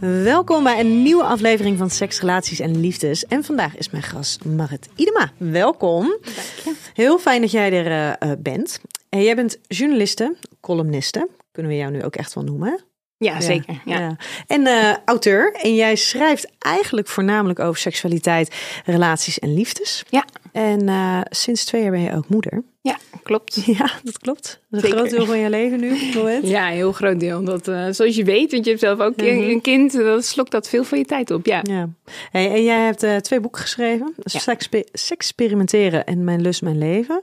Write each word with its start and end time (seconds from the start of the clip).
Welkom 0.00 0.64
bij 0.64 0.80
een 0.80 1.02
nieuwe 1.02 1.22
aflevering 1.22 1.78
van 1.78 1.90
Seks, 1.90 2.20
Relaties 2.20 2.60
en 2.60 2.80
Liefdes. 2.80 3.26
En 3.26 3.44
vandaag 3.44 3.76
is 3.76 3.90
mijn 3.90 4.02
gast 4.02 4.44
Marit 4.44 4.88
Idema. 4.96 5.30
Welkom. 5.36 6.16
Heel 6.94 7.18
fijn 7.18 7.40
dat 7.40 7.50
jij 7.50 7.72
er 7.72 8.18
uh, 8.22 8.32
bent. 8.38 8.80
En 9.08 9.22
jij 9.22 9.34
bent 9.34 9.58
journaliste, 9.66 10.36
columniste, 10.60 11.28
kunnen 11.52 11.72
we 11.72 11.78
jou 11.78 11.90
nu 11.92 12.04
ook 12.04 12.16
echt 12.16 12.34
wel 12.34 12.44
noemen. 12.44 12.80
Ja, 13.16 13.40
zeker. 13.40 13.80
Ja. 13.84 13.98
ja. 13.98 14.16
En 14.46 14.60
uh, 14.60 14.96
auteur. 15.04 15.52
En 15.52 15.74
jij 15.74 15.96
schrijft 15.96 16.50
eigenlijk 16.58 17.08
voornamelijk 17.08 17.58
over 17.58 17.80
seksualiteit, 17.80 18.54
relaties 18.84 19.38
en 19.38 19.54
liefdes. 19.54 20.04
Ja. 20.08 20.24
En 20.58 20.88
uh, 20.88 21.20
sinds 21.30 21.64
twee 21.64 21.82
jaar 21.82 21.90
ben 21.90 22.00
je 22.00 22.14
ook 22.14 22.28
moeder. 22.28 22.62
Ja, 22.80 22.98
klopt. 23.22 23.62
Ja, 23.78 23.90
dat 24.02 24.18
klopt. 24.18 24.60
Dat 24.70 24.84
is 24.84 24.90
een 24.90 24.96
groot 24.96 25.10
deel 25.10 25.26
van 25.26 25.38
je 25.38 25.50
leven 25.50 25.80
nu, 25.80 25.98
moment. 26.16 26.48
Ja, 26.48 26.68
een 26.68 26.74
heel 26.74 26.92
groot 26.92 27.20
deel. 27.20 27.44
Dat, 27.44 27.68
uh, 27.68 27.86
zoals 27.90 28.16
je 28.16 28.24
weet, 28.24 28.50
want 28.50 28.64
je 28.64 28.70
hebt 28.70 28.82
zelf 28.82 29.00
ook 29.00 29.16
mm 29.16 29.26
-hmm. 29.26 29.48
een 29.48 29.60
kind, 29.60 29.92
dat 29.92 30.24
slokt 30.24 30.50
dat 30.50 30.68
veel 30.68 30.84
van 30.84 30.98
je 30.98 31.04
tijd 31.04 31.30
op. 31.30 31.46
Ja. 31.46 31.60
ja. 31.62 31.88
Hey, 32.30 32.50
en 32.54 32.64
jij 32.64 32.84
hebt 32.84 33.04
uh, 33.04 33.16
twee 33.16 33.40
boeken 33.40 33.60
geschreven. 33.60 34.14
Ja. 34.16 34.38
Seks, 34.38 34.68
experimenteren 35.08 36.06
en 36.06 36.24
Mijn 36.24 36.40
lust, 36.40 36.62
mijn 36.62 36.78
leven. 36.78 37.22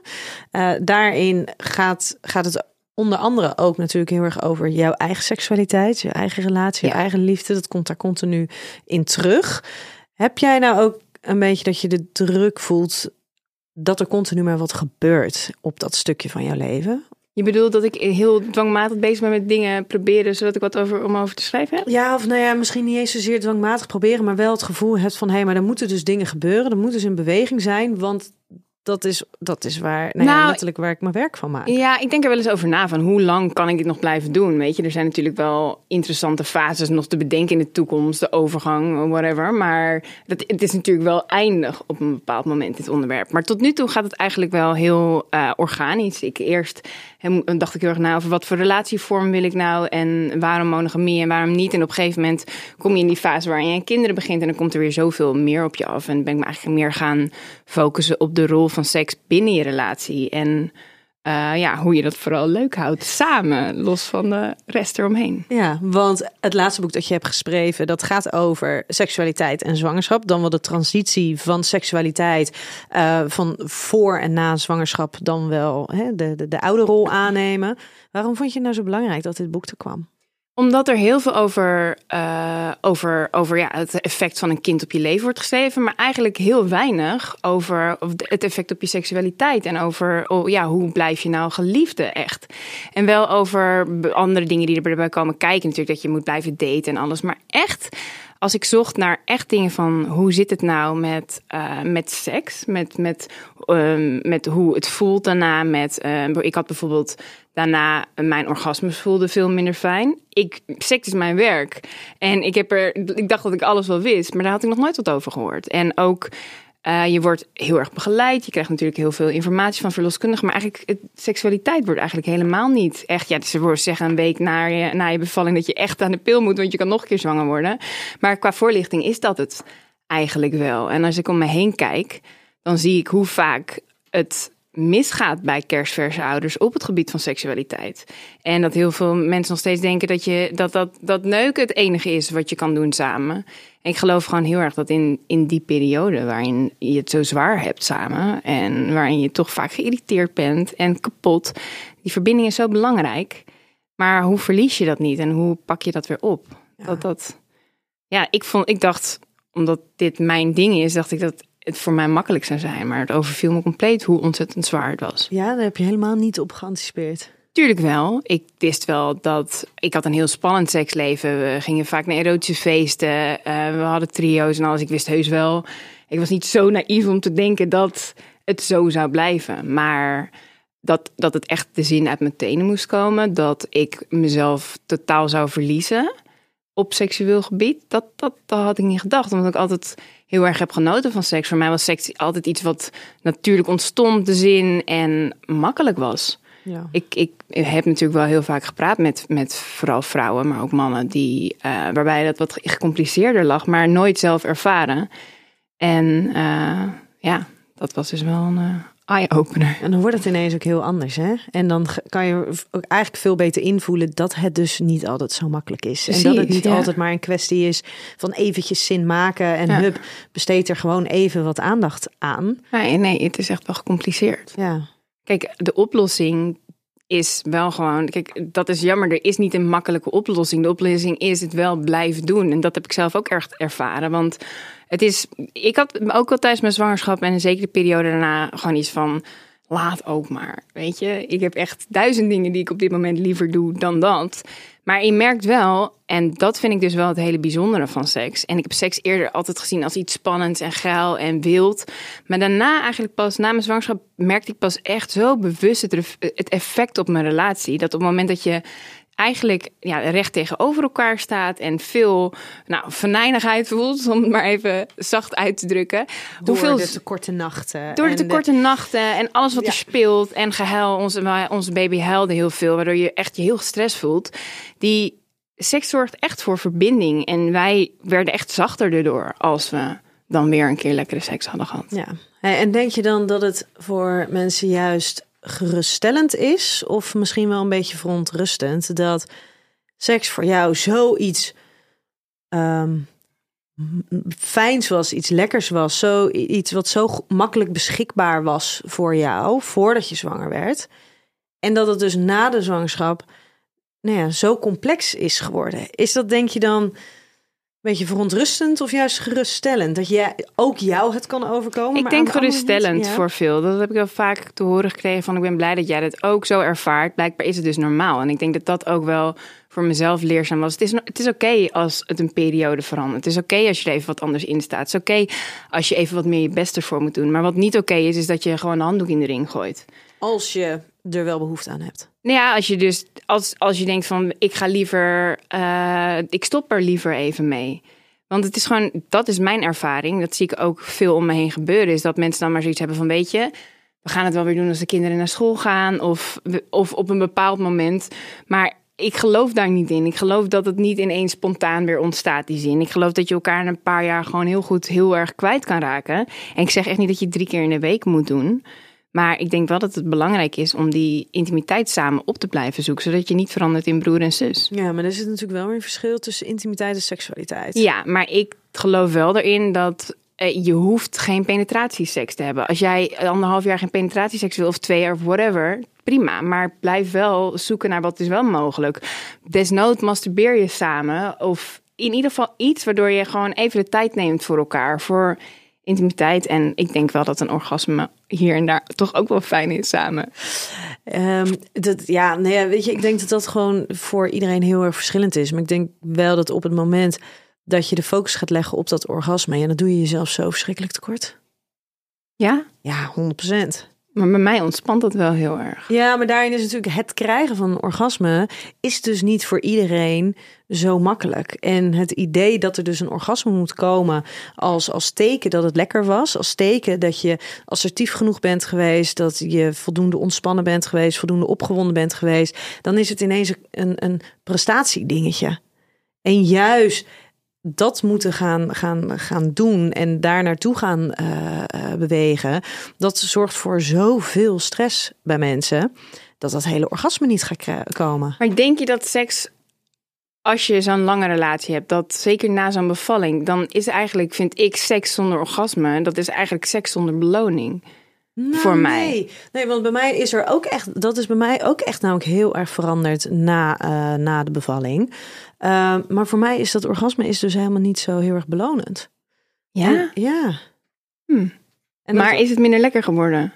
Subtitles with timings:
[0.82, 2.64] Daarin gaat, gaat het
[2.94, 7.24] onder andere ook natuurlijk heel erg over jouw eigen seksualiteit, je eigen relatie, je eigen
[7.24, 7.54] liefde.
[7.54, 8.48] Dat komt daar continu
[8.84, 9.64] in terug.
[10.14, 13.08] Heb jij nou ook een beetje dat je de druk voelt
[13.78, 17.04] dat er continu maar wat gebeurt op dat stukje van jouw leven?
[17.32, 21.04] Je bedoelt dat ik heel dwangmatig bezig ben met dingen proberen, zodat ik wat over,
[21.04, 21.88] om over te schrijven heb?
[21.88, 25.16] Ja, of nou ja, misschien niet eens zozeer dwangmatig proberen, maar wel het gevoel hebt
[25.16, 27.98] van hé, hey, maar er moeten dus dingen gebeuren, er moet dus in beweging zijn,
[27.98, 28.32] want
[28.86, 31.68] dat is, dat is waar, nou, nou ja, letterlijk waar ik mijn werk van maak.
[31.68, 33.98] Ja, ik denk er wel eens over na van hoe lang kan ik dit nog
[33.98, 34.58] blijven doen?
[34.58, 38.32] Weet je, er zijn natuurlijk wel interessante fases nog te bedenken in de toekomst, de
[38.32, 39.54] overgang, whatever.
[39.54, 43.32] Maar dat, het is natuurlijk wel eindig op een bepaald moment, dit onderwerp.
[43.32, 46.22] Maar tot nu toe gaat het eigenlijk wel heel uh, organisch.
[46.22, 49.86] Ik eerst en dacht ik heel erg na over wat voor relatievorm wil ik nou
[49.86, 51.74] en waarom monogamie en waarom niet.
[51.74, 52.44] En op een gegeven moment
[52.78, 55.34] kom je in die fase waarin je kinderen begint en dan komt er weer zoveel
[55.34, 56.08] meer op je af.
[56.08, 57.30] En ben ik me eigenlijk meer gaan
[57.64, 60.30] focussen op de rol van seks binnen je relatie.
[60.30, 60.72] En
[61.26, 65.44] uh, ja, hoe je dat vooral leuk houdt samen, los van de rest eromheen.
[65.48, 70.26] Ja, want het laatste boek dat je hebt geschreven, dat gaat over seksualiteit en zwangerschap.
[70.26, 72.56] Dan wel de transitie van seksualiteit
[72.96, 77.76] uh, van voor en na zwangerschap dan wel hè, de, de, de oude rol aannemen.
[78.10, 80.08] Waarom vond je het nou zo belangrijk dat dit boek er kwam?
[80.58, 84.92] Omdat er heel veel over, uh, over, over ja, het effect van een kind op
[84.92, 89.78] je leven wordt geschreven, maar eigenlijk heel weinig over het effect op je seksualiteit en
[89.78, 92.46] over oh, ja, hoe blijf je nou geliefde echt.
[92.92, 96.96] En wel over andere dingen die erbij komen kijken, natuurlijk dat je moet blijven daten
[96.96, 97.88] en alles, maar echt
[98.38, 102.64] als ik zocht naar echt dingen van hoe zit het nou met, uh, met seks,
[102.64, 103.28] met, met,
[103.66, 105.62] uh, met hoe het voelt daarna.
[105.62, 107.14] Met, uh, ik had bijvoorbeeld
[107.56, 110.18] daarna mijn orgasme voelde veel minder fijn.
[110.28, 111.80] Ik, seks is mijn werk.
[112.18, 114.68] En ik, heb er, ik dacht dat ik alles wel wist, maar daar had ik
[114.68, 115.68] nog nooit wat over gehoord.
[115.68, 116.28] En ook
[116.82, 118.44] uh, je wordt heel erg begeleid.
[118.44, 120.46] Je krijgt natuurlijk heel veel informatie van verloskundigen.
[120.46, 123.28] Maar eigenlijk, het, seksualiteit wordt eigenlijk helemaal niet echt.
[123.28, 126.16] Ja, ze zeggen een week na je, na je bevalling dat je echt aan de
[126.16, 127.78] pil moet, want je kan nog een keer zwanger worden.
[128.20, 129.64] Maar qua voorlichting is dat het
[130.06, 130.90] eigenlijk wel.
[130.90, 132.20] En als ik om me heen kijk,
[132.62, 133.80] dan zie ik hoe vaak
[134.10, 138.04] het misgaat bij kerstverse ouders op het gebied van seksualiteit.
[138.42, 141.76] En dat heel veel mensen nog steeds denken dat, je, dat, dat, dat neuken het
[141.76, 143.36] enige is wat je kan doen samen.
[143.82, 147.22] En ik geloof gewoon heel erg dat in, in die periode waarin je het zo
[147.22, 151.52] zwaar hebt samen en waarin je toch vaak geïrriteerd bent en kapot,
[152.02, 153.44] die verbinding is zo belangrijk.
[153.94, 156.46] Maar hoe verlies je dat niet en hoe pak je dat weer op?
[156.76, 156.84] Ja.
[156.84, 157.40] Dat, dat,
[158.06, 159.18] ja, ik, vond, ik dacht,
[159.52, 162.88] omdat dit mijn ding is, dacht ik dat het voor mij makkelijk zou zijn.
[162.88, 165.26] Maar het overviel me compleet hoe ontzettend zwaar het was.
[165.30, 167.30] Ja, daar heb je helemaal niet op geanticipeerd.
[167.52, 168.20] Tuurlijk wel.
[168.22, 171.38] Ik wist wel dat ik had een heel spannend seksleven.
[171.38, 173.08] We gingen vaak naar erotische feesten.
[173.08, 174.80] Uh, we hadden trio's en alles.
[174.80, 175.64] Ik wist heus wel.
[176.08, 178.14] Ik was niet zo naïef om te denken dat
[178.44, 179.72] het zo zou blijven.
[179.72, 180.30] Maar
[180.80, 183.34] dat, dat het echt de zin uit mijn tenen moest komen.
[183.34, 186.14] Dat ik mezelf totaal zou verliezen
[186.74, 187.84] op seksueel gebied.
[187.88, 189.32] Dat, dat, dat had ik niet gedacht.
[189.32, 189.94] Omdat ik altijd
[190.26, 191.48] heel erg heb genoten van seks.
[191.48, 192.90] Voor mij was seks altijd iets wat
[193.22, 196.38] natuurlijk ontstond, de zin en makkelijk was.
[196.62, 196.88] Ja.
[196.90, 201.06] Ik, ik heb natuurlijk wel heel vaak gepraat met, met vooral vrouwen, maar ook mannen,
[201.06, 205.08] die, uh, waarbij dat wat gecompliceerder lag, maar nooit zelf ervaren.
[205.76, 206.82] En uh,
[207.18, 208.74] ja, dat was dus wel een uh,
[209.06, 209.78] eye-opener.
[209.82, 211.34] En dan wordt het ineens ook heel anders, hè?
[211.50, 212.34] En dan kan je
[212.70, 216.08] ook eigenlijk veel beter invoelen dat het dus niet altijd zo makkelijk is.
[216.08, 216.76] en dat het niet ja.
[216.76, 217.82] altijd maar een kwestie is
[218.16, 219.80] van eventjes zin maken en Ja.
[219.80, 220.00] hup,
[220.32, 222.58] besteed er gewoon even wat aandacht aan.
[222.70, 224.52] Nee, nee, het is echt wel gecompliceerd.
[224.56, 224.80] Ja,
[225.24, 226.58] Kijk, de oplossing
[227.06, 228.08] is wel gewoon.
[228.08, 229.10] Kijk, dat is jammer.
[229.10, 230.62] Er is niet een makkelijke oplossing.
[230.62, 232.50] De oplossing is het wel blijven doen.
[232.50, 234.10] En dat heb ik zelf ook echt ervaren.
[234.10, 234.36] Want
[234.88, 235.26] het is.
[235.52, 239.24] Ik had ook al tijdens mijn zwangerschap en zeker de periode daarna gewoon iets van.
[239.68, 240.62] Laat ook maar.
[240.72, 244.00] Weet je, ik heb echt duizend dingen die ik op dit moment liever doe dan
[244.00, 244.42] dat.
[244.86, 248.44] Maar je merkt wel, en dat vind ik dus wel het hele bijzondere van seks.
[248.44, 251.84] En ik heb seks eerder altijd gezien als iets spannends en geil en wild.
[252.26, 256.98] Maar daarna, eigenlijk pas na mijn zwangerschap, merkte ik pas echt zo bewust het, effect
[256.98, 257.78] op mijn relatie.
[257.78, 258.60] Dat op het moment dat je
[259.16, 262.32] eigenlijk ja, recht tegenover elkaar staat en veel
[262.66, 266.04] nou, venijnigheid voelt, om het maar even zacht uit te drukken.
[266.42, 267.94] door Hoeveel de te korte nachten.
[267.94, 269.68] door de korte nachten en alles wat Ja.
[269.70, 270.96] er speelt en gehuil.
[270.96, 274.30] Onze, onze baby huilde heel veel, waardoor je echt je heel gestrest voelt.
[274.78, 275.22] Die
[275.56, 277.26] seks zorgt echt voor verbinding.
[277.26, 279.96] En wij werden echt zachter erdoor als we
[280.28, 281.86] dan weer een keer lekkere seks hadden gehad.
[281.88, 282.06] Ja.
[282.40, 287.68] En denk je dan dat het voor mensen juist geruststellend is, of misschien wel een
[287.68, 289.26] beetje verontrustend, dat
[289.96, 291.54] seks voor jou zoiets
[292.48, 292.98] ehm
[294.38, 300.08] fijns was, iets lekkers was, zo iets wat zo makkelijk beschikbaar was voor jou voordat
[300.08, 300.88] je zwanger werd,
[301.58, 303.24] en dat het dus na de zwangerschap
[304.00, 305.90] nou ja, zo complex is geworden.
[305.90, 306.96] Is dat denk je dan
[307.86, 309.96] beetje verontrustend of juist geruststellend?
[309.96, 311.96] Dat jij ook jou het kan overkomen?
[311.96, 313.12] Ik maar denk geruststellend ja.
[313.12, 313.62] voor veel.
[313.62, 316.22] Dat heb ik wel vaak te horen gekregen van ik ben blij dat jij dat
[316.22, 317.14] ook zo ervaart.
[317.14, 318.20] Blijkbaar is het dus normaal.
[318.20, 319.34] En ik denk dat dat ook wel
[319.68, 320.72] voor mezelf leerzaam was.
[320.72, 323.24] Het is, het is oké als het een periode verandert.
[323.24, 324.78] Het is oké als je er even wat anders in staat.
[324.78, 325.32] Het is oké
[325.70, 327.30] als je even wat meer je best ervoor moet doen.
[327.30, 329.84] Maar wat niet oké is, is dat je gewoon een handdoek in de ring gooit.
[330.18, 330.80] Als je
[331.10, 332.10] er wel behoefte aan hebt.
[332.22, 336.44] Nou ja, als je dus als, als je denkt van ik ga liever, eh, ik
[336.44, 337.82] stop er liever even mee.
[338.26, 340.20] Want het is gewoon, dat is mijn ervaring.
[340.20, 341.94] Dat zie ik ook veel om me heen gebeuren.
[341.94, 343.50] Is dat mensen dan maar zoiets hebben van weet je,
[344.02, 347.10] we gaan het wel weer doen als de kinderen naar school gaan of, of op
[347.10, 348.08] een bepaald moment.
[348.46, 350.06] Maar ik geloof daar niet in.
[350.06, 352.80] Ik geloof dat het niet ineens spontaan weer ontstaat, die zin.
[352.80, 355.64] Ik geloof dat je elkaar in een paar jaar gewoon heel goed, heel erg kwijt
[355.64, 356.26] kan raken.
[356.54, 358.64] En ik zeg echt niet dat je drie keer in de week moet doen.
[359.16, 362.82] Maar ik denk wel dat het belangrijk is om die intimiteit samen op te blijven
[362.82, 363.04] zoeken.
[363.04, 364.68] Zodat je niet verandert in broer en zus.
[364.70, 367.74] Ja, maar er zit natuurlijk wel weer een verschil tussen intimiteit en seksualiteit.
[367.74, 372.66] Ja, maar ik geloof wel erin dat eh, je hoeft geen penetratieseks te hebben.
[372.66, 376.40] Als jij anderhalf jaar geen penetratieseks wil of twee jaar of whatever, prima.
[376.40, 379.00] Maar blijf wel zoeken naar wat is wel mogelijk.
[379.42, 384.14] Desnood masturbeer je samen of in ieder geval iets waardoor je gewoon even de tijd
[384.14, 385.00] neemt voor elkaar.
[385.00, 385.38] Voor
[385.86, 386.46] intimiteit.
[386.46, 389.88] En ik denk wel dat een orgasme hier en daar toch ook wel fijn is
[389.88, 390.32] samen.
[391.04, 394.82] Ehm, dat, ja, nee, ja, weet je, ik denk dat dat gewoon voor iedereen heel
[394.82, 395.52] erg verschillend is.
[395.52, 397.18] Maar ik denk wel dat op het moment
[397.64, 400.50] dat je de focus gaat leggen op dat orgasme, ja, dan doe je jezelf zo
[400.50, 401.38] verschrikkelijk tekort.
[402.36, 403.95] Ja, Ja, 100%.
[404.16, 405.88] Maar bij mij ontspant dat wel heel erg.
[405.88, 408.48] Ja, maar daarin is natuurlijk het krijgen van een orgasme
[408.80, 410.36] is dus niet voor iedereen
[410.68, 411.52] zo makkelijk.
[411.52, 415.76] En het idee dat er dus een orgasme moet komen als, als teken dat het
[415.76, 420.86] lekker was, als teken dat je assertief genoeg bent geweest, dat je voldoende ontspannen bent
[420.86, 425.58] geweest, voldoende opgewonden bent geweest, dan is het ineens een, een prestatiedingetje.
[426.22, 427.06] En juist
[427.74, 432.62] dat moeten gaan, gaan, gaan doen en daar naartoe gaan eh, eh, bewegen,
[432.98, 435.92] dat zorgt voor zoveel stress bij mensen
[436.38, 438.34] dat dat hele orgasme niet gaat komen.
[438.38, 439.48] Maar denk je dat seks,
[440.42, 444.58] als je zo'n lange relatie hebt, dat zeker na zo'n bevalling, dan is eigenlijk, vind
[444.58, 447.82] ik, seks zonder orgasme, dat is eigenlijk seks zonder beloning.
[448.36, 449.08] Voor mij.
[449.08, 449.30] Nee.
[449.52, 452.26] nee, want bij mij is er ook echt, dat is bij mij ook echt namelijk
[452.26, 455.10] heel erg veranderd na, eh, na de bevalling.
[455.60, 459.10] Uh, maar voor mij is dat orgasme is dus helemaal niet zo heel erg belonend.
[459.70, 459.88] Ja?
[459.88, 460.58] En- ja.
[461.24, 461.46] Hm.
[462.02, 463.52] En maar dat, is het minder lekker geworden?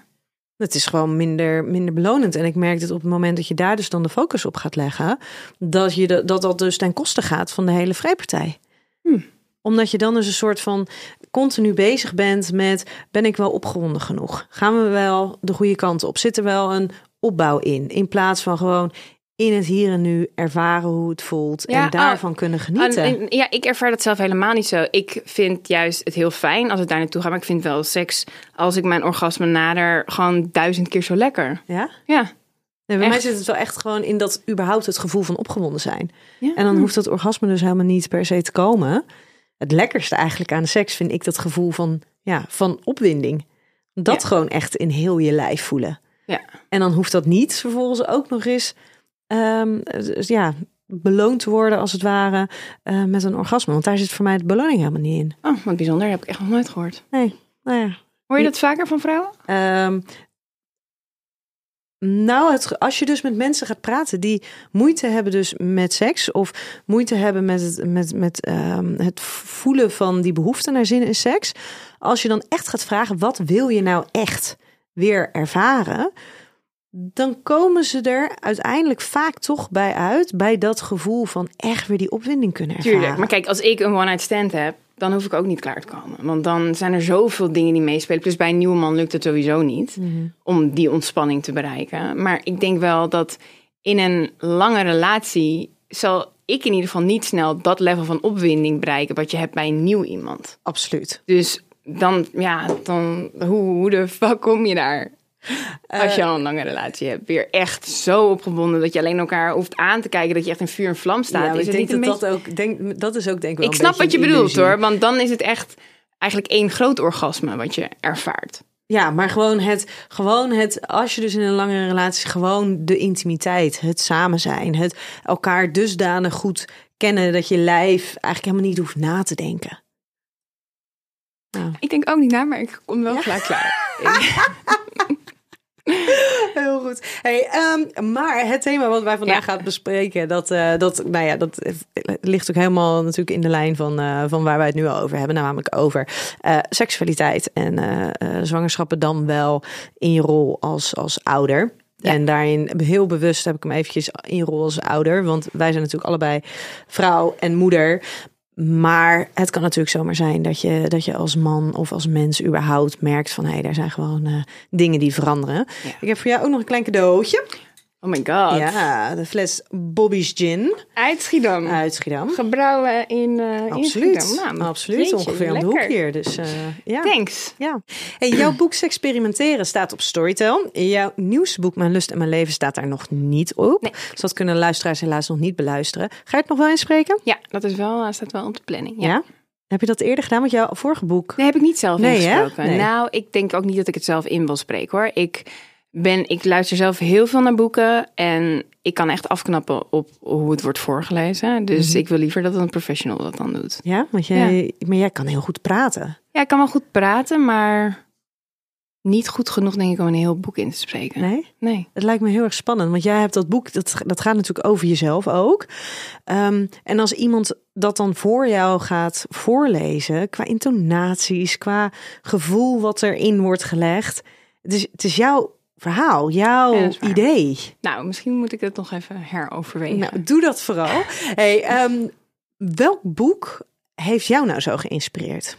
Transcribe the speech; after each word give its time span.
het 0.57 0.75
is 0.75 0.87
gewoon 0.87 1.17
minder, 1.17 1.65
minder 1.65 1.95
belonend. 1.95 2.35
En 2.35 2.45
ik 2.45 2.55
merk 2.55 2.81
dat 2.81 2.91
op 2.91 3.01
het 3.01 3.11
moment 3.11 3.37
dat 3.37 3.47
je 3.47 3.55
daar 3.55 3.77
dus 3.77 3.89
dan 3.89 4.03
de 4.03 4.09
focus 4.09 4.45
op 4.45 4.57
gaat 4.57 4.77
leggen, 4.77 5.19
dat 5.59 5.95
je 5.95 6.07
de, 6.07 6.25
dat, 6.25 6.43
dat 6.43 6.59
dus 6.59 6.77
ten 6.77 6.93
koste 6.93 7.23
gaat 7.23 7.53
van 7.53 7.67
de 7.67 7.73
hele 7.73 7.95
vrijpartij. 7.95 8.59
Hm. 9.03 9.19
Omdat 9.63 9.91
je 9.91 9.99
dan 9.99 10.15
dus 10.15 10.27
een 10.27 10.33
soort 10.33 10.61
van 10.61 10.87
continu 11.31 11.75
bezig 11.75 12.15
bent 12.15 12.53
met: 12.53 12.85
ben 13.11 13.25
ik 13.25 13.37
wel 13.37 13.51
opgewonden 13.51 14.01
genoeg? 14.01 14.47
Gaan 14.51 14.83
we 14.83 14.89
wel 14.89 15.39
de 15.41 15.53
goede 15.53 15.75
kant 15.77 16.05
op? 16.05 16.19
Zit 16.19 16.37
er 16.37 16.45
wel 16.45 16.73
een 16.75 16.91
opbouw 17.21 17.59
in? 17.59 17.89
In 17.89 18.09
plaats 18.09 18.43
van 18.43 18.57
gewoon 18.57 18.93
in 19.37 19.53
het 19.53 19.65
hier 19.67 19.93
en 19.93 20.01
nu 20.01 20.31
ervaren 20.35 20.89
hoe 20.89 21.11
het 21.11 21.23
voelt 21.23 21.65
Ja, 21.67 21.85
en 21.85 21.91
daarvan 21.91 22.35
kunnen 22.35 22.59
genieten. 22.59 23.03
Ah, 23.05 23.11
en- 23.11 23.27
ja, 23.29 23.51
ik 23.51 23.65
ervaar 23.65 23.91
dat 23.91 24.03
zelf 24.03 24.19
helemaal 24.19 24.53
niet 24.53 24.67
zo. 24.67 24.87
Ik 24.91 25.21
vind 25.25 25.69
juist 25.69 26.01
het 26.05 26.15
heel 26.15 26.31
fijn 26.31 26.71
als 26.71 26.81
het 26.81 26.89
daar 26.89 26.99
naartoe 26.99 27.21
gaat. 27.21 27.31
Maar 27.31 27.39
ik 27.41 27.45
vind 27.47 27.63
wel 27.63 27.83
seks, 27.83 28.25
als 28.55 28.77
ik 28.77 28.85
mijn 28.85 29.05
orgasme 29.05 29.47
nader, 29.47 30.03
gewoon 30.07 30.49
duizend 30.53 30.89
keer 30.89 31.03
zo 31.03 31.15
lekker. 31.17 31.63
ja? 31.67 31.91
Ja. 32.07 32.33
Nee, 32.87 32.99
bij 32.99 33.09
mij 33.09 33.21
zit 33.21 33.37
het 33.37 33.47
wel 33.47 33.57
echt 33.57 33.81
gewoon 33.81 34.03
in 34.03 34.19
dat 34.19 34.43
überhaupt 34.49 34.87
het 34.87 34.99
gevoel 34.99 35.23
van 35.23 35.37
opgewonden 35.37 35.81
zijn. 35.81 36.11
ja. 36.39 36.55
En 36.55 36.65
dan 36.65 36.77
hoeft 36.79 36.95
dat 36.95 37.09
orgasme 37.09 37.49
dus 37.49 37.61
helemaal 37.61 37.85
niet 37.87 38.09
per 38.09 38.27
se 38.27 38.43
te 38.43 38.53
komen. 38.53 39.05
Het 39.61 39.73
lekkerste 39.73 40.15
eigenlijk 40.15 40.53
aan 40.53 40.67
seks 40.67 40.95
vind 40.95 41.13
ik 41.13 41.25
dat 41.25 41.39
gevoel 41.39 41.71
van, 41.71 42.01
ja, 42.23 42.45
van 42.49 42.81
opwinding. 42.85 43.47
Dat 43.95 44.23
Ja. 44.23 44.29
gewoon 44.29 44.49
echt 44.49 44.77
in 44.77 44.89
heel 44.89 45.19
je 45.19 45.33
lijf 45.33 45.63
voelen. 45.63 46.01
Ja. 46.27 46.41
En 46.69 46.81
dan 46.81 46.93
hoeft 46.93 47.13
dat 47.13 47.27
niet 47.27 47.55
vervolgens 47.55 48.07
ook 48.07 48.29
nog 48.29 48.45
eens 48.45 48.75
ehm, 49.27 49.79
ja, 50.21 50.55
beloond 50.87 51.41
te 51.41 51.51
worden, 51.51 51.79
als 51.79 51.93
het 51.93 52.03
ware, 52.03 52.49
eh, 52.83 53.05
met 53.05 53.23
een 53.25 53.37
orgasme. 53.37 53.73
Want 53.73 53.85
daar 53.85 53.99
zit 53.99 54.09
voor 54.11 54.25
mij 54.25 54.39
de 54.39 54.45
beloning 54.45 54.79
helemaal 54.79 55.01
niet 55.01 55.21
in. 55.21 55.35
Oh, 55.43 55.65
wat 55.65 55.77
bijzonder. 55.77 56.03
Dat 56.09 56.11
heb 56.19 56.23
ik 56.23 56.29
echt 56.29 56.41
nog 56.41 56.49
nooit 56.49 56.69
gehoord. 56.69 57.05
Nee, 57.11 57.35
nou 57.63 57.79
ja. 57.79 57.97
Hoor 58.27 58.39
je 58.39 58.45
dat 58.45 58.59
vaker 58.59 58.87
van 58.87 59.01
vrouwen? 59.01 59.31
Ehm, 59.47 60.01
nou, 62.05 62.53
het, 62.53 62.79
als 62.79 62.99
je 62.99 63.05
dus 63.05 63.23
met 63.23 63.35
mensen 63.35 63.67
gaat 63.67 63.81
praten 63.81 64.21
die 64.21 64.43
moeite 64.73 65.07
hebben 65.07 65.33
dus 65.33 65.55
met 65.57 65.93
seks 65.93 66.33
of 66.33 66.51
moeite 66.85 67.15
hebben 67.15 67.45
met 67.45 67.61
het, 67.61 67.87
met, 67.87 68.15
met, 68.15 68.41
ehm, 68.41 68.95
het 68.97 69.21
voelen 69.21 69.91
van 69.91 70.21
die 70.21 70.33
behoefte 70.33 70.71
naar 70.71 70.87
zin 70.87 71.03
in 71.03 71.15
seks. 71.15 71.53
Als 71.99 72.23
je 72.23 72.29
dan 72.29 72.43
echt 72.49 72.69
gaat 72.69 72.85
vragen, 72.85 73.19
wat 73.19 73.39
wil 73.39 73.69
je 73.69 73.83
nou 73.83 74.05
echt 74.11 74.57
weer 74.93 75.31
ervaren? 75.33 76.13
Dan 76.91 77.43
komen 77.43 77.85
ze 77.85 78.01
er 78.01 78.31
uiteindelijk 78.41 79.01
vaak 79.01 79.39
toch 79.39 79.71
bij 79.71 79.95
uit, 79.95 80.37
bij 80.37 80.59
dat 80.59 80.81
gevoel 80.81 81.25
van 81.25 81.49
echt 81.57 81.87
weer 81.87 81.99
die 81.99 82.11
opwinding 82.11 82.53
kunnen 82.53 82.77
ervaren. 82.77 82.99
Tuurlijk. 82.99 83.19
Maar 83.19 83.29
kijk, 83.29 83.47
als 83.47 83.61
ik 83.61 83.81
een 83.81 83.95
one-night 83.95 84.21
stand 84.21 84.53
heb, 84.53 84.77
dan 85.01 85.13
hoef 85.13 85.25
ik 85.25 85.33
ook 85.33 85.47
niet 85.47 85.61
klaar 85.61 85.81
te 85.81 85.87
komen. 85.87 86.17
Want 86.23 86.45
dan 86.45 86.75
zijn 86.75 86.93
er 86.93 87.03
zoveel 87.03 87.53
dingen 87.53 87.73
die 87.73 87.83
meespelen. 87.83 88.21
Plus 88.23 88.37
bij 88.37 88.49
een 88.49 88.59
nieuwe 88.59 88.77
man 88.77 88.95
lukt 88.95 89.13
het 89.13 89.23
sowieso 89.23 89.63
niet 89.63 89.99
om 90.43 90.71
die 90.71 90.91
ontspanning 90.91 91.43
te 91.43 91.53
bereiken. 91.53 92.23
Maar 92.23 92.41
ik 92.45 92.61
denk 92.61 92.81
wel 92.81 93.09
dat 93.09 93.39
in 93.83 93.99
een 93.99 94.31
lange 94.39 94.83
relatie 94.83 95.75
zal 95.89 96.33
ik 96.45 96.65
in 96.65 96.73
ieder 96.73 96.89
geval 96.89 97.07
niet 97.07 97.25
snel 97.25 97.63
dat 97.63 97.81
level 97.81 98.05
van 98.05 98.23
opwinding 98.23 98.81
bereiken 98.81 99.15
wat 99.15 99.31
je 99.31 99.37
hebt 99.37 99.55
bij 99.55 99.69
een 99.69 99.83
nieuw 99.83 100.05
iemand. 100.05 100.59
Absoluut. 100.63 101.23
Dus 101.25 101.65
dan, 101.85 102.27
ja, 102.33 102.67
dan, 102.83 103.31
hoe, 103.39 103.63
hoe 103.63 103.91
de 103.91 104.09
fuck 104.09 104.41
kom 104.41 104.67
je 104.67 104.75
daar? 104.75 105.11
Als 105.87 106.15
je 106.15 106.25
al 106.25 106.35
een 106.35 106.43
lange 106.43 106.63
relatie 106.63 107.09
hebt, 107.09 107.27
weer 107.27 107.51
echt 107.51 107.89
zo 107.89 108.27
opgebonden 108.27 108.81
dat 108.81 108.93
je 108.93 108.99
alleen 108.99 109.19
elkaar 109.19 109.53
hoeft 109.53 109.77
aan 109.77 110.01
te 110.01 110.09
kijken 110.09 110.35
dat 110.35 110.45
je 110.45 110.51
echt 110.51 110.61
in 110.61 110.69
vuur 110.69 110.89
en 110.89 110.97
vlam 110.97 111.23
staat. 111.23 111.45
Ja, 111.45 111.53
is 111.53 111.59
ik 111.59 111.67
het 111.67 111.77
denk 111.77 111.89
niet 111.89 112.05
dat 112.05 112.21
dat 112.21 112.31
ook, 112.31 112.57
denk, 112.57 113.01
dat 113.01 113.15
is 113.15 113.29
ook 113.29 113.41
denk 113.41 113.53
ik 113.53 113.59
wel 113.59 113.69
ik 113.69 113.75
snap 113.75 113.97
wat 113.97 114.13
je 114.13 114.19
bedoelt 114.19 114.57
hoor, 114.57 114.79
want 114.79 115.01
dan 115.01 115.21
is 115.21 115.31
het 115.31 115.41
echt 115.41 115.75
eigenlijk 116.19 116.53
één 116.53 116.71
groot 116.71 116.99
orgasme 116.99 117.57
wat 117.57 117.75
je 117.75 117.89
ervaart. 118.01 118.63
Ja, 118.87 119.11
maar 119.11 119.31
gewoon 119.31 119.61
het, 119.61 119.91
gewoon 120.09 120.51
het, 120.51 120.87
als 120.87 121.15
je 121.15 121.21
dus 121.21 121.35
in 121.35 121.41
een 121.41 121.55
lange 121.55 121.87
relatie, 121.87 122.29
gewoon 122.29 122.85
de 122.85 122.97
intimiteit, 122.97 123.81
het 123.81 124.01
samen 124.01 124.41
zijn, 124.41 124.77
het 124.77 124.97
elkaar 125.25 125.73
dusdanig 125.73 126.35
goed 126.35 126.69
kennen 126.97 127.33
dat 127.33 127.49
je 127.49 127.57
lijf 127.57 128.05
eigenlijk 128.05 128.45
helemaal 128.45 128.67
niet 128.67 128.79
hoeft 128.79 128.97
na 128.97 129.23
te 129.23 129.35
denken. 129.35 129.83
Nou, 131.51 131.73
Ik 131.79 131.91
denk 131.91 132.11
ook 132.11 132.19
niet 132.19 132.31
na, 132.31 132.45
maar 132.45 132.61
ik 132.61 132.81
kom 132.85 133.03
wel 133.03 133.17
gelijk 133.17 133.43
klaar. 133.43 133.99
heel 136.55 136.81
goed. 136.81 137.19
Hey, 137.23 137.49
ehm, 137.51 138.13
maar 138.13 138.47
het 138.47 138.63
thema 138.63 138.89
wat 138.89 139.03
wij 139.03 139.19
vandaag 139.19 139.47
Ja. 139.47 139.53
gaan 139.53 139.65
bespreken, 139.65 140.29
dat, 140.29 140.51
eh, 140.51 140.77
dat, 140.79 141.03
nou 141.07 141.25
ja, 141.25 141.37
dat 141.37 141.59
ligt 142.21 142.51
ook 142.51 142.57
helemaal 142.57 143.03
natuurlijk 143.03 143.31
in 143.31 143.41
de 143.41 143.49
lijn 143.49 143.77
van, 143.77 144.01
eh, 144.01 144.25
van 144.27 144.43
waar 144.43 144.59
wij 144.59 144.67
het 144.67 144.75
nu 144.75 144.87
al 144.87 145.01
over 145.01 145.19
hebben, 145.19 145.37
namelijk 145.37 145.77
over 145.77 146.09
eh, 146.41 146.59
seksualiteit 146.71 147.53
en 147.53 147.79
zwangerschappen 148.43 148.99
dan 148.99 149.27
wel 149.27 149.63
in 149.99 150.13
je 150.13 150.21
rol 150.21 150.57
als, 150.61 150.97
als 150.97 151.25
ouder. 151.25 151.73
Ja. 151.97 152.13
En 152.13 152.25
daarin 152.25 152.71
heel 152.77 153.07
bewust 153.07 153.45
heb 153.45 153.57
ik 153.57 153.63
hem 153.63 153.73
eventjes 153.73 154.11
in 154.29 154.43
rol 154.43 154.63
als 154.63 154.81
ouder. 154.81 155.25
Want 155.25 155.49
wij 155.53 155.71
zijn 155.71 155.83
natuurlijk 155.83 156.09
allebei 156.09 156.41
vrouw 156.87 157.35
en 157.39 157.55
moeder. 157.55 158.03
Maar 158.55 159.29
het 159.35 159.51
kan 159.51 159.63
natuurlijk 159.63 159.91
zomaar 159.91 160.15
zijn 160.15 160.43
dat 160.43 160.61
je, 160.61 160.85
dat 160.89 161.05
je 161.05 161.17
als 161.17 161.37
man 161.37 161.75
of 161.75 161.93
als 161.93 162.07
mens 162.07 162.45
überhaupt 162.45 163.01
merkt 163.01 163.31
van 163.31 163.45
hé, 163.45 163.53
hey, 163.53 163.63
daar 163.63 163.75
zijn 163.75 163.91
gewoon 163.91 164.27
eh, 164.27 164.43
dingen 164.71 165.01
die 165.01 165.15
veranderen. 165.15 165.67
Ja. 165.85 165.91
Ik 166.01 166.09
heb 166.09 166.19
voor 166.19 166.31
jou 166.31 166.43
ook 166.45 166.51
nog 166.51 166.59
een 166.59 166.67
klein 166.67 166.85
cadeautje. 166.85 167.45
Oh 168.03 168.11
my 168.11 168.17
god. 168.17 168.59
Ja, 168.59 169.15
de 169.15 169.27
fles 169.27 169.63
Bobby's 169.71 170.33
Gin 170.35 170.75
Uit 170.95 171.23
Schiedam. 171.23 171.67
uit 171.69 171.95
Schiedam. 171.95 172.29
Gebrouwen 172.31 173.09
in, 173.09 173.41
eh 173.41 173.57
in 173.67 173.73
Absoluut, 173.73 174.23
Schiedam. 174.23 174.57
Nou, 174.57 174.69
absoluut. 174.69 174.99
jeetje, 175.01 175.17
Ongeveer 175.17 175.53
om 175.53 175.59
de 175.59 175.65
hoek 175.65 175.75
lekker. 175.79 175.97
hier. 175.97 176.13
Dus 176.13 176.37
eh, 176.37 176.47
ja. 176.85 177.01
Thanks. 177.03 177.55
Ja. 177.59 177.83
Hey, 178.19 178.29
jouw 178.29 178.53
boek 178.53 178.75
Experimenteren 178.75 179.67
staat 179.67 179.93
op 179.93 180.01
Storytel. 180.01 180.69
Jouw 180.73 181.13
nieuwste 181.17 181.61
boek 181.61 181.77
Mijn 181.77 181.93
Lust 181.93 182.11
en 182.11 182.19
Mijn 182.19 182.31
Leven 182.31 182.53
staat 182.53 182.75
daar 182.75 182.87
nog 182.87 183.11
niet 183.11 183.55
op. 183.55 183.83
Nee. 183.83 183.93
Dus 184.11 184.21
dat 184.21 184.33
kunnen 184.33 184.57
luisteraars 184.57 185.01
helaas 185.01 185.29
nog 185.29 185.39
niet 185.39 185.57
beluisteren. 185.57 186.09
Ga 186.11 186.17
je 186.31 186.37
het 186.37 186.49
nog 186.49 186.59
wel 186.59 186.69
inspreken? 186.69 187.21
Ja, 187.25 187.39
dat 187.49 187.65
is 187.65 187.75
wel, 187.75 188.05
eh, 188.05 188.13
staat 188.13 188.33
wel 188.33 188.47
op 188.47 188.57
de 188.57 188.63
planning. 188.65 188.95
Ja. 188.99 189.09
Ja. 189.09 189.23
Heb 189.67 189.81
je 189.81 189.87
dat 189.87 190.01
eerder 190.01 190.25
gedaan 190.25 190.43
met 190.43 190.51
jouw 190.51 190.69
vorige 190.73 191.05
boek? 191.05 191.35
Nee, 191.37 191.47
heb 191.47 191.55
ik 191.55 191.61
niet 191.63 191.79
zelf 191.79 192.01
Nee, 192.01 192.19
hè? 192.21 192.39
ingesproken. 192.41 192.71
Nee. 192.71 192.79
Nou, 192.79 193.09
ik 193.11 193.33
denk 193.33 193.55
ook 193.55 193.65
niet 193.65 193.77
dat 193.77 193.89
ik 193.89 193.95
het 193.95 194.05
zelf 194.05 194.27
in 194.27 194.47
wil 194.47 194.57
spreken 194.57 194.99
hoor. 194.99 195.11
Ik, 195.15 195.43
ben, 195.91 196.29
ik 196.29 196.45
luister 196.45 196.77
zelf 196.77 196.99
heel 196.99 197.27
veel 197.27 197.41
naar 197.41 197.55
boeken 197.55 198.11
en 198.15 198.65
ik 198.83 198.95
kan 198.95 199.11
echt 199.11 199.29
afknappen 199.29 199.93
op 199.93 200.09
hoe 200.21 200.51
het 200.51 200.63
wordt 200.63 200.79
voorgelezen. 200.79 201.65
Dus 201.65 201.89
Mhm. 201.89 201.99
ik 201.99 202.09
wil 202.09 202.19
liever 202.19 202.43
dat 202.43 202.55
een 202.55 202.71
professional 202.71 203.19
dat 203.19 203.37
dan 203.37 203.53
doet. 203.53 203.81
Ja, 203.83 204.07
want 204.11 204.27
jij, 204.27 204.73
maar 204.87 204.97
jij 204.97 205.11
kan 205.11 205.27
heel 205.27 205.41
goed 205.41 205.61
praten. 205.61 206.19
Ja, 206.33 206.41
ik 206.41 206.49
kan 206.49 206.59
wel 206.59 206.67
goed 206.69 206.91
praten, 206.91 207.45
maar 207.45 208.09
niet 209.03 209.29
goed 209.29 209.51
genoeg 209.51 209.75
denk 209.77 209.93
ik 209.93 209.99
om 210.01 210.07
een 210.07 210.15
heel 210.15 210.39
boek 210.41 210.57
in 210.59 210.71
te 210.71 210.77
spreken. 210.79 211.21
Nee? 211.21 211.47
Nee. 211.59 211.89
Het 211.93 212.03
lijkt 212.03 212.23
me 212.23 212.31
heel 212.31 212.43
erg 212.45 212.55
spannend, 212.55 212.91
want 212.91 213.03
jij 213.03 213.21
hebt 213.21 213.35
dat 213.35 213.49
boek, 213.49 213.73
dat, 213.73 213.95
dat 214.07 214.21
gaat 214.21 214.35
natuurlijk 214.37 214.67
over 214.69 214.87
jezelf 214.87 215.29
ook. 215.29 215.67
Ehm, 216.25 216.67
en 216.85 216.99
als 216.99 217.13
iemand 217.13 217.53
dat 217.73 217.97
dan 217.97 218.15
voor 218.15 218.49
jou 218.49 218.81
gaat 218.81 219.25
voorlezen, 219.29 220.29
qua 220.29 220.45
intonaties, 220.45 221.59
qua 221.59 221.93
gevoel 222.23 222.81
wat 222.81 223.03
erin 223.03 223.41
wordt 223.41 223.65
gelegd. 223.65 224.23
Het 224.63 224.73
is, 224.73 224.87
het 224.93 225.05
is 225.05 225.17
jouw 225.17 225.59
verhaal, 225.81 226.31
jouw 226.31 226.91
idee. 227.01 227.59
Nou, 227.81 228.05
misschien 228.07 228.33
moet 228.37 228.53
ik 228.53 228.61
het 228.61 228.77
nog 228.77 228.93
even 228.93 229.17
heroverwegen. 229.23 229.99
Nou, 229.99 230.23
doe 230.23 230.41
dat 230.41 230.61
vooral. 230.63 231.03
Hey, 231.35 231.63
ehm, 231.63 232.07
welk 232.57 233.01
boek 233.03 233.61
heeft 233.95 234.27
jou 234.27 234.47
nou 234.47 234.61
zo 234.61 234.77
geïnspireerd? 234.77 235.57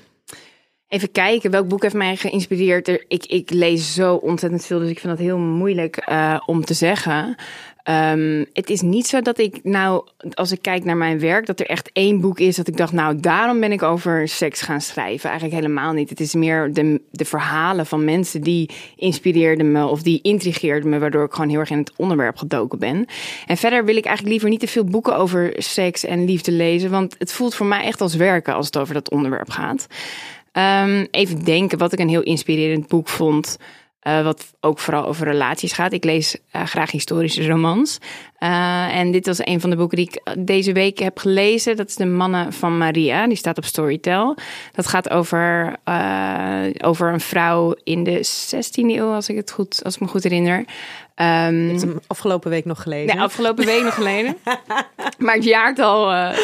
Even 0.88 1.12
kijken, 1.12 1.51
welk 1.51 1.68
boek 1.68 1.82
heeft 1.82 1.94
mij 1.96 2.16
geïnspireerd? 2.16 2.88
Er- 2.88 3.06
Ik, 3.08 3.25
ik 3.25 3.50
lees 3.50 3.94
zo 3.94 4.16
ontzettend 4.16 4.66
veel, 4.66 4.80
dus 4.80 4.90
ik 4.90 5.00
vind 5.00 5.18
dat 5.18 5.25
heel 5.25 5.38
moeilijk 5.38 5.98
eh, 5.98 6.42
om 6.46 6.66
te 6.66 6.74
zeggen. 6.74 7.36
Ehm, 7.84 8.46
het 8.54 8.70
is 8.70 8.82
niet 8.82 9.08
zo 9.08 9.22
dat 9.22 9.40
ik 9.40 9.60
nou, 9.64 10.08
als 10.34 10.52
ik 10.52 10.62
kijk 10.62 10.84
naar 10.84 10.98
mijn 10.98 11.20
werk, 11.20 11.46
dat 11.46 11.60
er 11.60 11.66
echt 11.66 11.90
één 11.94 12.22
boek 12.22 12.40
is 12.40 12.56
dat 12.56 12.68
ik 12.68 12.78
dacht, 12.78 12.92
nou, 12.92 13.20
daarom 13.20 13.60
ben 13.60 13.72
ik 13.72 13.84
over 13.84 14.28
seks 14.28 14.62
gaan 14.62 14.82
schrijven. 14.82 15.30
Eigenlijk 15.30 15.62
helemaal 15.62 15.94
niet. 15.94 16.10
Het 16.10 16.20
is 16.20 16.34
meer 16.34 16.74
de, 16.74 17.02
de 17.12 17.26
verhalen 17.26 17.86
van 17.86 18.06
mensen 18.06 18.42
die 18.42 18.70
inspireerden 18.96 19.72
me 19.72 19.86
of 19.86 20.02
die 20.02 20.20
intrigeerden 20.22 20.90
me, 20.90 21.00
waardoor 21.00 21.26
ik 21.26 21.34
gewoon 21.34 21.50
heel 21.50 21.60
erg 21.60 21.70
in 21.70 21.78
het 21.78 21.94
onderwerp 21.96 22.38
gedoken 22.38 22.80
ben. 22.80 23.06
En 23.46 23.58
verder 23.58 23.86
wil 23.86 23.96
ik 23.96 24.06
eigenlijk 24.06 24.34
liever 24.34 24.50
niet 24.50 24.60
te 24.60 24.68
veel 24.68 24.84
boeken 24.84 25.16
over 25.16 25.54
seks 25.58 26.06
en 26.06 26.26
liefde 26.26 26.52
lezen, 26.52 26.90
want 26.92 27.16
het 27.18 27.32
voelt 27.32 27.56
voor 27.56 27.66
mij 27.66 27.84
echt 27.84 28.02
als 28.02 28.16
werken 28.16 28.54
als 28.54 28.66
het 28.66 28.78
over 28.78 28.94
dat 28.94 29.12
onderwerp 29.12 29.50
gaat. 29.50 29.88
Ehm, 30.52 31.06
even 31.12 31.44
denken 31.44 31.78
wat 31.78 31.94
ik 31.94 32.00
een 32.00 32.10
heel 32.10 32.24
inspirerend 32.24 32.88
boek 32.88 33.08
vond. 33.08 33.58
Eh, 34.01 34.24
wat 34.24 34.53
ook 34.60 34.79
vooral 34.79 35.05
over 35.05 35.27
relaties 35.27 35.72
gaat. 35.74 35.93
Ik 35.93 36.03
lees 36.03 36.38
eh, 36.51 36.65
graag 36.65 36.91
historische 36.91 37.48
romans. 37.48 37.98
Eh, 38.38 38.98
en 38.98 39.12
dit 39.12 39.25
was 39.25 39.46
een 39.46 39.62
van 39.62 39.70
de 39.70 39.75
boeken 39.75 39.98
die 39.98 40.10
ik 40.12 40.46
deze 40.48 40.72
week 40.72 41.00
heb 41.00 41.17
gelezen. 41.17 41.75
Dat 41.75 41.88
is 41.88 41.96
De 41.96 42.05
Mannen 42.05 42.53
van 42.53 42.77
Maria. 42.77 43.27
Die 43.27 43.38
staat 43.38 43.58
op 43.58 43.65
Storytel. 43.65 44.38
Dat 44.72 44.88
gaat 44.88 45.10
over, 45.10 45.75
over 46.77 47.13
een 47.13 47.20
vrouw 47.20 47.75
in 47.84 48.03
de 48.03 48.24
16e 48.25 48.96
eeuw, 48.96 49.13
als 49.13 49.29
ik, 49.29 49.36
het 49.36 49.51
goed, 49.51 49.84
als 49.84 49.96
ik 49.96 50.01
me 50.01 50.08
goed 50.08 50.24
herinner. 50.24 50.65
Ehm, 51.15 51.67
heb 51.70 51.79
hem 51.79 52.00
afgelopen 52.08 52.50
week 52.50 52.65
nog 52.65 52.81
gelezen. 52.81 53.15
Nee, 53.15 53.25
afgelopen 53.25 53.65
week 53.65 53.84
nog 53.84 53.93
geleden. 53.93 54.38
Maar 55.17 55.36
het 55.36 55.43
jaartal. 55.43 56.12
eh 56.12 56.38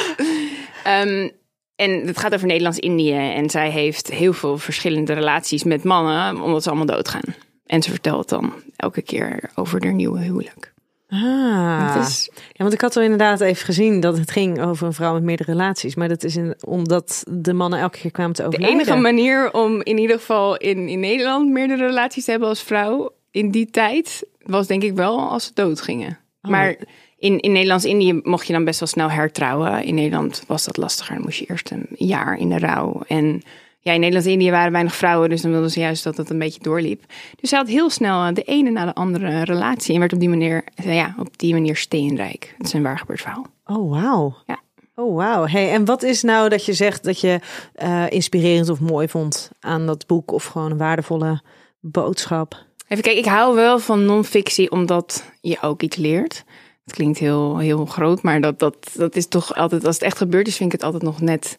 ehm, 0.83 1.29
en 1.75 2.07
het 2.07 2.17
gaat 2.17 2.33
over 2.33 2.47
Nederlands-Indië. 2.47 3.33
En 3.33 3.49
zij 3.49 3.69
heeft 3.69 4.07
heel 4.11 4.33
veel 4.33 4.57
verschillende 4.57 5.13
relaties 5.13 5.63
met 5.63 5.83
mannen, 5.83 6.41
omdat 6.41 6.63
ze 6.63 6.69
allemaal 6.69 6.95
doodgaan. 6.95 7.35
En 7.67 7.81
ze 7.81 7.89
vertelt 7.89 8.29
dan 8.29 8.53
elke 8.75 9.01
keer 9.01 9.50
over 9.55 9.83
haar 9.83 9.93
nieuwe 9.93 10.19
huwelijk. 10.19 10.74
Ah. 11.09 11.95
Is, 12.00 12.29
Ja, 12.33 12.63
want 12.63 12.74
ik 12.74 12.81
had 12.81 12.95
er 12.95 13.03
inderdaad 13.03 13.41
even 13.41 13.65
gezien 13.65 14.00
dat 14.00 14.17
het 14.17 14.31
ging 14.31 14.62
over 14.62 14.88
een 14.88 14.93
vrouw 14.93 15.13
met 15.13 15.24
meerdere 15.24 15.51
relaties. 15.51 15.95
Maar 15.95 16.07
dat 16.07 16.24
is 16.24 16.36
in, 16.36 16.55
omdat 16.65 17.24
de 17.29 17.53
mannen 17.53 17.79
elke 17.79 17.97
keer 17.97 18.12
kwamen 18.12 18.36
te 18.36 18.41
de 18.41 18.47
overlijden. 18.47 18.79
enige 18.79 18.95
manier 18.95 19.53
om 19.53 19.81
in 19.83 19.97
ieder 19.97 20.17
geval 20.17 20.57
in, 20.57 20.88
in 20.88 21.00
Nederland 21.00 21.50
meerdere 21.50 21.86
relaties 21.86 22.25
te 22.25 22.31
hebben 22.31 22.50
als 22.50 22.63
vrouw 22.63 23.12
in 23.31 23.51
die 23.51 23.69
tijd, 23.69 24.24
was 24.43 24.67
denk 24.67 24.83
ik 24.83 24.93
wel 24.93 25.19
als 25.19 25.45
ze 25.45 25.51
doodgingen. 25.53 26.19
Oh. 26.41 26.51
Maar 26.51 26.75
in, 27.17 27.39
in 27.39 27.51
Nederlands-Indië 27.51 28.19
mocht 28.24 28.47
je 28.47 28.53
dan 28.53 28.65
best 28.65 28.79
wel 28.79 28.89
snel 28.89 29.09
hertrouwen. 29.09 29.83
In 29.83 29.95
Nederland 29.95 30.43
was 30.47 30.65
dat 30.65 30.77
lastiger. 30.77 31.15
Dan 31.15 31.24
moest 31.24 31.39
je 31.39 31.45
eerst 31.45 31.71
een 31.71 31.88
jaar 31.89 32.38
in 32.38 32.50
de 32.50 32.57
rouw. 32.57 33.01
En 33.07 33.41
ja, 33.79 33.93
in 33.93 34.00
Nederlands-Indië 34.00 34.51
waren 34.51 34.72
weinig 34.72 34.96
vrouwen. 34.96 35.29
Dus 35.29 35.41
dan 35.41 35.51
wilden 35.51 35.72
ze 35.72 35.79
juist 35.79 36.03
dat 36.03 36.17
het 36.17 36.29
een 36.29 36.39
beetje 36.39 36.62
doorliep. 36.62 37.03
Dus 37.36 37.50
zij 37.50 37.60
had 37.60 37.67
heel 37.67 37.89
snel 37.89 38.25
eh, 38.25 38.34
de 38.34 38.43
ene 38.43 38.69
na 38.69 38.86
de 38.86 38.93
andere 38.93 39.43
relatie. 39.43 39.93
En 39.93 40.00
werd 40.00 40.13
op 40.13 40.19
die 40.19 40.29
manier, 40.29 40.63
ja, 40.75 41.15
op 41.19 41.38
die 41.38 41.53
manier 41.53 41.75
steenrijk. 41.75 42.55
Dat 42.57 42.67
is 42.67 42.74
een 42.74 42.84
waar 42.84 43.00
gebeurd 43.00 43.22
verhaal. 43.22 43.46
Oh, 43.65 43.91
wauw. 43.91 44.36
Ja. 44.46 44.60
Oh, 44.96 45.15
wauw. 45.15 45.48
Hey, 45.48 45.72
en 45.72 45.86
wat 45.86 46.03
is 46.03 46.24
nou 46.24 46.50
dat 46.50 46.65
je 46.65 46.74
zegt 46.74 47.03
dat 47.03 47.19
je 47.19 47.39
eh, 47.74 48.10
inspirerend 48.10 48.69
of 48.69 48.79
mooi 48.79 49.07
vond 49.07 49.51
aan 49.60 49.86
dat 49.86 50.07
boek? 50.07 50.31
Of 50.31 50.43
gewoon 50.43 50.72
een 50.72 50.77
waardevolle 50.77 51.41
boodschap? 51.79 52.65
Even 52.88 53.03
kijken, 53.03 53.22
ik 53.22 53.29
hou 53.29 53.55
wel 53.55 53.79
van 53.79 54.05
non-fictie 54.05 54.72
omdat 54.72 55.31
je 55.41 55.57
ook 55.62 55.81
iets 55.81 55.96
leert. 55.96 56.43
Het 56.86 56.96
klinkt 56.96 57.17
heel, 57.17 57.57
heel 57.57 57.86
groot, 57.86 58.22
maar 58.22 58.41
dat, 58.41 58.60
dat, 58.60 58.75
dat 58.93 59.15
is 59.15 59.27
toch 59.27 59.55
altijd, 59.55 59.86
als 59.86 59.96
het 59.96 60.03
echt 60.03 60.17
gebeurd 60.17 60.48
is, 60.48 60.55
vind 60.55 60.74
ik 60.74 60.79
het 60.79 60.86
altijd 60.86 61.03
nog 61.03 61.22
net 61.22 61.57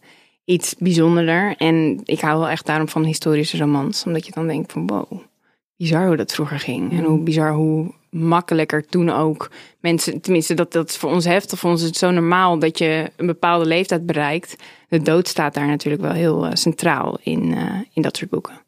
iets 0.49 0.75
bijzonderder. 0.79 1.57
En 1.57 2.01
ik 2.05 2.21
hou 2.21 2.39
wel 2.39 2.49
echt 2.49 2.67
daarom 2.67 2.89
van 2.89 3.05
historische 3.05 3.59
romans, 3.59 4.05
omdat 4.05 4.27
je 4.27 4.33
dan 4.33 4.47
denkt 4.47 4.73
van 4.73 4.87
wow, 4.87 5.21
bizar 5.77 6.07
hoe 6.07 6.17
dat 6.17 6.33
vroeger 6.33 6.59
ging. 6.59 6.93
En 6.93 7.05
hoe 7.05 7.19
bizar 7.19 7.53
hoe 7.53 7.95
makkelijker 8.11 8.87
toen 8.87 9.11
ook 9.11 9.51
mensen, 9.81 10.21
tenminste 10.21 10.55
dat, 10.55 10.73
dat 10.73 10.89
is 10.89 10.97
voor 10.97 11.11
ons 11.11 11.25
heftig, 11.25 11.59
voor 11.59 11.71
ons 11.71 11.81
is 11.81 11.87
het 11.87 11.97
zo 11.97 12.11
normaal 12.11 12.59
dat 12.59 12.79
je 12.79 13.11
een 13.17 13.27
bepaalde 13.27 13.67
leeftijd 13.67 14.07
bereikt. 14.07 14.57
De 14.89 15.03
dood 15.03 15.29
staat 15.29 15.55
daar 15.55 15.67
natuurlijk 15.67 16.03
wel 16.03 16.13
heel 16.13 16.47
uh, 16.47 16.51
centraal 16.53 17.19
in, 17.23 17.45
uh, 17.45 17.81
in 17.93 18.03
dat 18.03 18.17
soort 18.17 18.31
boeken. 18.31 18.61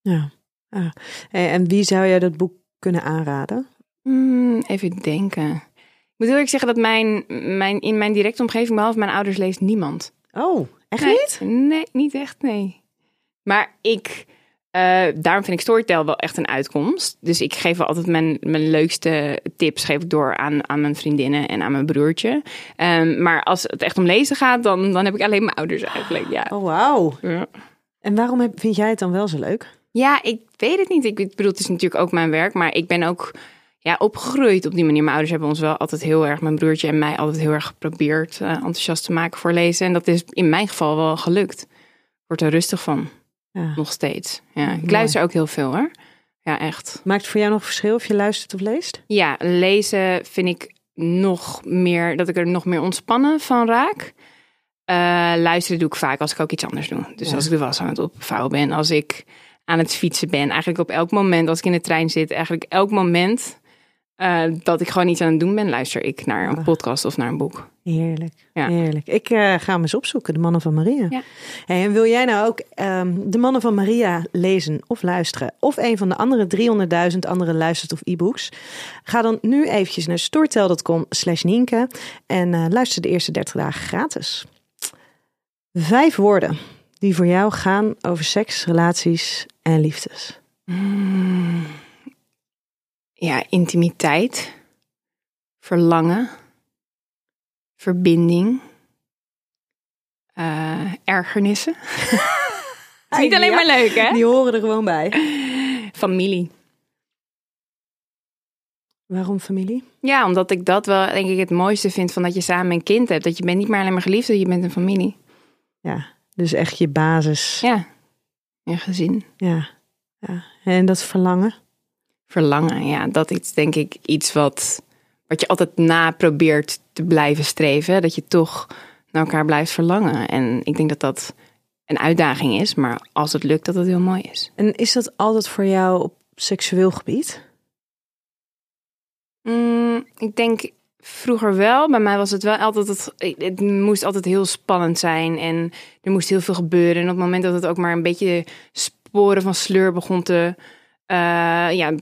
Ja. 0.00 0.30
Ah. 0.68 0.90
En 1.30 1.68
wie 1.68 1.82
zou 1.82 2.06
jij 2.06 2.18
dat 2.18 2.36
boek 2.36 2.52
kunnen 2.78 3.02
aanraden? 3.02 3.66
Hmm, 4.02 4.62
even 4.66 4.96
denken. 4.96 5.50
Ik 5.54 6.14
moet 6.16 6.28
heel 6.28 6.36
erg 6.36 6.48
zeggen 6.48 6.68
dat 6.68 6.82
mijn, 6.82 7.24
mijn, 7.56 7.80
in 7.80 7.98
mijn 7.98 8.12
directe 8.12 8.42
omgeving, 8.42 8.74
behalve 8.74 8.98
mijn 8.98 9.10
ouders, 9.10 9.36
leest 9.36 9.60
niemand. 9.60 10.12
Oh, 10.30 10.68
echt 10.92 11.04
nee, 11.04 11.48
niet? 11.48 11.68
Nee, 11.68 11.84
niet 11.92 12.14
echt, 12.14 12.42
nee. 12.42 12.80
Maar 13.42 13.74
ik, 13.80 14.24
uh, 14.76 15.04
daarom 15.14 15.44
vind 15.44 15.48
ik 15.48 15.60
Storytel 15.60 16.04
wel 16.04 16.16
echt 16.16 16.36
een 16.36 16.48
uitkomst. 16.48 17.16
Dus 17.20 17.40
ik 17.40 17.54
geef 17.54 17.76
wel 17.76 17.86
altijd 17.86 18.06
mijn, 18.06 18.36
mijn 18.40 18.70
leukste 18.70 19.42
tips 19.56 19.84
geef 19.84 20.02
ik 20.02 20.10
door 20.10 20.36
aan, 20.36 20.68
aan 20.68 20.80
mijn 20.80 20.96
vriendinnen 20.96 21.48
en 21.48 21.62
aan 21.62 21.72
mijn 21.72 21.86
broertje. 21.86 22.42
Um, 22.76 23.22
maar 23.22 23.42
als 23.42 23.62
het 23.62 23.82
echt 23.82 23.98
om 23.98 24.04
lezen 24.04 24.36
gaat, 24.36 24.62
dan, 24.62 24.92
dan 24.92 25.04
heb 25.04 25.14
ik 25.14 25.22
alleen 25.22 25.44
mijn 25.44 25.56
ouders 25.56 25.82
eigenlijk. 25.82 26.30
Ja. 26.30 26.46
Oh, 26.50 26.62
wauw. 26.62 27.18
Ja. 27.22 27.46
En 28.00 28.14
waarom 28.14 28.40
heb, 28.40 28.60
vind 28.60 28.76
jij 28.76 28.88
het 28.88 28.98
dan 28.98 29.12
wel 29.12 29.28
zo 29.28 29.38
leuk? 29.38 29.78
Ja, 29.90 30.22
ik 30.22 30.40
weet 30.56 30.78
het 30.78 30.88
niet. 30.88 31.04
Ik 31.04 31.14
bedoel, 31.14 31.50
het 31.50 31.60
is 31.60 31.68
natuurlijk 31.68 32.02
ook 32.02 32.12
mijn 32.12 32.30
werk, 32.30 32.52
maar 32.52 32.74
ik 32.74 32.86
ben 32.86 33.02
ook 33.02 33.30
ja, 33.82 33.96
opgegroeid 33.98 34.66
op 34.66 34.74
die 34.74 34.84
manier. 34.84 35.02
Mijn 35.02 35.10
ouders 35.12 35.30
hebben 35.30 35.48
ons 35.48 35.60
wel 35.60 35.76
altijd 35.76 36.02
heel 36.02 36.26
erg, 36.26 36.40
mijn 36.40 36.54
broertje 36.54 36.88
en 36.88 36.98
mij, 36.98 37.16
altijd 37.16 37.40
heel 37.40 37.50
erg 37.52 37.66
geprobeerd 37.66 38.38
uh, 38.42 38.50
enthousiast 38.50 39.04
te 39.04 39.12
maken 39.12 39.38
voor 39.38 39.52
lezen. 39.52 39.86
En 39.86 39.92
dat 39.92 40.06
is 40.08 40.22
in 40.28 40.48
mijn 40.48 40.68
geval 40.68 40.96
wel 40.96 41.16
gelukt. 41.16 41.66
Wordt 42.26 42.42
er 42.42 42.50
rustig 42.50 42.82
van. 42.82 43.08
Ja. 43.50 43.72
Nog 43.76 43.92
steeds. 43.92 44.40
Ja, 44.54 44.72
ik 44.72 44.90
luister 44.90 45.22
ook 45.22 45.32
heel 45.32 45.46
veel 45.46 45.74
hoor. 45.74 45.90
Ja, 46.40 46.58
echt. 46.58 47.00
Maakt 47.04 47.20
het 47.20 47.30
voor 47.30 47.40
jou 47.40 47.52
nog 47.52 47.64
verschil 47.64 47.94
of 47.94 48.06
je 48.06 48.14
luistert 48.14 48.54
of 48.54 48.60
leest? 48.60 49.02
Ja, 49.06 49.36
lezen 49.38 50.24
vind 50.24 50.48
ik 50.48 50.74
nog 50.94 51.64
meer, 51.64 52.16
dat 52.16 52.28
ik 52.28 52.36
er 52.36 52.46
nog 52.46 52.64
meer 52.64 52.80
ontspannen 52.80 53.40
van 53.40 53.66
raak. 53.66 54.12
Uh, 54.90 54.96
luisteren 55.42 55.78
doe 55.78 55.88
ik 55.88 55.96
vaak 55.96 56.20
als 56.20 56.32
ik 56.32 56.40
ook 56.40 56.52
iets 56.52 56.64
anders 56.64 56.88
doe. 56.88 57.12
Dus 57.16 57.28
Ja. 57.28 57.34
als 57.34 57.44
ik 57.44 57.50
de 57.50 57.58
was 57.58 57.80
aan 57.80 57.88
het 57.88 57.98
opvouwen 57.98 58.50
ben, 58.50 58.72
als 58.72 58.90
ik 58.90 59.24
aan 59.64 59.78
het 59.78 59.94
fietsen 59.94 60.30
ben. 60.30 60.48
Eigenlijk 60.50 60.78
op 60.78 60.90
elk 60.90 61.10
moment, 61.10 61.48
als 61.48 61.58
ik 61.58 61.64
in 61.64 61.72
de 61.72 61.80
trein 61.80 62.10
zit, 62.10 62.30
eigenlijk 62.30 62.64
elk 62.68 62.90
moment 62.90 63.60
uh, 64.16 64.44
dat 64.62 64.80
ik 64.80 64.88
gewoon 64.88 65.08
iets 65.08 65.20
aan 65.20 65.30
het 65.30 65.40
doen 65.40 65.54
ben, 65.54 65.68
luister 65.68 66.04
ik 66.04 66.26
naar 66.26 66.48
een 66.48 66.56
Ah. 66.58 66.64
podcast 66.64 67.04
of 67.04 67.16
naar 67.16 67.28
een 67.28 67.36
boek. 67.36 67.70
Heerlijk, 67.82 68.32
Ja. 68.52 68.68
heerlijk. 68.68 69.06
Ik 69.06 69.30
uh, 69.30 69.38
ga 69.58 69.72
hem 69.72 69.80
eens 69.80 69.94
opzoeken, 69.94 70.34
De 70.34 70.40
Mannen 70.40 70.60
van 70.60 70.74
Maria. 70.74 71.06
Ja. 71.10 71.22
Hey, 71.66 71.84
en 71.84 71.92
wil 71.92 72.06
jij 72.06 72.24
nou 72.24 72.46
ook 72.46 72.62
um, 72.80 73.30
De 73.30 73.38
Mannen 73.38 73.60
van 73.60 73.74
Maria 73.74 74.24
lezen 74.32 74.80
of 74.86 75.02
luisteren? 75.02 75.54
Of 75.58 75.76
een 75.76 75.98
van 75.98 76.08
de 76.08 76.16
andere 76.16 76.46
300.000 77.12 77.18
andere 77.28 77.54
luistert 77.54 77.92
of 77.92 78.00
e-books? 78.04 78.48
Ga 79.02 79.22
dan 79.22 79.38
nu 79.40 79.68
eventjes 79.68 80.06
naar 80.06 80.18
storytel.com 80.18 81.04
slash 81.08 81.42
Nienke 81.42 81.88
en 82.26 82.52
uh, 82.52 82.64
luister 82.68 83.02
de 83.02 83.08
eerste 83.08 83.30
30 83.32 83.54
dagen 83.54 83.80
gratis. 83.80 84.44
Vijf 85.72 86.16
woorden 86.16 86.58
die 86.98 87.16
voor 87.16 87.26
jou 87.26 87.52
gaan 87.52 87.94
over 88.00 88.24
seks, 88.24 88.64
relaties 88.66 89.46
en 89.62 89.80
liefdes. 89.80 90.40
Mm. 90.64 91.62
Ja, 93.22 93.44
intimiteit, 93.48 94.52
verlangen, 95.58 96.28
verbinding, 97.76 98.60
uh, 100.34 100.92
ergernissen. 101.04 101.74
Is 103.10 103.18
niet 103.18 103.34
alleen 103.34 103.50
maar 103.50 103.66
leuk, 103.66 103.94
hè? 103.94 104.12
Die 104.12 104.24
horen 104.24 104.54
er 104.54 104.60
gewoon 104.60 104.84
bij. 104.84 105.10
Familie. 105.92 106.50
Waarom 109.06 109.38
familie? 109.38 109.84
Ja, 110.00 110.26
omdat 110.26 110.50
ik 110.50 110.64
dat 110.64 110.86
wel, 110.86 111.06
denk 111.06 111.28
ik, 111.28 111.38
het 111.38 111.50
mooiste 111.50 111.90
vind 111.90 112.12
van 112.12 112.22
dat 112.22 112.34
je 112.34 112.40
samen 112.40 112.72
een 112.72 112.82
kind 112.82 113.08
hebt. 113.08 113.24
Dat 113.24 113.36
je 113.36 113.44
bent 113.44 113.58
niet 113.58 113.68
meer 113.68 113.80
alleen 113.80 113.92
maar 113.92 114.02
geliefd, 114.02 114.26
je 114.26 114.48
bent 114.48 114.64
een 114.64 114.70
familie. 114.70 115.16
Ja, 115.80 116.06
dus 116.34 116.52
echt 116.52 116.78
je 116.78 116.88
basis. 116.88 117.60
Ja, 117.60 117.86
je 118.62 118.76
gezin. 118.76 119.24
Ja, 119.36 119.68
ja. 120.18 120.44
En 120.64 120.86
dat 120.86 121.02
verlangen? 121.02 121.61
Verlangen, 122.32 122.86
ja, 122.86 123.06
dat 123.06 123.30
is 123.30 123.52
denk 123.52 123.74
ik 123.74 123.96
iets 124.02 124.32
wat, 124.32 124.82
wat 125.26 125.40
je 125.40 125.48
altijd 125.48 125.76
na 125.76 126.10
probeert 126.10 126.80
te 126.92 127.04
blijven 127.04 127.44
streven. 127.44 128.02
Dat 128.02 128.14
je 128.14 128.24
toch 128.28 128.66
naar 129.10 129.24
elkaar 129.24 129.44
blijft 129.44 129.72
verlangen. 129.72 130.28
En 130.28 130.60
ik 130.64 130.76
denk 130.76 130.88
dat 130.88 131.00
dat 131.00 131.34
een 131.86 131.98
uitdaging 131.98 132.60
is, 132.60 132.74
maar 132.74 133.08
als 133.12 133.32
het 133.32 133.42
lukt, 133.42 133.64
dat 133.64 133.74
het 133.74 133.86
heel 133.86 134.00
mooi 134.00 134.20
is. 134.20 134.52
En 134.54 134.74
is 134.74 134.92
dat 134.92 135.12
altijd 135.16 135.48
voor 135.48 135.64
jou 135.64 136.02
op 136.02 136.14
seksueel 136.34 136.90
gebied? 136.90 137.42
Mm, 139.42 140.06
ik 140.16 140.36
denk 140.36 140.70
vroeger 140.98 141.56
wel. 141.56 141.90
Bij 141.90 142.00
mij 142.00 142.16
was 142.16 142.30
het 142.30 142.42
wel 142.42 142.56
altijd, 142.56 142.88
het, 142.88 143.12
het 143.38 143.60
moest 143.60 144.02
altijd 144.02 144.24
heel 144.24 144.44
spannend 144.44 144.98
zijn 144.98 145.38
en 145.38 145.72
er 146.00 146.10
moest 146.10 146.28
heel 146.28 146.40
veel 146.40 146.54
gebeuren. 146.54 147.02
En 147.02 147.08
op 147.08 147.16
het 147.16 147.24
moment 147.24 147.42
dat 147.42 147.54
het 147.54 147.66
ook 147.66 147.76
maar 147.76 147.92
een 147.92 148.02
beetje 148.02 148.46
sporen 148.72 149.42
van 149.42 149.54
sleur 149.54 149.92
begon 149.92 150.22
te, 150.22 150.54
ja, 151.76 151.92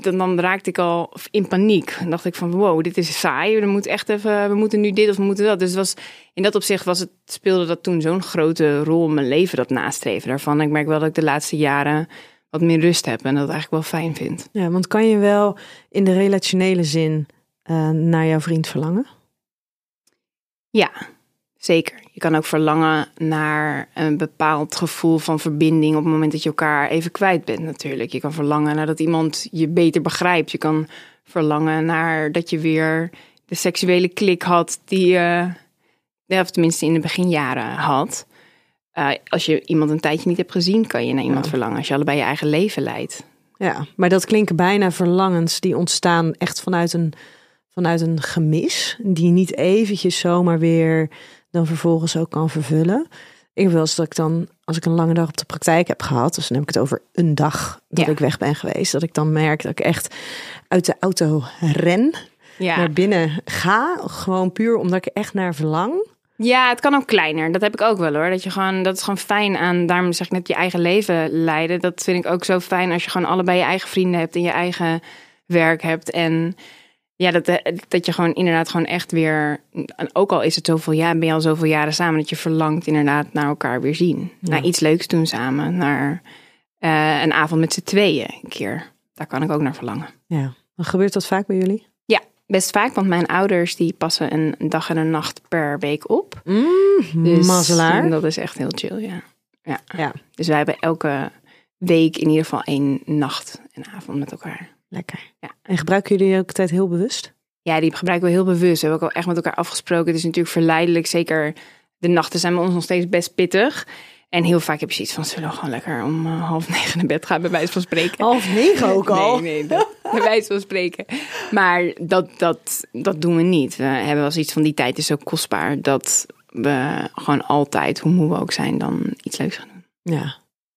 dan, 0.00 0.18
dan, 0.18 0.40
raakte 0.40 0.70
ik 0.70 0.78
al 0.78 1.12
in 1.30 1.48
paniek. 1.48 1.96
Dan 2.00 2.10
dacht 2.10 2.24
ik 2.24 2.34
van, 2.34 2.50
wow, 2.50 2.82
dit 2.82 2.96
is 2.96 3.20
saai. 3.20 3.56
Er 3.56 3.68
moet 3.68 3.86
echt 3.86 4.08
even, 4.08 4.48
we 4.48 4.54
moeten 4.54 4.80
nu 4.80 4.90
dit 4.90 5.08
of 5.08 5.16
we 5.16 5.22
moeten 5.22 5.44
dat. 5.44 5.58
Dus 5.58 5.74
was, 5.74 5.94
in 6.34 6.42
dat 6.42 6.54
opzicht 6.54 6.84
was 6.84 6.98
het, 6.98 7.10
speelde 7.24 7.66
dat 7.66 7.82
toen 7.82 8.00
zo'n 8.00 8.22
grote 8.22 8.84
rol 8.84 9.06
in 9.08 9.14
mijn 9.14 9.28
leven, 9.28 9.56
dat 9.56 9.70
nastreven 9.70 10.28
daarvan. 10.28 10.60
Ik 10.60 10.70
merk 10.70 10.86
wel 10.86 10.98
dat 10.98 11.08
ik 11.08 11.14
de 11.14 11.22
laatste 11.22 11.56
jaren 11.56 12.08
wat 12.50 12.60
meer 12.60 12.80
rust 12.80 13.06
heb 13.06 13.24
en 13.24 13.34
dat 13.34 13.48
eigenlijk 13.48 13.70
wel 13.70 14.00
fijn 14.00 14.14
vind. 14.14 14.48
Ja, 14.52 14.70
want 14.70 14.86
kan 14.86 15.08
je 15.08 15.16
wel 15.16 15.58
in 15.90 16.04
de 16.04 16.12
relationele 16.12 16.84
zin 16.84 17.26
uh, 17.70 17.90
naar 17.90 18.26
jouw 18.26 18.40
vriend 18.40 18.66
verlangen? 18.66 19.06
Ja, 20.70 20.90
zeker. 21.66 21.98
Je 22.12 22.20
kan 22.20 22.34
ook 22.34 22.44
verlangen 22.44 23.08
naar 23.16 23.88
een 23.94 24.16
bepaald 24.16 24.76
gevoel 24.76 25.18
van 25.18 25.40
verbinding 25.40 25.96
op 25.96 26.02
het 26.02 26.12
moment 26.12 26.32
dat 26.32 26.42
je 26.42 26.48
elkaar 26.48 26.88
even 26.88 27.10
kwijt 27.10 27.44
bent 27.44 27.60
natuurlijk. 27.60 28.12
Je 28.12 28.20
kan 28.20 28.32
verlangen 28.32 28.76
naar 28.76 28.86
dat 28.86 29.00
iemand 29.00 29.48
je 29.50 29.68
beter 29.68 30.02
begrijpt. 30.02 30.50
Je 30.50 30.58
kan 30.58 30.88
verlangen 31.24 31.84
naar 31.84 32.32
dat 32.32 32.50
je 32.50 32.58
weer 32.58 33.10
de 33.46 33.54
seksuele 33.54 34.08
klik 34.08 34.42
had 34.42 34.80
die 34.84 35.06
je, 35.06 35.50
uh, 36.26 36.40
of 36.40 36.50
tenminste 36.50 36.86
in 36.86 36.94
de 36.94 37.00
beginjaren 37.00 37.74
had. 37.74 38.26
Uh, 38.94 39.10
als 39.26 39.46
je 39.46 39.66
iemand 39.66 39.90
een 39.90 40.00
tijdje 40.00 40.28
niet 40.28 40.36
hebt 40.36 40.52
gezien, 40.52 40.86
kan 40.86 41.06
je 41.06 41.14
naar 41.14 41.24
iemand 41.24 41.44
ja. 41.44 41.50
verlangen. 41.50 41.76
Als 41.76 41.88
je 41.88 41.94
allebei 41.94 42.18
je 42.18 42.24
eigen 42.24 42.48
leven 42.48 42.82
leidt. 42.82 43.24
Ja, 43.56 43.86
maar 43.96 44.08
dat 44.08 44.24
klinken 44.24 44.56
bijna 44.56 44.90
verlangens 44.90 45.60
die 45.60 45.76
ontstaan 45.76 46.32
echt 46.32 46.60
vanuit 46.60 46.92
een, 46.92 47.12
vanuit 47.70 48.00
een 48.00 48.22
gemis. 48.22 48.98
Die 49.02 49.30
niet 49.30 49.56
eventjes 49.56 50.18
zomaar 50.18 50.58
weer 50.58 51.08
dan 51.56 51.66
vervolgens 51.66 52.16
ook 52.16 52.30
kan 52.30 52.50
vervullen. 52.50 53.06
Ik 53.54 53.70
eens 53.72 53.94
dat 53.94 54.06
ik 54.06 54.14
dan, 54.14 54.48
als 54.64 54.76
ik 54.76 54.84
een 54.84 54.92
lange 54.94 55.14
dag 55.14 55.28
op 55.28 55.36
de 55.36 55.44
praktijk 55.44 55.88
heb 55.88 56.02
gehad, 56.02 56.34
dus 56.34 56.48
dan 56.48 56.58
heb 56.58 56.68
ik 56.68 56.74
het 56.74 56.82
over 56.82 57.02
een 57.12 57.34
dag 57.34 57.80
dat 57.88 58.06
Ja. 58.06 58.12
ik 58.12 58.18
weg 58.18 58.38
ben 58.38 58.54
geweest, 58.54 58.92
dat 58.92 59.02
ik 59.02 59.14
dan 59.14 59.32
merk 59.32 59.62
dat 59.62 59.70
ik 59.70 59.80
echt 59.80 60.14
uit 60.68 60.86
de 60.86 60.94
auto 61.00 61.42
ren, 61.60 62.14
Ja. 62.58 62.76
naar 62.76 62.90
binnen 62.90 63.42
ga, 63.44 63.96
gewoon 64.06 64.52
puur 64.52 64.76
omdat 64.76 65.06
ik 65.06 65.12
echt 65.12 65.34
naar 65.34 65.54
verlang. 65.54 66.06
Ja, 66.36 66.68
het 66.68 66.80
kan 66.80 66.94
ook 66.94 67.06
kleiner. 67.06 67.52
Dat 67.52 67.60
heb 67.60 67.72
ik 67.72 67.80
ook 67.80 67.98
wel 67.98 68.14
hoor. 68.14 68.30
Dat 68.30 68.42
je 68.42 68.50
gewoon, 68.50 68.82
dat 68.82 68.96
is 68.96 69.00
gewoon 69.02 69.18
fijn 69.18 69.56
aan, 69.56 69.86
daarom 69.86 70.12
zeg 70.12 70.26
ik 70.26 70.32
net 70.32 70.48
je 70.48 70.54
eigen 70.54 70.80
leven 70.80 71.30
leiden. 71.44 71.80
Dat 71.80 72.02
vind 72.02 72.24
ik 72.24 72.32
ook 72.32 72.44
zo 72.44 72.60
fijn 72.60 72.92
als 72.92 73.04
je 73.04 73.10
gewoon 73.10 73.28
allebei 73.28 73.58
je 73.58 73.64
eigen 73.64 73.88
vrienden 73.88 74.20
hebt 74.20 74.34
en 74.34 74.42
je 74.42 74.50
eigen 74.50 75.00
werk 75.46 75.82
hebt. 75.82 76.10
En 76.10 76.56
ja, 77.16 77.30
dat, 77.30 77.60
dat 77.88 78.06
je 78.06 78.12
gewoon 78.12 78.34
inderdaad 78.34 78.68
gewoon 78.68 78.86
echt 78.86 79.12
weer, 79.12 79.60
ook 80.12 80.32
al 80.32 80.42
is 80.42 80.56
het 80.56 80.66
zoveel 80.66 80.92
jaar, 80.92 81.18
ben 81.18 81.28
je 81.28 81.34
al 81.34 81.40
zoveel 81.40 81.66
jaren 81.66 81.94
samen, 81.94 82.18
dat 82.18 82.28
je 82.28 82.36
verlangt 82.36 82.86
inderdaad 82.86 83.32
naar 83.32 83.46
elkaar 83.46 83.80
weer 83.80 83.94
zien. 83.94 84.32
Ja. 84.40 84.48
Naar 84.48 84.62
iets 84.62 84.80
leuks 84.80 85.06
doen 85.06 85.26
samen. 85.26 85.76
Naar 85.76 86.22
eh, 86.78 87.22
een 87.22 87.32
avond 87.32 87.60
met 87.60 87.72
z'n 87.72 87.82
tweeën 87.82 88.28
een 88.42 88.48
keer. 88.48 88.92
Daar 89.14 89.26
kan 89.26 89.42
ik 89.42 89.50
ook 89.50 89.60
naar 89.60 89.74
verlangen. 89.74 90.08
Ja, 90.26 90.54
gebeurt 90.76 91.12
dat 91.12 91.26
vaak 91.26 91.46
bij 91.46 91.56
jullie? 91.56 91.86
Best 92.46 92.70
vaak, 92.70 92.94
want 92.94 93.06
mijn 93.06 93.26
ouders 93.26 93.76
die 93.76 93.92
passen 93.92 94.32
een 94.32 94.68
dag 94.68 94.90
en 94.90 94.96
een 94.96 95.10
nacht 95.10 95.40
per 95.48 95.78
week 95.78 96.10
op. 96.10 96.40
Dus 97.14 97.46
Mazzelaar. 97.46 98.10
Dat 98.10 98.24
is 98.24 98.36
echt 98.36 98.58
heel 98.58 98.72
chill, 98.74 98.98
ja. 98.98 99.22
ja. 99.62 99.80
Ja. 99.96 100.12
Dus 100.34 100.46
wij 100.46 100.56
hebben 100.56 100.78
elke 100.78 101.30
week 101.76 102.16
in 102.16 102.28
ieder 102.28 102.44
geval 102.44 102.62
één 102.62 103.00
nacht 103.04 103.60
en 103.72 103.86
avond 103.96 104.18
met 104.18 104.30
elkaar. 104.30 104.75
Lekker. 104.88 105.32
Ja. 105.40 105.50
En 105.62 105.78
gebruiken 105.78 106.16
jullie 106.16 106.38
ook 106.38 106.52
tijd 106.52 106.70
heel 106.70 106.88
bewust? 106.88 107.34
Ja, 107.62 107.80
die 107.80 107.96
gebruiken 107.96 108.28
we 108.28 108.34
heel 108.34 108.44
bewust. 108.44 108.82
We 108.82 108.88
hebben 108.88 109.06
ook 109.06 109.12
al 109.12 109.18
echt 109.18 109.26
met 109.26 109.36
elkaar 109.36 109.54
afgesproken. 109.54 110.06
Het 110.06 110.16
is 110.16 110.24
natuurlijk 110.24 110.52
verleidelijk. 110.52 111.06
Zeker 111.06 111.54
de 111.98 112.08
nachten 112.08 112.40
zijn 112.40 112.54
bij 112.54 112.62
ons 112.62 112.74
nog 112.74 112.82
steeds 112.82 113.08
best 113.08 113.34
pittig. 113.34 113.86
En 114.28 114.44
heel 114.44 114.60
vaak 114.60 114.80
heb 114.80 114.88
je 114.88 114.94
zoiets 114.94 115.14
van, 115.14 115.24
zullen 115.24 115.48
we 115.48 115.54
gewoon 115.54 115.70
lekker 115.70 116.02
om 116.02 116.26
uh, 116.26 116.48
half 116.48 116.68
negen 116.68 116.98
naar 116.98 117.06
bed 117.06 117.26
gaan, 117.26 117.40
bij 117.40 117.50
wijze 117.50 117.72
van 117.72 117.82
spreken. 117.82 118.24
Half 118.24 118.54
negen 118.54 118.88
ook 118.88 119.10
al? 119.20 119.40
Nee, 119.40 119.52
nee, 119.52 119.66
dat, 119.66 119.88
bij 120.02 120.22
wijze 120.22 120.46
van 120.46 120.60
spreken. 120.60 121.04
Maar 121.50 121.92
dat, 122.00 122.38
dat, 122.38 122.86
dat 122.92 123.20
doen 123.20 123.36
we 123.36 123.42
niet. 123.42 123.76
We 123.76 123.82
hebben 123.82 124.20
wel 124.20 124.30
zoiets 124.30 124.52
van, 124.52 124.62
die 124.62 124.74
tijd 124.74 124.98
is 124.98 125.06
zo 125.06 125.16
kostbaar, 125.24 125.80
dat 125.80 126.26
we 126.46 127.08
gewoon 127.12 127.46
altijd, 127.46 127.98
hoe 127.98 128.12
moe 128.12 128.28
we 128.28 128.40
ook 128.40 128.52
zijn, 128.52 128.78
dan 128.78 129.14
iets 129.22 129.38
leuks 129.38 129.56
gaan 129.56 129.68
doen. 129.72 130.14
Ja, 130.14 130.36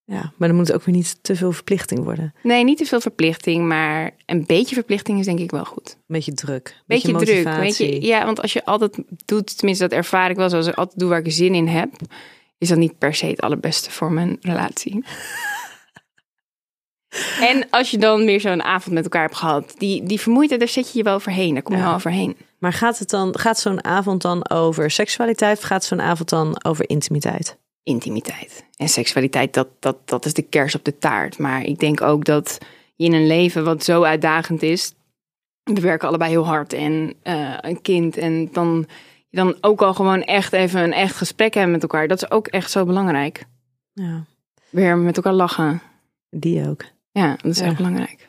ja, 0.09 0.33
maar 0.37 0.49
er 0.49 0.55
moet 0.55 0.71
ook 0.71 0.83
weer 0.83 0.95
niet 0.95 1.17
te 1.21 1.35
veel 1.35 1.51
verplichting 1.51 2.03
worden. 2.03 2.33
Nee, 2.43 2.63
niet 2.63 2.77
te 2.77 2.85
veel 2.85 3.01
verplichting, 3.01 3.67
maar 3.67 4.11
een 4.25 4.45
beetje 4.45 4.75
verplichting 4.75 5.19
is 5.19 5.25
denk 5.25 5.39
ik 5.39 5.51
wel 5.51 5.65
goed. 5.65 5.89
Een 5.89 6.03
beetje 6.07 6.33
druk. 6.33 6.75
Beetje, 6.85 7.11
beetje 7.11 7.75
druk. 7.75 8.03
Ja, 8.03 8.25
want 8.25 8.41
als 8.41 8.53
je 8.53 8.65
altijd 8.65 8.97
doet, 9.25 9.57
tenminste 9.57 9.87
dat 9.87 9.97
ervaar 9.97 10.29
ik 10.29 10.35
wel, 10.35 10.49
zoals 10.49 10.67
ik 10.67 10.75
altijd 10.75 10.99
doe 10.99 11.09
waar 11.09 11.25
ik 11.25 11.31
zin 11.31 11.55
in 11.55 11.67
heb, 11.67 11.89
is 12.57 12.67
dat 12.67 12.77
niet 12.77 12.97
per 12.97 13.15
se 13.15 13.25
het 13.25 13.41
allerbeste 13.41 13.91
voor 13.91 14.11
mijn 14.11 14.37
relatie. 14.41 15.03
en 17.49 17.67
als 17.69 17.91
je 17.91 17.97
dan 17.97 18.25
weer 18.25 18.41
zo'n 18.41 18.63
avond 18.63 18.95
met 18.95 19.03
elkaar 19.03 19.21
hebt 19.21 19.35
gehad, 19.35 19.73
die, 19.77 20.03
die 20.03 20.19
vermoeidheid, 20.19 20.59
daar 20.59 20.69
zit 20.69 20.91
je 20.91 20.97
je 20.97 21.03
wel 21.03 21.15
overheen. 21.15 21.53
Daar 21.53 21.63
kom 21.63 21.75
je 21.75 21.81
wel 21.81 21.93
overheen. 21.93 22.37
Maar 22.59 22.73
gaat, 22.73 22.99
het 22.99 23.09
dan, 23.09 23.39
gaat 23.39 23.59
zo'n 23.59 23.83
avond 23.83 24.21
dan 24.21 24.49
over 24.49 24.91
seksualiteit 24.91 25.57
of 25.57 25.63
gaat 25.63 25.83
zo'n 25.83 26.01
avond 26.01 26.29
dan 26.29 26.63
over 26.63 26.89
intimiteit? 26.89 27.57
Intimiteit. 27.89 28.65
En 28.77 28.89
seksualiteit, 28.89 29.53
dat, 29.53 29.67
dat, 29.79 29.97
dat 30.05 30.25
is 30.25 30.33
de 30.33 30.41
kers 30.41 30.75
op 30.75 30.83
de 30.83 30.97
taart. 30.97 31.37
Maar 31.37 31.63
ik 31.63 31.79
denk 31.79 32.01
ook 32.01 32.25
dat 32.25 32.57
je 32.95 33.05
in 33.05 33.13
een 33.13 33.27
leven 33.27 33.63
wat 33.63 33.83
zo 33.83 34.03
uitdagend 34.03 34.63
is. 34.63 34.93
We 35.63 35.81
werken 35.81 36.07
allebei 36.07 36.31
heel 36.31 36.45
hard 36.45 36.73
en 36.73 37.13
uh, 37.23 37.57
een 37.61 37.81
kind. 37.81 38.17
En 38.17 38.49
dan, 38.51 38.87
dan 39.31 39.57
ook 39.61 39.81
al 39.81 39.93
gewoon 39.93 40.23
echt 40.23 40.53
even 40.53 40.83
een 40.83 40.93
echt 40.93 41.15
gesprek 41.15 41.53
hebben 41.53 41.71
met 41.71 41.81
elkaar. 41.81 42.07
Dat 42.07 42.21
is 42.21 42.31
ook 42.31 42.47
echt 42.47 42.71
zo 42.71 42.85
belangrijk. 42.85 43.45
Ja. 43.93 44.25
Weer 44.69 44.97
met 44.97 45.17
elkaar 45.17 45.33
lachen. 45.33 45.81
Die 46.29 46.67
ook. 46.67 46.83
Ja, 47.11 47.35
dat 47.41 47.51
is 47.51 47.59
echt 47.59 47.77
belangrijk. 47.77 48.28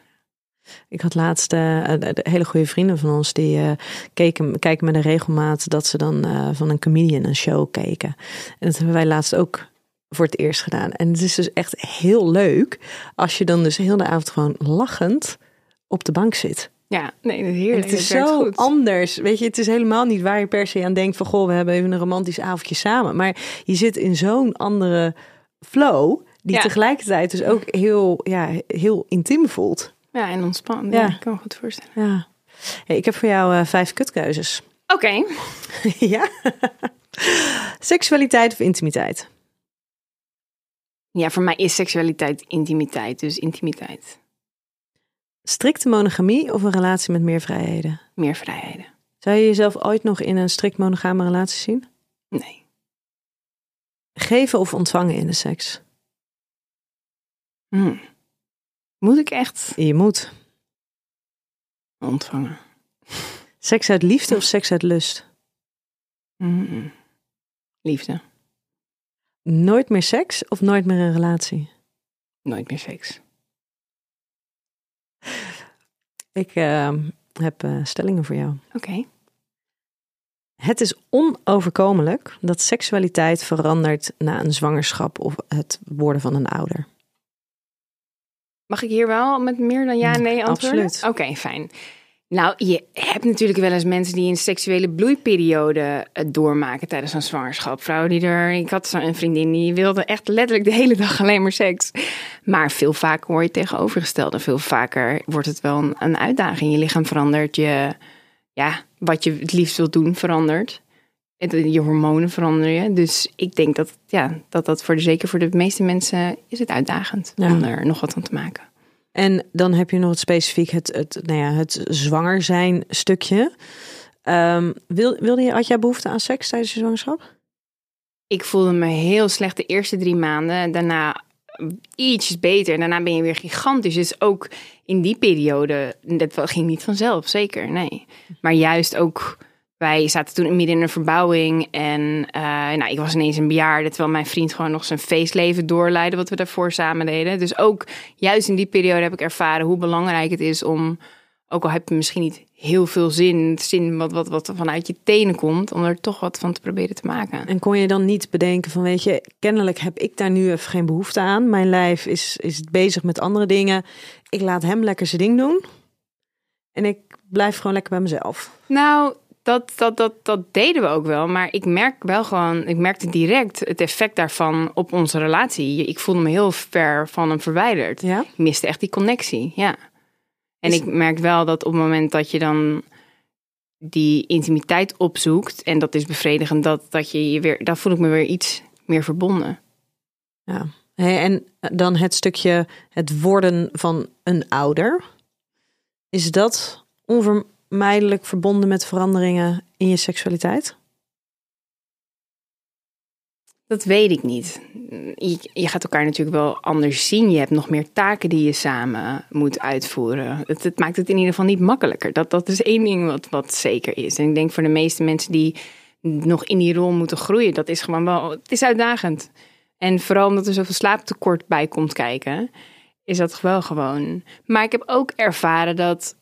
Ik 0.89 1.01
had 1.01 1.15
laatst 1.15 1.53
uh, 1.53 1.85
hele 2.13 2.45
goede 2.45 2.67
vrienden 2.67 2.99
van 2.99 3.11
ons 3.11 3.33
die 3.33 3.59
uh, 3.59 3.71
keken, 4.15 4.59
kijken 4.59 4.87
met 4.87 4.95
een 4.95 5.01
regelmaat 5.01 5.71
dat 5.71 5.87
ze 5.87 5.97
dan 5.97 6.27
uh, 6.27 6.49
van 6.53 6.71
een 6.71 6.79
comedian 6.79 7.25
een 7.25 7.37
show 7.37 7.71
keken. 7.71 8.15
En 8.59 8.67
dat 8.69 8.77
hebben 8.77 8.95
wij 8.95 9.07
laatst 9.07 9.35
ook 9.35 9.69
voor 10.09 10.25
het 10.25 10.39
eerst 10.39 10.63
gedaan. 10.63 10.93
En 10.93 11.09
het 11.09 11.21
is 11.23 11.35
dus 11.35 11.53
echt 11.53 11.81
heel 11.81 12.31
leuk 12.31 12.79
als 13.15 13.39
je 13.39 13.45
dan 13.45 13.63
dus 13.63 13.77
heel 13.77 13.97
de 13.97 14.05
avond 14.07 14.31
gewoon 14.31 14.55
lachend 14.59 15.39
op 15.89 16.05
de 16.05 16.13
bank 16.13 16.35
zit. 16.35 16.71
Ja, 16.87 17.13
nee, 17.23 17.43
dat 17.45 17.53
is 17.53 17.59
heerlijk. 17.59 17.85
het 17.91 17.99
is 17.99 18.07
zo 18.07 18.43
goed. 18.43 18.57
anders. 18.57 19.17
Weet 19.17 19.39
je, 19.39 19.45
het 19.45 19.59
is 19.59 19.67
helemaal 19.67 20.05
niet 20.05 20.21
waar 20.23 20.41
je 20.41 20.47
per 20.47 20.67
se 20.67 20.85
aan 20.85 20.95
denkt 20.95 21.17
van 21.17 21.27
goh, 21.27 21.47
we 21.47 21.53
hebben 21.53 21.75
even 21.75 21.93
een 21.93 21.99
romantisch 21.99 22.41
avondje 22.41 22.75
samen. 22.75 23.17
Maar 23.17 23.37
je 23.65 23.75
zit 23.75 23.97
in 23.97 24.17
zo'n 24.17 24.53
andere 24.53 25.15
flow 25.61 26.21
die 26.43 26.57
Ja. 26.57 26.63
tegelijkertijd 26.63 27.31
dus 27.31 27.43
ook 27.43 27.63
heel, 27.67 28.21
ja, 28.23 28.51
heel 28.67 29.05
intiem 29.09 29.49
voelt. 29.49 29.95
Ja, 30.12 30.31
en 30.31 30.44
ontspannen. 30.44 30.92
Ja. 30.92 31.01
Ja. 31.01 31.14
ik 31.14 31.20
kan 31.20 31.33
me 31.33 31.38
goed 31.38 31.55
voorstellen. 31.55 32.09
Ja. 32.09 32.27
Hey, 32.85 32.96
ik 32.96 33.05
heb 33.05 33.14
voor 33.14 33.29
jou 33.29 33.55
eh, 33.55 33.64
vijf 33.64 33.92
kutkeuzes. 33.92 34.62
Oké. 34.87 35.25
ja. 36.14 36.29
Seksualiteit 37.79 38.53
of 38.53 38.61
intimiteit? 38.61 39.29
Ja, 41.11 41.31
voor 41.31 41.42
mij 41.42 41.55
is 41.55 41.75
seksualiteit 41.75 42.44
intimiteit. 42.49 43.20
Dus 43.20 43.38
intimiteit. 43.38 44.18
Strikte 45.42 45.88
monogamie 45.88 46.53
of 46.53 46.62
een 46.62 46.70
relatie 46.70 47.12
met 47.12 47.23
meer 47.23 47.40
vrijheden? 47.40 48.01
Meer 48.14 48.35
vrijheden. 48.35 48.87
Zou 49.18 49.37
je 49.37 49.46
jezelf 49.46 49.85
ooit 49.85 50.03
nog 50.03 50.20
in 50.20 50.37
een 50.37 50.51
strikt 50.51 50.77
monogame 50.77 51.25
relatie 51.25 51.59
zien? 51.59 51.88
Nee. 52.29 52.66
Geven 54.14 54.59
of 54.59 54.75
ontvangen 54.75 55.14
in 55.14 55.27
de 55.27 55.33
seks? 55.33 55.81
Hm. 57.68 57.96
Moet 59.01 59.19
ik 59.19 59.31
echt 59.31 59.73
Je 59.77 59.95
moet. 59.95 60.33
ontvangen? 61.99 62.59
Seks 63.59 63.91
uit 63.91 64.03
liefde 64.03 64.37
of 64.37 64.43
seks 64.43 64.73
uit 64.73 64.83
lust? 64.83 65.27
Liefde. 67.81 68.21
Nooit 69.43 69.89
meer 69.89 70.03
seks 70.03 70.49
of 70.49 70.61
nooit 70.61 70.85
meer 70.85 70.99
een 70.99 71.13
relatie? 71.13 71.71
Nooit 72.43 72.69
meer 72.69 72.79
seks. 72.79 73.21
Ik 76.33 76.55
eh, 76.55 76.95
heb 77.33 77.63
eh, 77.63 77.85
stellingen 77.85 78.25
voor 78.25 78.37
jou. 78.37 78.57
Oké. 78.73 79.05
Het 80.55 80.81
is 80.81 80.95
onoverkomelijk 81.11 82.39
dat 82.41 82.61
seksualiteit 82.61 83.45
verandert 83.45 84.13
na 84.19 84.41
een 84.41 84.53
zwangerschap 84.53 85.19
of 85.19 85.35
het 85.49 85.81
worden 85.85 86.21
van 86.21 86.35
een 86.35 86.47
ouder. 86.47 86.87
Mag 88.71 88.83
ik 88.83 88.91
hier 88.91 89.07
wel 89.07 89.39
met 89.39 89.59
meer 89.59 89.87
dan 89.87 89.99
ja 89.99 90.15
en 90.15 90.23
nee 90.23 90.45
antwoorden? 90.45 90.85
Absoluut. 90.85 91.13
Oké, 91.13 91.35
fijn. 91.35 91.71
Nou, 92.29 92.55
je 92.57 92.85
hebt 92.93 93.25
natuurlijk 93.25 93.59
wel 93.59 93.73
eens 93.73 93.85
mensen 93.85 94.15
die 94.15 94.29
een 94.29 94.37
seksuele 94.37 94.91
bloeiperiode 94.91 96.07
eh, 96.13 96.25
doormaken 96.27 96.89
tijdens 96.89 97.13
een 97.13 97.23
zwangerschap. 97.23 97.83
Vrouwen 97.83 98.11
die 98.11 98.21
er. 98.21 98.53
Ik 98.53 98.71
had 98.71 98.87
zo'n 98.87 99.15
vriendin 99.15 99.53
die 99.53 99.75
wilde 99.75 100.05
echt 100.05 100.29
letterlijk 100.29 100.65
de 100.69 100.75
hele 100.75 100.97
dag 100.97 101.21
alleen 101.21 101.43
maar 101.43 101.53
seks. 101.53 101.91
Maar 102.45 102.71
veel 102.71 102.93
vaker 102.93 103.27
hoor 103.27 103.39
je 103.39 103.45
het 103.45 103.53
tegenovergestelde. 103.53 104.39
Veel 104.39 104.59
vaker 104.59 105.23
wordt 105.27 105.47
het 105.47 105.61
wel 105.61 105.79
een, 105.79 105.95
een 105.99 106.19
uitdaging. 106.19 106.73
Je 106.73 106.79
lichaam 106.79 107.07
verandert. 107.07 107.57
Je, 107.57 107.95
ja, 108.53 108.85
wat 108.99 109.25
je 109.25 109.37
het 109.41 109.53
liefst 109.53 109.77
wilt 109.77 109.93
doen 109.93 110.15
verandert. 110.15 110.81
Het- 111.48 111.72
Je 111.72 111.81
hormonen 111.81 112.31
veranderen. 112.31 112.94
Dus 112.94 113.33
ik 113.37 113.55
denk 113.55 113.76
dat 113.76 113.98
ja, 114.07 114.40
dat, 114.48 114.64
dat 114.64 114.83
voor 114.85 114.96
de, 114.96 115.03
zeker 115.03 115.29
voor 115.29 115.38
de 115.38 115.48
meeste 115.53 115.83
mensen 115.83 116.37
is 116.48 116.59
het 116.59 116.68
uitdagend 116.68 117.33
Ja. 117.37 117.53
om 117.53 117.62
er 117.62 117.87
nog 117.87 118.00
wat 118.00 118.12
van 118.12 118.22
te 118.22 118.35
maken. 118.35 118.62
En 119.12 119.46
dan 119.53 119.72
heb 119.72 119.90
je 119.90 119.98
nog 119.98 120.11
het 120.11 120.18
specifiek 120.18 120.70
het, 120.70 120.92
het, 120.96 121.20
nou 121.22 121.38
ja, 121.38 121.53
het 121.53 121.81
zwanger 121.85 122.42
zijn 122.42 122.85
stukje. 122.88 123.53
Ehm, 124.22 124.72
wil, 124.87 125.16
wilde 125.20 125.42
je, 125.42 125.53
had 125.53 125.66
jij 125.66 125.79
behoefte 125.79 126.09
aan 126.09 126.20
seks 126.20 126.48
tijdens 126.48 126.72
je 126.72 126.79
zwangerschap? 126.79 127.35
Ik 128.26 128.44
voelde 128.44 128.72
me 128.72 128.87
heel 128.87 129.29
slecht 129.29 129.57
de 129.57 129.66
eerste 129.66 129.96
drie 129.96 130.16
maanden. 130.16 130.72
Daarna 130.72 131.22
ietsjes 131.94 132.40
beter. 132.40 132.74
En 132.74 132.81
daarna 132.81 133.03
ben 133.03 133.14
je 133.14 133.22
weer 133.22 133.37
gigantisch. 133.37 133.94
Dus 133.94 134.20
ook 134.20 134.48
in 134.85 135.00
die 135.03 135.16
periode, 135.16 135.96
dat 136.03 136.40
ging 136.50 136.66
niet 136.66 136.83
vanzelf, 136.83 137.29
zeker, 137.29 137.70
nee. 137.70 138.07
Maar 138.40 138.53
juist 138.53 138.96
ook, 138.96 139.38
wij 139.81 140.09
zaten 140.09 140.35
toen 140.35 140.57
midden 140.57 140.77
in 140.77 140.83
een 140.83 140.88
verbouwing. 140.88 141.69
En 141.71 142.27
eh, 142.31 142.43
nou, 142.77 142.90
ik 142.90 142.99
was 142.99 143.14
ineens 143.14 143.37
een 143.37 143.49
bejaarde, 143.49 143.88
terwijl 143.88 144.11
mijn 144.11 144.27
vriend 144.27 144.55
gewoon 144.55 144.71
nog 144.71 144.85
zijn 144.85 144.99
feestleven 144.99 145.66
doorleidde, 145.66 146.16
wat 146.16 146.29
we 146.29 146.37
daarvoor 146.37 146.73
samen 146.73 147.07
deden. 147.07 147.38
Dus 147.38 147.59
ook 147.59 147.87
juist 148.16 148.49
in 148.49 148.55
die 148.55 148.66
periode 148.66 149.03
heb 149.03 149.12
ik 149.12 149.21
ervaren 149.21 149.66
hoe 149.66 149.77
belangrijk 149.77 150.31
het 150.31 150.40
is 150.40 150.64
om, 150.64 150.99
ook 151.49 151.64
al 151.64 151.71
heb 151.71 151.88
je 151.88 151.95
misschien 151.95 152.23
niet 152.23 152.45
heel 152.55 152.87
veel 152.87 153.11
zin, 153.11 153.59
zin 153.61 153.97
wat, 153.99 154.12
wat, 154.12 154.29
wat 154.29 154.53
vanuit 154.55 154.87
je 154.87 154.97
tenen 155.05 155.35
komt, 155.35 155.73
om 155.73 155.85
er 155.85 156.01
toch 156.01 156.21
wat 156.21 156.38
van 156.38 156.53
te 156.53 156.61
proberen 156.61 156.95
te 156.95 157.07
maken. 157.07 157.47
En 157.47 157.59
kon 157.59 157.79
je 157.79 157.87
dan 157.87 158.05
niet 158.05 158.31
bedenken 158.31 158.71
van, 158.71 158.83
weet 158.83 159.03
je, 159.03 159.25
kennelijk 159.38 159.79
heb 159.79 159.99
ik 159.99 160.16
daar 160.16 160.31
nu 160.31 160.51
even 160.51 160.71
geen 160.71 160.87
behoefte 160.87 161.21
aan. 161.21 161.49
Mijn 161.49 161.69
lijf 161.69 162.07
is, 162.07 162.37
is 162.37 162.61
bezig 162.71 163.03
met 163.03 163.21
andere 163.21 163.47
dingen. 163.47 163.85
Ik 164.29 164.40
laat 164.40 164.62
hem 164.62 164.85
lekker 164.85 165.07
zijn 165.07 165.23
ding 165.23 165.38
doen. 165.38 165.64
En 166.73 166.85
ik 166.85 166.99
blijf 167.31 167.57
gewoon 167.57 167.73
lekker 167.73 167.90
bij 167.93 168.01
mezelf. 168.01 168.59
Nou, 168.66 169.14
dat, 169.42 169.72
dat, 169.76 169.96
dat, 169.96 170.24
dat 170.24 170.55
deden 170.55 170.83
we 170.83 170.88
ook 170.88 171.07
wel. 171.07 171.29
Maar 171.29 171.53
ik 171.53 171.64
merk 171.64 172.03
wel 172.03 172.24
gewoon, 172.24 172.66
ik 172.66 172.76
merkte 172.76 173.11
direct 173.11 173.59
het 173.59 173.81
effect 173.81 174.16
daarvan 174.16 174.70
op 174.74 174.92
onze 174.92 175.18
relatie. 175.18 175.85
Ik 175.85 175.98
voelde 175.98 176.20
me 176.20 176.29
heel 176.29 176.53
ver 176.53 177.09
van 177.09 177.29
hem 177.31 177.40
verwijderd. 177.40 178.00
Ja? 178.00 178.20
Ik 178.20 178.38
miste 178.38 178.66
echt 178.66 178.81
die 178.81 178.88
connectie, 178.88 179.53
ja. 179.55 179.76
En 180.59 180.70
Is- 180.70 180.76
ik 180.76 180.85
merk 180.85 181.18
wel 181.18 181.44
dat 181.44 181.64
op 181.64 181.72
het 181.72 181.81
moment 181.83 182.11
dat 182.11 182.31
je 182.31 182.38
dan 182.38 182.83
die 183.79 184.26
intimiteit 184.26 184.96
opzoekt 184.96 185.62
en 185.62 185.79
dat 185.79 185.94
is 185.94 186.05
bevredigend, 186.05 186.64
dat, 186.64 186.87
dat 186.90 187.11
je 187.11 187.31
je 187.31 187.40
weer, 187.40 187.64
dan 187.64 187.76
voel 187.76 187.92
ik 187.92 187.98
me 187.98 188.09
weer 188.09 188.24
iets 188.24 188.62
meer 188.85 189.05
verbonden. 189.05 189.59
Ja. 190.44 190.66
Hey, 190.94 191.18
en 191.18 191.46
dan 191.61 191.96
het 191.96 192.14
stukje 192.14 192.66
het 192.88 193.20
worden 193.20 193.68
van 193.72 194.07
een 194.22 194.48
ouder. 194.48 195.05
Is 196.09 196.31
dat 196.31 196.85
onvermijdelijk 197.71 198.25
verbonden 198.25 198.69
met 198.69 198.87
veranderingen 198.87 199.65
in 199.77 199.89
je 199.89 199.97
seksualiteit? 199.97 200.77
Dat 203.67 203.85
weet 203.85 204.11
ik 204.11 204.23
niet. 204.23 204.61
Je, 205.15 205.39
je 205.53 205.69
gaat 205.69 205.83
elkaar 205.83 206.05
natuurlijk 206.05 206.37
wel 206.37 206.63
anders 206.63 207.09
zien. 207.09 207.31
Je 207.31 207.39
hebt 207.39 207.51
nog 207.51 207.71
meer 207.71 207.93
taken 207.93 208.29
die 208.29 208.45
je 208.45 208.53
samen 208.53 209.25
moet 209.29 209.61
uitvoeren. 209.61 210.43
Het, 210.47 210.63
het 210.63 210.79
maakt 210.79 210.97
het 210.97 211.09
in 211.09 211.17
ieder 211.17 211.31
geval 211.31 211.47
niet 211.49 211.61
makkelijker. 211.61 212.13
Dat, 212.13 212.31
dat 212.31 212.49
is 212.49 212.63
één 212.63 212.85
ding 212.85 213.07
wat, 213.07 213.29
wat 213.29 213.55
zeker 213.55 213.97
is. 213.97 214.19
En 214.19 214.29
ik 214.29 214.35
denk 214.35 214.51
voor 214.51 214.63
de 214.63 214.69
meeste 214.69 215.03
mensen 215.03 215.33
die 215.33 215.57
nog 216.01 216.45
in 216.45 216.59
die 216.59 216.75
rol 216.75 216.91
moeten 216.91 217.17
groeien, 217.17 217.55
dat 217.55 217.69
is 217.69 217.83
gewoon 217.83 218.05
wel. 218.05 218.31
Het 218.31 218.53
is 218.53 218.63
uitdagend. 218.63 219.31
En 219.79 220.01
vooral 220.01 220.29
omdat 220.29 220.47
er 220.47 220.55
zoveel 220.55 220.75
slaaptekort 220.75 221.47
bij 221.47 221.67
komt 221.67 221.93
kijken, 221.93 222.51
is 223.05 223.17
dat 223.17 223.41
wel 223.41 223.63
gewoon. 223.63 224.23
Maar 224.47 224.65
ik 224.65 224.73
heb 224.73 224.83
ook 224.87 225.13
ervaren 225.17 225.77
dat 225.77 226.17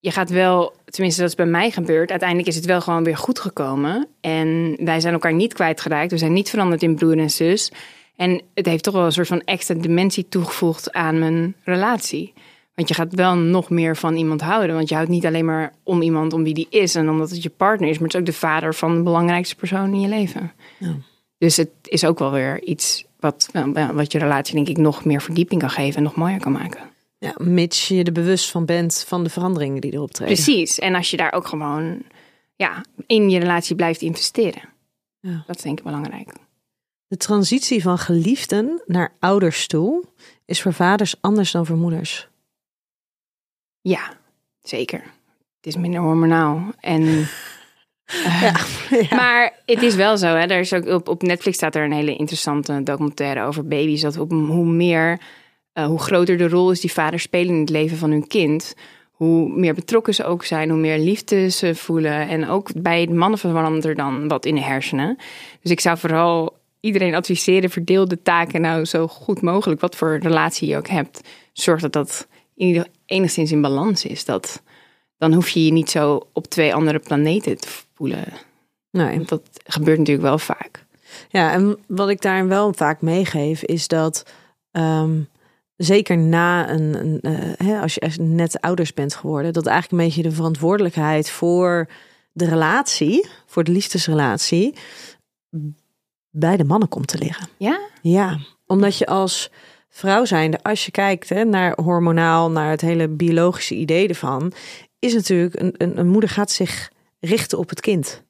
je 0.00 0.10
gaat 0.10 0.30
wel, 0.30 0.74
tenminste 0.84 1.20
dat 1.20 1.30
is 1.30 1.36
bij 1.36 1.46
mij 1.46 1.70
gebeurd. 1.70 2.10
Uiteindelijk 2.10 2.48
is 2.48 2.56
het 2.56 2.64
wel 2.64 2.80
gewoon 2.80 3.04
weer 3.04 3.16
goed 3.16 3.38
gekomen. 3.38 4.08
En 4.20 4.76
wij 4.84 5.00
zijn 5.00 5.12
elkaar 5.12 5.34
niet 5.34 5.54
kwijtgeraakt. 5.54 6.10
We 6.10 6.18
zijn 6.18 6.32
niet 6.32 6.50
veranderd 6.50 6.82
in 6.82 6.94
broer 6.94 7.18
en 7.18 7.30
zus. 7.30 7.72
En 8.16 8.42
het 8.54 8.66
heeft 8.66 8.84
toch 8.84 8.94
wel 8.94 9.04
een 9.04 9.12
soort 9.12 9.26
van 9.26 9.40
extra 9.40 9.74
dimensie 9.74 10.28
toegevoegd 10.28 10.92
aan 10.92 11.18
mijn 11.18 11.54
relatie. 11.64 12.32
Want 12.74 12.88
je 12.88 12.94
gaat 12.94 13.14
wel 13.14 13.36
nog 13.36 13.70
meer 13.70 13.96
van 13.96 14.16
iemand 14.16 14.40
houden. 14.40 14.76
Want 14.76 14.88
je 14.88 14.94
houdt 14.94 15.10
niet 15.10 15.26
alleen 15.26 15.44
maar 15.44 15.72
om 15.82 16.02
iemand 16.02 16.32
om 16.32 16.42
wie 16.42 16.54
die 16.54 16.66
is 16.70 16.94
en 16.94 17.08
omdat 17.08 17.30
het 17.30 17.42
je 17.42 17.50
partner 17.50 17.88
is, 17.88 17.94
maar 17.94 18.04
het 18.04 18.14
is 18.14 18.20
ook 18.20 18.26
de 18.26 18.32
vader 18.32 18.74
van 18.74 18.96
de 18.96 19.02
belangrijkste 19.02 19.56
persoon 19.56 19.94
in 19.94 20.00
je 20.00 20.08
leven. 20.08 20.52
Ja. 20.78 20.94
Dus 21.38 21.56
het 21.56 21.70
is 21.82 22.04
ook 22.04 22.18
wel 22.18 22.30
weer 22.30 22.62
iets 22.62 23.04
wat, 23.20 23.50
wat 23.92 24.12
je 24.12 24.18
relatie, 24.18 24.54
denk 24.54 24.68
ik, 24.68 24.76
nog 24.76 25.04
meer 25.04 25.22
verdieping 25.22 25.60
kan 25.60 25.70
geven 25.70 25.96
en 25.96 26.02
nog 26.02 26.14
mooier 26.14 26.40
kan 26.40 26.52
maken. 26.52 26.80
Ja, 27.18 27.34
mits 27.36 27.88
je 27.88 28.04
er 28.04 28.12
bewust 28.12 28.50
van 28.50 28.64
bent 28.64 29.04
van 29.06 29.24
de 29.24 29.30
veranderingen 29.30 29.80
die 29.80 29.92
erop 29.92 30.10
treden. 30.10 30.34
Precies. 30.34 30.78
En 30.78 30.94
als 30.94 31.10
je 31.10 31.16
daar 31.16 31.32
ook 31.32 31.46
gewoon 31.46 32.02
ja, 32.56 32.84
in 33.06 33.30
je 33.30 33.38
relatie 33.38 33.76
blijft 33.76 34.02
investeren. 34.02 34.62
Ja. 35.20 35.44
Dat 35.46 35.56
is 35.56 35.62
denk 35.62 35.78
ik 35.78 35.84
belangrijk. 35.84 36.32
De 37.06 37.16
transitie 37.16 37.82
van 37.82 37.98
geliefden 37.98 38.82
naar 38.86 39.12
ouders 39.18 39.66
toe 39.66 40.04
is 40.44 40.62
voor 40.62 40.72
vaders 40.72 41.14
anders 41.20 41.50
dan 41.50 41.66
voor 41.66 41.76
moeders. 41.76 42.28
Ja, 43.80 44.12
zeker. 44.60 44.98
Het 45.56 45.66
is 45.66 45.76
minder 45.76 46.00
hormonaal. 46.00 46.72
En, 46.80 47.02
eh, 48.04 48.42
Ja, 48.42 48.56
ja. 48.90 49.16
Maar 49.16 49.62
het 49.66 49.82
is 49.82 49.94
wel 49.94 50.16
zo. 50.16 50.26
Hè? 50.26 50.46
Er 50.46 50.60
is 50.60 50.72
ook 50.72 50.86
op, 50.86 51.08
op 51.08 51.22
Netflix 51.22 51.56
staat 51.56 51.74
er 51.74 51.84
een 51.84 51.92
hele 51.92 52.16
interessante 52.16 52.82
documentaire 52.82 53.42
over 53.44 53.66
baby's. 53.66 54.00
Dat 54.00 54.18
op, 54.18 54.30
hoe 54.30 54.66
meer, 54.66 55.20
eh, 55.78 55.86
hoe 55.86 55.98
groter 55.98 56.36
de 56.36 56.48
rol 56.48 56.70
is 56.70 56.80
die 56.80 56.92
vaders 56.92 57.22
spelen 57.22 57.54
in 57.54 57.60
het 57.60 57.70
leven 57.70 57.96
van 57.96 58.10
hun 58.10 58.26
kind. 58.26 58.74
Hoe 59.10 59.48
meer 59.48 59.74
betrokken 59.74 60.14
ze 60.14 60.24
ook 60.24 60.44
zijn, 60.44 60.70
hoe 60.70 60.78
meer 60.78 60.98
liefde 60.98 61.48
ze 61.48 61.74
voelen. 61.74 62.28
En 62.28 62.48
ook 62.48 62.70
bij 62.82 63.06
mannen 63.06 63.38
verandert 63.38 63.84
er 63.84 63.94
dan 63.94 64.28
wat 64.28 64.44
in 64.46 64.54
de 64.54 64.60
hersenen. 64.60 65.16
Dus 65.62 65.70
ik 65.70 65.80
zou 65.80 65.98
vooral 65.98 66.56
iedereen 66.80 67.14
adviseren, 67.14 67.70
verdeel 67.70 68.08
de 68.08 68.22
taken 68.22 68.60
nou 68.60 68.84
zo 68.84 69.08
goed 69.08 69.40
mogelijk. 69.40 69.80
Wat 69.80 69.96
voor 69.96 70.18
relatie 70.18 70.68
je 70.68 70.76
ook 70.76 70.88
hebt. 70.88 71.20
Zorg 71.52 71.80
dat 71.80 71.92
dat 71.92 72.28
in 72.54 72.66
ieder, 72.66 72.86
enigszins 73.06 73.52
in 73.52 73.60
balans 73.60 74.04
is. 74.04 74.24
Dat, 74.24 74.62
dan 75.18 75.32
hoef 75.32 75.48
je 75.48 75.64
je 75.64 75.72
niet 75.72 75.90
zo 75.90 76.28
op 76.32 76.46
twee 76.46 76.74
andere 76.74 76.98
planeten 76.98 77.58
te 77.58 77.68
voelen. 77.94 78.24
Nee. 78.90 79.16
Want 79.16 79.28
dat 79.28 79.42
gebeurt 79.64 79.98
natuurlijk 79.98 80.26
wel 80.26 80.38
vaak. 80.38 80.84
Ja, 81.28 81.52
en 81.52 81.78
wat 81.86 82.08
ik 82.08 82.20
daar 82.20 82.48
wel 82.48 82.72
vaak 82.72 83.00
meegeef 83.00 83.62
is 83.62 83.88
dat 83.88 84.24
ehm, 84.70 85.20
zeker 85.78 86.18
na 86.18 86.70
een, 86.70 86.94
een 86.94 87.20
eh, 87.20 87.66
hè, 87.66 87.80
als 87.80 87.94
je 87.94 88.22
net 88.22 88.60
ouders 88.60 88.94
bent 88.94 89.14
geworden, 89.14 89.52
dat 89.52 89.66
eigenlijk 89.66 90.02
een 90.02 90.08
beetje 90.08 90.28
de 90.28 90.36
verantwoordelijkheid 90.36 91.30
voor 91.30 91.88
de 92.32 92.44
relatie, 92.44 93.28
voor 93.46 93.64
de 93.64 93.72
liefdesrelatie, 93.72 94.74
bij 96.30 96.56
de 96.56 96.64
mannen 96.64 96.88
komt 96.88 97.06
te 97.06 97.18
liggen. 97.18 97.48
Ja? 97.56 97.80
Ja, 98.02 98.38
omdat 98.66 98.98
je 98.98 99.06
als 99.06 99.50
vrouw 99.88 100.24
zijnde, 100.24 100.62
als 100.62 100.84
je 100.84 100.90
kijkt 100.90 101.28
hè, 101.28 101.44
naar 101.44 101.78
hormonaal, 101.82 102.50
naar 102.50 102.70
het 102.70 102.80
hele 102.80 103.08
biologische 103.08 103.74
idee 103.74 104.08
ervan, 104.08 104.52
is 104.98 105.14
natuurlijk 105.14 105.60
een, 105.60 105.74
een, 105.76 105.98
een 105.98 106.08
moeder 106.08 106.30
gaat 106.30 106.50
zich 106.50 106.90
richten 107.20 107.58
op 107.58 107.68
het 107.68 107.80
kind. 107.80 108.22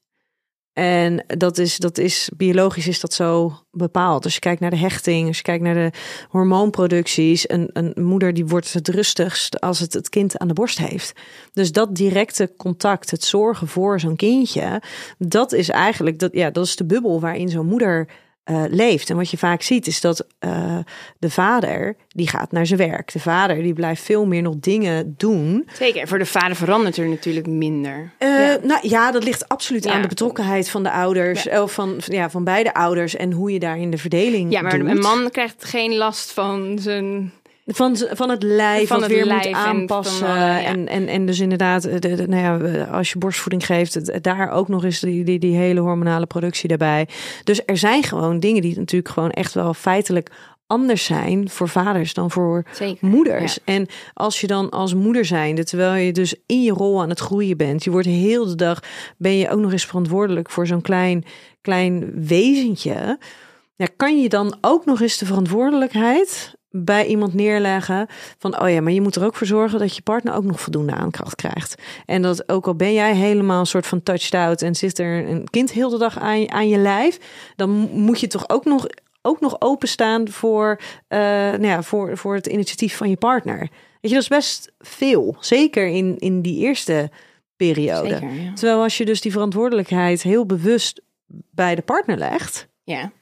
En 0.78 1.24
dat 1.26 1.58
is, 1.58 1.76
dat 1.76 1.98
is 1.98 2.30
biologisch 2.36 2.88
is 2.88 3.00
dat 3.00 3.12
zo 3.12 3.52
bepaald. 3.70 4.24
Als 4.24 4.34
je 4.34 4.40
kijkt 4.40 4.60
naar 4.60 4.70
de 4.70 4.76
hechting, 4.76 5.26
als 5.26 5.36
je 5.36 5.42
kijkt 5.42 5.62
naar 5.62 5.74
de 5.74 5.90
hormoonproducties, 6.28 7.50
een, 7.50 7.70
een 7.72 8.04
moeder 8.04 8.34
die 8.34 8.46
wordt 8.46 8.72
het 8.72 8.88
rustigst 8.88 9.60
als 9.60 9.78
het 9.78 9.92
het 9.92 10.08
kind 10.08 10.38
aan 10.38 10.48
de 10.48 10.54
borst 10.54 10.78
heeft. 10.78 11.12
Dus 11.52 11.72
dat 11.72 11.94
directe 11.96 12.52
contact, 12.56 13.10
het 13.10 13.24
zorgen 13.24 13.68
voor 13.68 14.00
zo'n 14.00 14.16
kindje, 14.16 14.82
dat 15.18 15.52
is 15.52 15.68
eigenlijk 15.68 16.18
dat, 16.18 16.32
ja, 16.32 16.50
dat 16.50 16.64
is 16.64 16.76
de 16.76 16.86
bubbel 16.86 17.20
waarin 17.20 17.48
zo'n 17.48 17.66
moeder 17.66 18.08
eh, 18.48 18.62
leeft. 18.68 19.10
En 19.10 19.16
wat 19.16 19.30
je 19.30 19.38
vaak 19.38 19.62
ziet 19.62 19.86
is 19.86 20.00
dat 20.00 20.26
eh, 20.38 20.78
de 21.18 21.30
vader 21.30 21.96
die 22.08 22.28
gaat 22.28 22.52
naar 22.52 22.66
zijn 22.66 22.78
werk. 22.78 23.12
De 23.12 23.18
vader 23.20 23.62
die 23.62 23.72
blijft 23.72 24.02
veel 24.02 24.26
meer 24.26 24.42
nog 24.42 24.54
dingen 24.60 25.14
doen. 25.16 25.68
Zeker. 25.72 26.00
En 26.00 26.08
voor 26.08 26.18
de 26.18 26.26
vader 26.26 26.56
verandert 26.56 26.96
er 26.96 27.08
natuurlijk 27.08 27.46
minder. 27.46 28.12
Eh, 28.18 28.28
Ja. 28.28 28.58
Nou 28.62 28.88
ja, 28.88 29.10
dat 29.12 29.24
ligt 29.24 29.48
absoluut 29.48 29.84
Ja. 29.84 29.92
aan 29.92 30.02
de 30.02 30.08
betrokkenheid 30.08 30.68
van 30.70 30.82
de 30.82 30.90
ouders, 30.90 31.42
Ja. 31.42 31.62
of 31.62 31.72
van, 31.72 31.94
van- 31.98 32.14
ja, 32.14 32.30
van 32.30 32.44
beide 32.44 32.74
ouders 32.74 33.16
en 33.16 33.32
hoe 33.32 33.52
je 33.52 33.58
daar 33.58 33.78
in 33.78 33.90
de 33.90 33.98
verdeling 33.98 34.52
Ja, 34.52 34.62
maar 34.62 34.78
doet. 34.78 34.88
een 34.88 34.98
man 34.98 35.30
krijgt 35.30 35.64
geen 35.64 35.94
last 35.96 36.32
van 36.32 36.78
zijn... 36.80 37.32
Van, 37.70 37.96
van 38.10 38.30
het 38.30 38.42
lijf, 38.42 38.88
Van 38.88 39.02
het 39.02 39.10
weer 39.10 39.24
lijf 39.24 39.44
moet 39.46 39.54
en 39.54 39.60
van 39.60 39.64
aanpassen. 39.66 40.26
ja. 40.26 40.62
en, 40.62 40.88
en, 40.88 41.08
en 41.08 41.26
dus 41.26 41.40
inderdaad, 41.40 41.82
de, 41.82 41.98
de- 41.98 42.28
nou 42.28 42.42
ja, 42.68 42.84
als 42.84 43.12
je 43.12 43.18
borstvoeding 43.18 43.66
geeft, 43.66 43.94
het- 43.94 44.18
daar 44.22 44.50
ook 44.50 44.68
nog 44.68 44.84
eens 44.84 45.00
die, 45.00 45.24
die, 45.24 45.38
die 45.38 45.56
hele 45.56 45.80
hormonale 45.80 46.26
productie 46.26 46.68
daarbij. 46.68 47.08
Dus 47.44 47.62
er 47.66 47.76
zijn 47.76 48.02
gewoon 48.02 48.40
dingen 48.40 48.62
die 48.62 48.78
natuurlijk 48.78 49.12
gewoon 49.12 49.30
echt 49.30 49.54
wel 49.54 49.74
feitelijk 49.74 50.30
anders 50.66 51.04
zijn 51.04 51.48
voor 51.50 51.68
vaders 51.68 52.14
dan 52.14 52.30
voor 52.30 52.64
Zeker. 52.72 53.08
moeders. 53.08 53.58
En 53.64 53.86
als 54.14 54.40
je 54.40 54.46
dan 54.46 54.70
als 54.70 54.94
moeder 54.94 55.24
zijnde, 55.24 55.64
terwijl 55.64 55.94
je 56.04 56.12
dus 56.12 56.34
in 56.46 56.62
je 56.62 56.72
rol 56.72 57.02
aan 57.02 57.08
het 57.08 57.20
groeien 57.20 57.56
bent, 57.56 57.84
je 57.84 57.90
wordt 57.90 58.06
heel 58.06 58.46
de 58.46 58.54
dag, 58.54 58.82
ben 59.16 59.36
je 59.36 59.50
ook 59.50 59.60
nog 59.60 59.72
eens 59.72 59.84
verantwoordelijk 59.86 60.50
voor 60.50 60.66
zo'n 60.66 60.82
klein, 60.82 61.24
klein 61.60 62.12
wezentje. 62.26 63.18
Ja, 63.76 63.86
kan 63.96 64.20
je 64.22 64.28
dan 64.28 64.56
ook 64.60 64.84
nog 64.84 65.00
eens 65.00 65.18
de 65.18 65.26
verantwoordelijkheid 65.26 66.56
bij 66.70 67.06
iemand 67.06 67.34
neerleggen 67.34 68.06
van, 68.38 68.60
oh 68.60 68.70
ja, 68.70 68.80
maar 68.80 68.92
je 68.92 69.00
moet 69.00 69.16
er 69.16 69.24
ook 69.24 69.34
voor 69.34 69.46
zorgen 69.46 69.78
dat 69.78 69.96
je 69.96 70.02
partner 70.02 70.34
ook 70.34 70.44
nog 70.44 70.60
voldoende 70.60 70.92
aankracht 70.94 71.34
krijgt. 71.34 71.82
En 72.06 72.22
dat 72.22 72.48
ook 72.48 72.66
al 72.66 72.74
ben 72.74 72.92
jij 72.92 73.14
helemaal 73.14 73.60
een 73.60 73.66
soort 73.66 73.86
van 73.86 74.02
touched 74.02 74.34
out 74.34 74.62
en 74.62 74.74
zit 74.74 74.98
er 74.98 75.28
een 75.28 75.48
kind 75.50 75.72
heel 75.72 75.88
de 75.90 75.98
dag 75.98 76.18
aan, 76.18 76.40
je- 76.40 76.48
aan 76.50 76.68
je 76.68 76.78
lijf, 76.78 77.18
dan 77.56 77.70
mo- 77.70 77.88
moet 77.92 78.20
je 78.20 78.26
toch 78.26 78.48
ook 78.48 78.64
nog, 78.64 78.86
ook 79.22 79.40
nog 79.40 79.60
openstaan 79.60 80.28
voor, 80.28 80.80
eh, 81.08 81.18
nou 81.20 81.66
ja, 81.66 81.82
voor, 81.82 82.16
voor 82.16 82.34
het 82.34 82.46
initiatief 82.46 82.96
van 82.96 83.08
je 83.10 83.16
partner. 83.16 83.58
Weet 83.58 84.10
je, 84.10 84.14
dat 84.14 84.22
is 84.22 84.28
best 84.28 84.72
veel. 84.78 85.36
Zeker 85.40 85.86
in, 85.86 86.18
in 86.18 86.42
die 86.42 86.58
eerste 86.58 87.10
periode. 87.56 88.08
Zeker, 88.08 88.32
ja. 88.32 88.52
Terwijl 88.52 88.82
als 88.82 88.96
je 88.98 89.04
dus 89.04 89.20
die 89.20 89.32
verantwoordelijkheid 89.32 90.22
heel 90.22 90.46
bewust 90.46 91.02
bij 91.50 91.74
de 91.74 91.82
partner 91.82 92.16
legt, 92.18 92.68
Ja. 92.84 93.12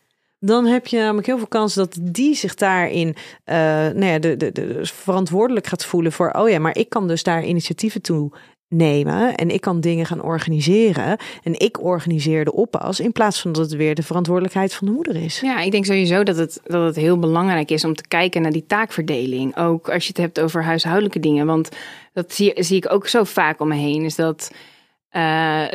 Dan 0.46 0.66
heb 0.66 0.86
je 0.86 0.98
namelijk 0.98 1.26
heel 1.26 1.38
veel 1.38 1.46
kans 1.46 1.74
dat 1.74 1.98
die 2.00 2.34
zich 2.34 2.54
daarin 2.54 3.16
eh 3.44 3.56
nou 3.94 4.04
ja, 4.04 4.18
de, 4.18 4.36
de, 4.36 4.52
de, 4.52 4.80
verantwoordelijk 4.82 5.66
gaat 5.66 5.84
voelen 5.84 6.12
voor, 6.12 6.30
oh 6.30 6.48
ja, 6.48 6.58
maar 6.58 6.76
ik 6.76 6.88
kan 6.88 7.08
dus 7.08 7.22
daar 7.22 7.44
initiatieven 7.44 8.02
toe 8.02 8.32
nemen 8.68 9.34
en 9.34 9.50
ik 9.50 9.60
kan 9.60 9.80
dingen 9.80 10.06
gaan 10.06 10.22
organiseren 10.22 11.18
en 11.42 11.60
ik 11.60 11.82
organiseer 11.82 12.44
de 12.44 12.52
oppas 12.52 13.00
in 13.00 13.12
plaats 13.12 13.40
van 13.40 13.52
dat 13.52 13.62
het 13.62 13.76
weer 13.76 13.94
de 13.94 14.02
verantwoordelijkheid 14.02 14.74
van 14.74 14.86
de 14.86 14.92
moeder 14.92 15.16
is. 15.16 15.40
Ja, 15.40 15.60
ik 15.60 15.70
denk 15.70 15.84
sowieso 15.84 16.22
dat 16.22 16.36
het, 16.36 16.60
dat 16.64 16.84
het 16.84 16.96
heel 16.96 17.18
belangrijk 17.18 17.70
is 17.70 17.84
om 17.84 17.94
te 17.94 18.08
kijken 18.08 18.42
naar 18.42 18.52
die 18.52 18.66
taakverdeling. 18.66 19.56
Ook 19.56 19.90
als 19.90 20.02
je 20.02 20.08
het 20.08 20.16
hebt 20.16 20.40
over 20.40 20.64
huishoudelijke 20.64 21.20
dingen. 21.20 21.46
Want 21.46 21.68
dat 22.12 22.32
zie, 22.32 22.52
zie 22.56 22.76
ik 22.76 22.92
ook 22.92 23.08
zo 23.08 23.24
vaak 23.24 23.60
om 23.60 23.68
me 23.68 23.74
heen. 23.74 24.04
Is 24.04 24.14
dat 24.14 24.50
eh, 25.16 25.66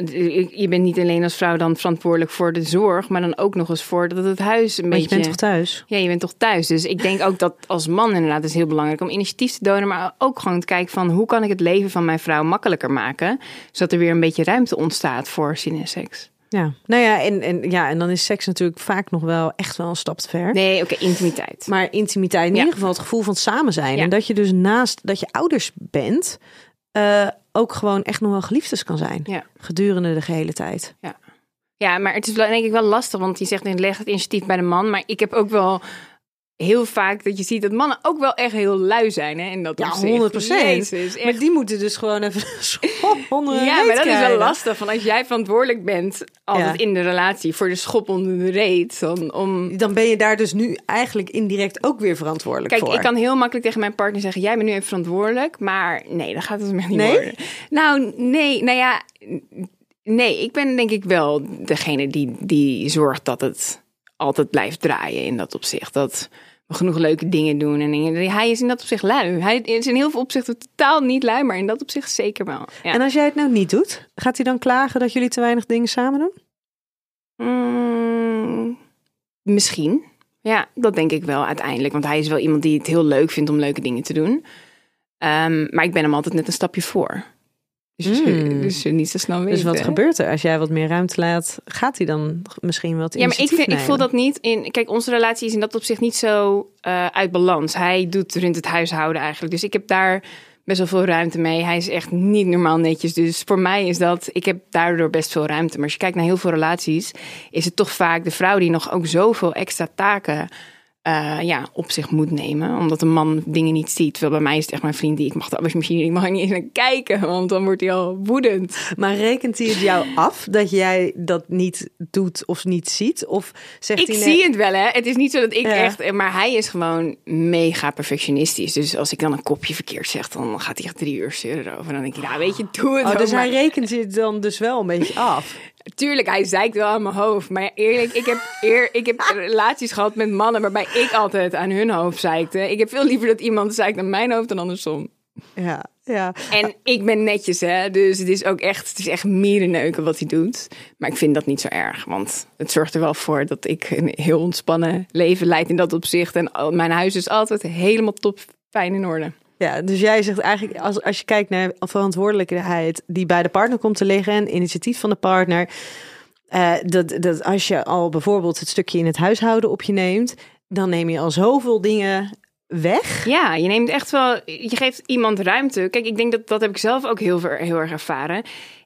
je 0.60 0.68
bent 0.70 0.84
niet 0.84 1.00
alleen 1.00 1.24
als 1.24 1.36
vrouw 1.36 1.58
dan 1.58 1.76
verantwoordelijk 1.76 2.32
voor 2.32 2.54
de 2.54 2.62
zorg, 2.64 3.10
maar 3.10 3.22
dan 3.22 3.38
ook 3.38 3.56
nog 3.56 3.70
eens 3.70 3.84
voor 3.84 4.08
dat 4.08 4.24
het 4.26 4.40
huis 4.40 4.78
een 4.78 4.84
je 4.84 4.90
beetje. 4.90 5.08
bent 5.10 5.24
toch 5.24 5.36
thuis? 5.36 5.84
Ja, 5.88 5.98
je 5.98 6.08
bent 6.08 6.20
toch 6.22 6.34
thuis. 6.38 6.68
Dus 6.68 6.86
ik 6.86 7.02
denk 7.02 7.22
ook 7.22 7.40
dat 7.40 7.54
als 7.68 7.88
man 7.88 8.14
inderdaad 8.14 8.44
is 8.44 8.54
heel 8.54 8.66
belangrijk 8.68 9.02
om 9.02 9.10
initiatief 9.10 9.52
te 9.52 9.64
donen, 9.64 9.88
maar 9.88 10.12
ook 10.18 10.40
gewoon 10.40 10.60
te 10.60 10.66
kijken 10.66 10.92
van 10.94 11.10
hoe 11.10 11.26
kan 11.26 11.44
ik 11.44 11.50
het 11.50 11.60
leven 11.60 11.90
van 11.90 12.06
mijn 12.06 12.20
vrouw 12.20 12.44
makkelijker 12.44 12.92
maken, 12.92 13.40
zodat 13.72 13.94
er 13.94 14.00
weer 14.00 14.12
een 14.12 14.20
beetje 14.20 14.44
ruimte 14.44 14.78
ontstaat 14.78 15.28
voor 15.30 15.58
zin 15.58 15.80
en 15.80 15.88
seks. 15.88 16.30
Ja, 16.50 16.74
nou 16.86 17.02
ja, 17.04 17.22
en, 17.22 17.42
en, 17.42 17.72
ja, 17.72 17.90
en 17.90 18.00
dan 18.00 18.10
is 18.10 18.26
seks 18.26 18.46
natuurlijk 18.46 18.80
vaak 18.80 19.12
nog 19.12 19.22
wel 19.22 19.52
echt 19.56 19.76
wel 19.78 19.88
een 19.90 19.96
stap 19.96 20.18
te 20.18 20.30
ver. 20.30 20.54
Nee, 20.54 20.84
oké, 20.84 20.96
intimiteit. 21.00 21.66
Maar 21.68 21.88
intimiteit, 21.92 22.48
in 22.48 22.54
Ja. 22.54 22.60
ieder 22.60 22.74
geval 22.74 22.90
het 22.90 23.00
gevoel 23.00 23.22
van 23.22 23.36
samen 23.36 23.74
zijn. 23.74 23.98
Ja. 23.98 24.04
En 24.04 24.10
dat 24.10 24.28
je 24.28 24.34
dus 24.34 24.52
naast 24.52 25.00
dat 25.04 25.20
je 25.20 25.28
ouders 25.32 25.72
bent, 25.76 26.38
eh, 26.92 27.28
ook 27.52 27.74
gewoon 27.74 28.04
echt 28.04 28.22
nog 28.22 28.32
wel 28.32 28.42
geliefdes 28.42 28.84
kan 28.84 28.98
zijn. 28.98 29.22
Ja. 29.24 29.44
Gedurende 29.58 30.14
de 30.14 30.22
gehele 30.22 30.54
tijd. 30.54 30.96
Ja, 31.78 31.98
maar 31.98 32.14
het 32.14 32.28
is 32.28 32.34
wel, 32.34 32.48
denk 32.48 32.66
ik 32.66 32.72
wel 32.72 32.84
lastig, 32.84 33.20
want 33.20 33.40
je 33.40 33.46
zegt 33.46 33.64
leg 33.80 33.98
het 33.98 34.08
initiatief 34.08 34.46
bij 34.46 34.56
de 34.56 34.62
man. 34.62 34.90
Maar 34.90 35.04
ik 35.06 35.20
heb 35.20 35.34
ook 35.34 35.50
wel 35.50 35.82
heel 36.56 36.86
vaak 36.86 37.24
dat 37.24 37.38
je 37.38 37.44
ziet 37.44 37.62
dat 37.62 37.72
mannen 37.72 38.00
ook 38.02 38.20
wel 38.20 38.34
echt 38.34 38.52
heel 38.54 38.78
lui 38.78 39.12
zijn. 39.12 39.40
Hè, 39.40 39.50
in 39.52 39.64
dat 39.64 39.80
Ja, 39.80 39.88
opzicht. 39.88 40.12
100%. 40.34 40.48
Jezus, 40.48 41.16
echt. 41.16 41.24
Maar 41.24 41.40
die 41.40 41.52
moeten 41.52 41.80
dus 41.80 41.98
gewoon 41.98 42.22
even 42.22 42.42
onder 43.30 43.56
hun 43.56 43.66
Ja, 43.66 43.76
reet 43.78 43.86
maar 43.88 43.96
dat 43.96 44.06
is 44.06 44.20
wel 44.20 44.38
lastig. 44.38 44.78
Van 44.78 44.90
als 44.90 45.04
jij 45.04 45.26
verantwoordelijk 45.26 45.86
bent, 45.86 46.24
altijd 46.44 46.80
Ja. 46.80 46.86
in 46.86 46.94
de 46.94 47.02
relatie, 47.02 47.56
voor 47.56 47.70
de 47.70 47.76
schop 47.76 48.10
onder 48.10 48.38
de 48.38 48.50
reet. 48.52 49.00
Dan, 49.00 49.34
om... 49.34 49.78
Dan 49.78 49.94
ben 49.94 50.04
je 50.08 50.18
daar 50.18 50.38
dus 50.38 50.54
nu 50.54 50.78
eigenlijk 50.86 51.30
indirect 51.30 51.84
ook 51.84 52.00
weer 52.00 52.16
verantwoordelijk 52.16 52.74
Kijk, 52.74 52.86
voor. 52.86 52.94
ik 52.94 53.02
kan 53.02 53.16
heel 53.16 53.36
makkelijk 53.36 53.66
tegen 53.66 53.80
mijn 53.80 53.96
partner 53.96 54.22
zeggen: 54.22 54.42
Jij 54.42 54.54
bent 54.56 54.66
nu 54.66 54.72
even 54.72 54.84
verantwoordelijk. 54.88 55.60
Maar 55.60 56.04
nee, 56.08 56.34
dat 56.34 56.44
gaat 56.44 56.62
het 56.62 56.72
niet 56.74 56.90
Nee? 56.90 57.12
worden. 57.12 57.34
Nou, 57.70 58.14
nee, 58.18 58.64
nou 58.64 58.78
ja. 58.78 59.02
Nee, 60.04 60.44
ik 60.44 60.52
ben 60.52 60.76
denk 60.76 60.92
ik 60.92 61.04
wel 61.04 61.42
degene 61.66 62.08
die, 62.08 62.36
die 62.40 62.90
zorgt 62.90 63.26
dat 63.26 63.42
het 63.42 63.81
altijd 64.22 64.50
blijft 64.50 64.82
draaien 64.82 65.26
in 65.26 65.38
dat 65.38 65.56
opzicht. 65.56 65.94
Dat 65.94 66.30
we 66.68 66.74
genoeg 66.74 66.98
leuke 66.98 67.30
dingen 67.30 67.58
doen 67.58 67.80
en 67.80 67.92
dingen. 67.92 68.32
Hij 68.32 68.50
is 68.50 68.62
in 68.62 68.68
dat 68.68 68.82
opzicht 68.82 69.04
lui. 69.04 69.42
Hij 69.42 69.58
is 69.58 69.88
in 69.88 69.96
heel 69.96 70.12
veel 70.12 70.20
opzichten 70.20 70.58
totaal 70.58 71.02
niet 71.02 71.24
lui, 71.24 71.44
maar 71.44 71.58
in 71.58 71.68
dat 71.68 71.82
opzicht 71.82 72.12
zeker 72.12 72.46
wel. 72.46 72.66
Ja. 72.84 72.94
En 72.94 73.02
als 73.02 73.14
jij 73.14 73.26
het 73.26 73.36
nou 73.36 73.52
niet 73.52 73.70
doet, 73.70 74.08
gaat 74.16 74.36
hij 74.36 74.46
dan 74.46 74.60
klagen 74.60 75.00
dat 75.00 75.14
jullie 75.14 75.30
te 75.30 75.40
weinig 75.40 75.66
dingen 75.66 75.88
samen 75.88 76.20
doen? 76.20 76.34
Mm, 77.48 78.78
misschien. 79.42 80.04
Ja, 80.42 80.68
dat 80.76 80.96
denk 80.96 81.12
ik 81.12 81.24
wel 81.24 81.46
uiteindelijk. 81.46 81.94
Want 81.94 82.06
hij 82.06 82.20
is 82.20 82.28
wel 82.28 82.38
iemand 82.38 82.62
die 82.62 82.78
het 82.78 82.88
heel 82.88 83.04
leuk 83.04 83.32
vindt 83.32 83.50
om 83.50 83.60
leuke 83.60 83.82
dingen 83.82 84.04
te 84.04 84.14
doen. 84.14 84.46
Ehm, 85.18 85.68
maar 85.70 85.84
ik 85.84 85.94
ben 85.94 86.04
hem 86.04 86.14
altijd 86.14 86.34
net 86.34 86.48
een 86.48 86.54
stapje 86.54 86.82
voor. 86.82 87.24
Dus, 88.04 88.24
Mm. 88.24 88.62
dus 88.62 88.84
niet 88.84 89.10
zo 89.10 89.18
snel 89.18 89.40
weten. 89.40 89.54
Dus 89.54 89.64
wat 89.64 89.82
gebeurt 89.82 90.18
er? 90.20 90.30
Als 90.30 90.42
jij 90.42 90.60
wat 90.60 90.70
meer 90.70 90.88
ruimte 90.88 91.20
laat, 91.20 91.60
gaat 91.66 91.98
hij 91.98 92.06
dan 92.06 92.42
misschien 92.60 92.98
wat 92.98 93.14
Ja, 93.14 93.28
maar 93.28 93.40
ik, 93.40 93.48
vind, 93.50 93.72
ik 93.72 93.80
voel 93.80 93.98
dat 93.98 94.12
niet 94.12 94.38
in. 94.38 94.72
Kijk, 94.72 94.90
onze 94.90 95.12
relatie 95.12 95.48
is 95.48 95.54
in 95.54 95.60
dat 95.60 95.76
opzicht 95.76 96.02
niet 96.02 96.16
zo 96.16 96.68
eh, 96.82 97.06
uit 97.06 97.32
balans. 97.32 97.74
Hij 97.74 98.08
doet 98.10 98.36
rond 98.36 98.56
het 98.56 98.66
huishouden 98.66 99.22
eigenlijk. 99.22 99.52
Dus 99.54 99.64
ik 99.64 99.74
heb 99.74 99.88
daar 99.88 100.24
best 100.66 100.78
wel 100.78 100.88
veel 100.88 101.06
ruimte 101.06 101.40
mee. 101.40 101.64
Hij 101.64 101.78
is 101.78 101.90
echt 101.90 102.12
niet 102.12 102.48
normaal 102.48 102.78
netjes. 102.78 103.14
Dus 103.14 103.42
voor 103.46 103.60
mij 103.60 103.88
is 103.88 103.98
dat. 103.98 104.30
Ik 104.32 104.46
heb 104.46 104.58
daardoor 104.70 105.10
best 105.10 105.32
veel 105.32 105.46
ruimte. 105.46 105.76
Maar 105.76 105.84
als 105.84 105.94
je 105.94 106.00
kijkt 106.00 106.16
naar 106.16 106.26
heel 106.26 106.38
veel 106.38 106.52
relaties, 106.52 107.12
is 107.50 107.66
het 107.66 107.76
toch 107.76 107.92
vaak 107.92 108.24
de 108.24 108.32
vrouw 108.32 108.60
die 108.60 108.70
nog 108.70 108.92
ook 108.92 109.06
zoveel 109.06 109.54
extra 109.54 109.88
taken. 109.96 110.48
Eh, 111.02 111.38
ja, 111.42 111.68
op 111.74 111.92
zich 111.92 112.10
moet 112.12 112.32
nemen. 112.32 112.78
Omdat 112.78 113.02
een 113.02 113.14
man 113.14 113.44
dingen 113.46 113.74
niet 113.74 113.90
ziet. 113.92 114.14
Terwijl 114.14 114.32
bij 114.34 114.42
mij 114.42 114.58
is 114.58 114.64
het 114.64 114.74
echt 114.74 114.82
mijn 114.82 114.94
vriend 114.94 115.18
die 115.18 115.26
ik 115.26 115.34
mag 115.34 115.50
de 115.50 115.56
afwasmachine, 115.58 116.04
ik 116.04 116.12
mag 116.12 116.30
niet 116.30 116.42
eens 116.42 116.52
naar 116.52 116.70
kijken. 116.74 117.20
Want 117.22 117.50
dan 117.50 117.64
wordt 117.64 117.82
hij 117.82 117.94
al 117.94 118.20
woedend. 118.24 118.78
Maar 118.98 119.16
rekent 119.16 119.58
hij 119.58 119.68
het 119.68 119.80
jou 119.80 120.06
af 120.16 120.48
dat 120.52 120.70
jij 120.70 121.12
dat 121.16 121.44
niet 121.48 121.90
doet 121.98 122.46
of 122.46 122.66
niet 122.66 122.90
ziet? 122.90 123.26
Of 123.26 123.52
zegt 123.80 124.00
Ik 124.02 124.08
hij 124.08 124.16
zie 124.16 124.44
het 124.44 124.56
wel, 124.56 124.74
hè. 124.74 124.88
Het 124.92 125.06
is 125.06 125.16
niet 125.16 125.32
zo 125.32 125.40
dat 125.40 125.54
ik 125.54 125.66
Ja. 125.66 125.74
echt... 125.76 126.12
Maar 126.12 126.34
hij 126.34 126.54
is 126.54 126.68
gewoon 126.70 127.16
mega 127.26 127.92
perfectionistisch. 127.92 128.74
Dus 128.74 128.98
als 128.98 129.12
ik 129.12 129.20
dan 129.20 129.32
een 129.32 129.44
kopje 129.44 129.74
verkeerd 129.74 130.08
zeg, 130.08 130.28
dan 130.30 130.62
gaat 130.62 130.78
hij 130.78 130.88
echt 130.88 130.98
drie 130.98 131.16
uur 131.16 131.32
zeuren 131.32 131.66
erover. 131.66 131.88
En 131.88 131.94
dan 131.94 132.02
denk 132.02 132.16
ik, 132.16 132.24
nou 132.24 132.38
weet 132.40 132.58
je, 132.58 132.66
doe 132.72 132.98
het 132.98 133.06
Oh, 133.08 133.18
dus 133.18 133.32
maar. 133.32 133.40
hij 133.42 133.50
rekent 133.50 133.90
het 133.90 134.14
dan 134.14 134.40
dus 134.40 134.58
wel 134.60 134.80
een 134.80 134.88
beetje 134.88 135.20
af. 135.20 135.56
Tuurlijk, 135.96 136.28
hij 136.28 136.44
zeikt 136.44 136.76
wel 136.76 136.88
aan 136.88 137.02
mijn 137.02 137.16
hoofd. 137.16 137.50
Maar 137.50 137.72
eerlijk, 137.76 138.14
ik 138.14 138.26
heb, 138.26 138.38
eer, 138.62 138.90
ik 138.92 139.06
heb 139.06 139.20
relaties 139.36 139.92
gehad 139.92 140.16
met 140.16 140.32
mannen... 140.32 140.62
waarbij 140.62 140.88
ik 140.94 141.12
altijd 141.14 141.56
aan 141.56 141.70
hun 141.70 141.90
hoofd 141.90 142.20
zeikte. 142.20 142.72
Ik 142.72 142.80
heb 142.80 142.90
veel 142.90 143.06
liever 143.06 143.28
dat 143.28 143.42
iemand 143.42 143.74
zeikt 143.74 143.98
aan 143.98 144.10
mijn 144.10 144.32
hoofd 144.32 144.48
dan 144.48 144.60
andersom. 144.60 145.10
Ja, 145.56 145.86
ja. 146.04 146.34
En 146.52 146.76
ik 146.84 147.06
ben 147.06 147.24
netjes, 147.24 147.60
hè. 147.60 147.90
Dus 147.90 148.20
het 148.20 148.28
is 148.28 148.46
ook 148.46 148.60
echt, 148.60 148.90
het 148.90 149.00
is 149.00 149.08
echt 149.08 149.24
mierenneuken 149.24 150.04
wat 150.04 150.20
hij 150.20 150.28
doet. 150.28 150.68
Maar 150.98 151.10
ik 151.10 151.18
vind 151.18 151.34
dat 151.34 151.46
niet 151.46 151.62
zo 151.62 151.68
erg. 151.68 152.06
Want 152.06 152.48
het 152.58 152.72
zorgt 152.72 152.94
er 152.94 153.00
wel 153.00 153.14
voor 153.14 153.46
dat 153.46 153.68
ik 153.68 153.90
een 153.90 154.14
heel 154.16 154.40
ontspannen 154.40 155.08
leven 155.12 155.48
leid 155.48 155.70
in 155.70 155.76
dat 155.76 155.94
opzicht. 155.94 156.36
En 156.36 156.52
mijn 156.72 156.92
huis 156.92 157.16
is 157.16 157.30
altijd 157.30 157.62
helemaal 157.62 158.14
top 158.14 158.40
fijn 158.70 158.94
in 158.94 159.06
orde. 159.06 159.32
Ja, 159.62 159.82
dus 159.82 160.00
jij 160.00 160.24
zegt 160.24 160.40
eigenlijk, 160.40 160.80
als, 160.80 161.02
als 161.02 161.18
je 161.20 161.26
kijkt 161.26 161.50
naar 161.50 161.72
verantwoordelijkheid 161.80 163.04
die 163.08 163.26
bij 163.26 163.44
de 163.44 163.50
partner 163.50 163.78
komt 163.78 163.98
te 163.98 164.06
liggen 164.06 164.34
en 164.34 164.56
initiatief 164.56 165.00
van 165.00 165.10
de 165.10 165.16
partner, 165.16 165.70
eh, 166.48 166.74
dat, 166.82 167.16
dat 167.20 167.44
als 167.44 167.68
je 167.68 167.84
al 167.84 168.10
bijvoorbeeld 168.10 168.60
het 168.60 168.68
stukje 168.68 168.98
in 168.98 169.06
het 169.06 169.18
huishouden 169.18 169.70
op 169.70 169.82
je 169.82 169.94
neemt, 169.94 170.36
dan 170.68 170.90
neem 170.90 171.10
je 171.10 171.20
al 171.20 171.32
zoveel 171.32 171.82
dingen 171.82 172.38
weg. 172.68 173.26
Ja, 173.26 173.56
je 173.56 173.68
neemt 173.68 173.90
echt 173.90 174.12
wel, 174.12 174.36
je 174.46 174.76
geeft 174.76 175.02
iemand 175.06 175.40
ruimte. 175.40 175.88
Kijk, 175.90 176.06
ik 176.06 176.18
denk 176.18 176.32
dat 176.32 176.48
dat 176.48 176.62
heb 176.62 176.70
ik 176.70 176.78
zelf 176.78 177.06
ook 177.06 177.20
heel, 177.20 177.42
heel 177.42 177.78
erg 177.78 177.92
ervaren. 177.92 178.44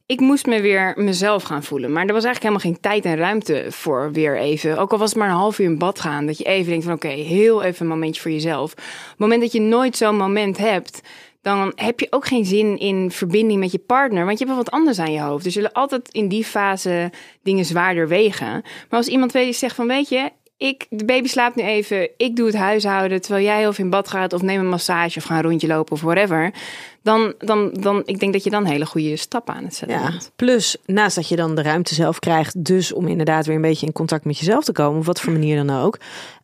Ik 0.08 0.20
moest 0.20 0.46
me 0.46 0.62
weer 0.62 0.94
mezelf 0.96 1.44
gaan 1.44 1.64
voelen. 1.64 1.92
Maar 1.92 2.06
er 2.06 2.14
was 2.14 2.24
eigenlijk 2.24 2.54
helemaal 2.54 2.74
geen 2.74 2.92
tijd 2.92 3.06
en 3.06 3.22
ruimte 3.22 3.66
voor 3.70 4.12
weer 4.12 4.38
even. 4.38 4.78
Ook 4.78 4.92
al 4.92 4.98
was 4.98 5.10
het 5.10 5.20
maar 5.20 5.30
een 5.30 5.36
half 5.36 5.60
uur 5.60 5.66
in 5.66 5.78
bad 5.78 6.00
gaan. 6.00 6.26
Dat 6.26 6.38
je 6.38 6.44
even 6.44 6.70
denkt 6.70 6.86
van 6.86 6.94
oké, 6.94 7.08
heel 7.08 7.64
even 7.64 7.82
een 7.82 7.92
momentje 7.92 8.22
voor 8.22 8.32
jezelf. 8.32 8.72
Op 8.72 8.78
het 8.78 9.18
moment 9.18 9.42
dat 9.42 9.52
je 9.52 9.62
nooit 9.62 9.98
zo'n 9.98 10.18
moment 10.18 10.58
hebt... 10.58 11.02
dan 11.42 11.72
heb 11.76 12.00
je 12.00 12.08
ook 12.10 12.26
geen 12.26 12.46
zin 12.46 12.80
in 12.80 13.12
verbinding 13.12 13.60
met 13.60 13.72
je 13.72 13.80
partner. 13.80 14.26
Want 14.26 14.40
je 14.40 14.46
hebt 14.46 14.58
wel 14.58 14.66
wat 14.66 14.74
anders 14.74 15.00
aan 15.00 15.12
je 15.12 15.22
hoofd. 15.22 15.44
Dus 15.44 15.54
zullen 15.54 15.72
altijd 15.72 16.10
in 16.12 16.28
die 16.28 16.44
fase 16.44 17.12
dingen 17.44 17.66
zwaarder 17.66 18.08
wegen. 18.08 18.52
Maar 18.90 19.00
als 19.00 19.08
iemand 19.08 19.32
weet, 19.32 19.56
zegt 19.56 19.76
van 19.76 19.88
weet 19.88 20.10
je... 20.10 20.32
Ik, 20.58 20.86
de 20.90 21.06
baby 21.06 21.28
slaapt 21.28 21.56
nu 21.56 21.64
even. 21.64 22.10
Ik 22.18 22.36
doe 22.36 22.46
het 22.46 22.56
huishouden 22.56 23.22
terwijl 23.22 23.46
jij 23.46 23.74
veel 23.74 23.86
in 23.86 23.90
bad 23.90 24.08
gaat. 24.10 24.34
Of 24.34 24.42
neem 24.42 24.60
een 24.60 24.68
massage 24.68 25.18
of 25.18 25.24
ga 25.24 25.36
een 25.36 25.42
rondje 25.42 25.68
lopen 25.68 25.94
of 25.94 26.02
whatever. 26.02 26.54
Dan, 27.02 27.34
dan, 27.38 27.70
dan, 27.74 28.02
ik 28.06 28.20
denk 28.20 28.34
dat 28.34 28.44
je 28.44 28.50
dan 28.50 28.66
hele 28.66 28.86
goede 28.86 29.16
stap 29.16 29.50
aan 29.50 29.64
het 29.64 29.76
zetten 29.76 30.00
Ja, 30.00 30.10
bent. 30.10 30.32
plus 30.36 30.78
naast 30.86 31.16
dat 31.16 31.28
je 31.28 31.36
dan 31.36 31.56
de 31.56 31.62
ruimte 31.62 31.94
zelf 31.94 32.20
krijgt, 32.20 32.66
dus 32.66 32.94
om 32.94 33.08
inderdaad 33.08 33.46
weer 33.46 33.56
een 33.56 33.62
beetje 33.62 33.86
in 33.86 33.92
contact 33.92 34.26
met 34.26 34.38
jezelf 34.38 34.64
te 34.64 34.72
komen, 34.72 35.00
op 35.00 35.06
wat 35.06 35.22
voor 35.22 35.34
manier 35.34 35.66
dan 35.66 35.82
ook. 35.82 36.00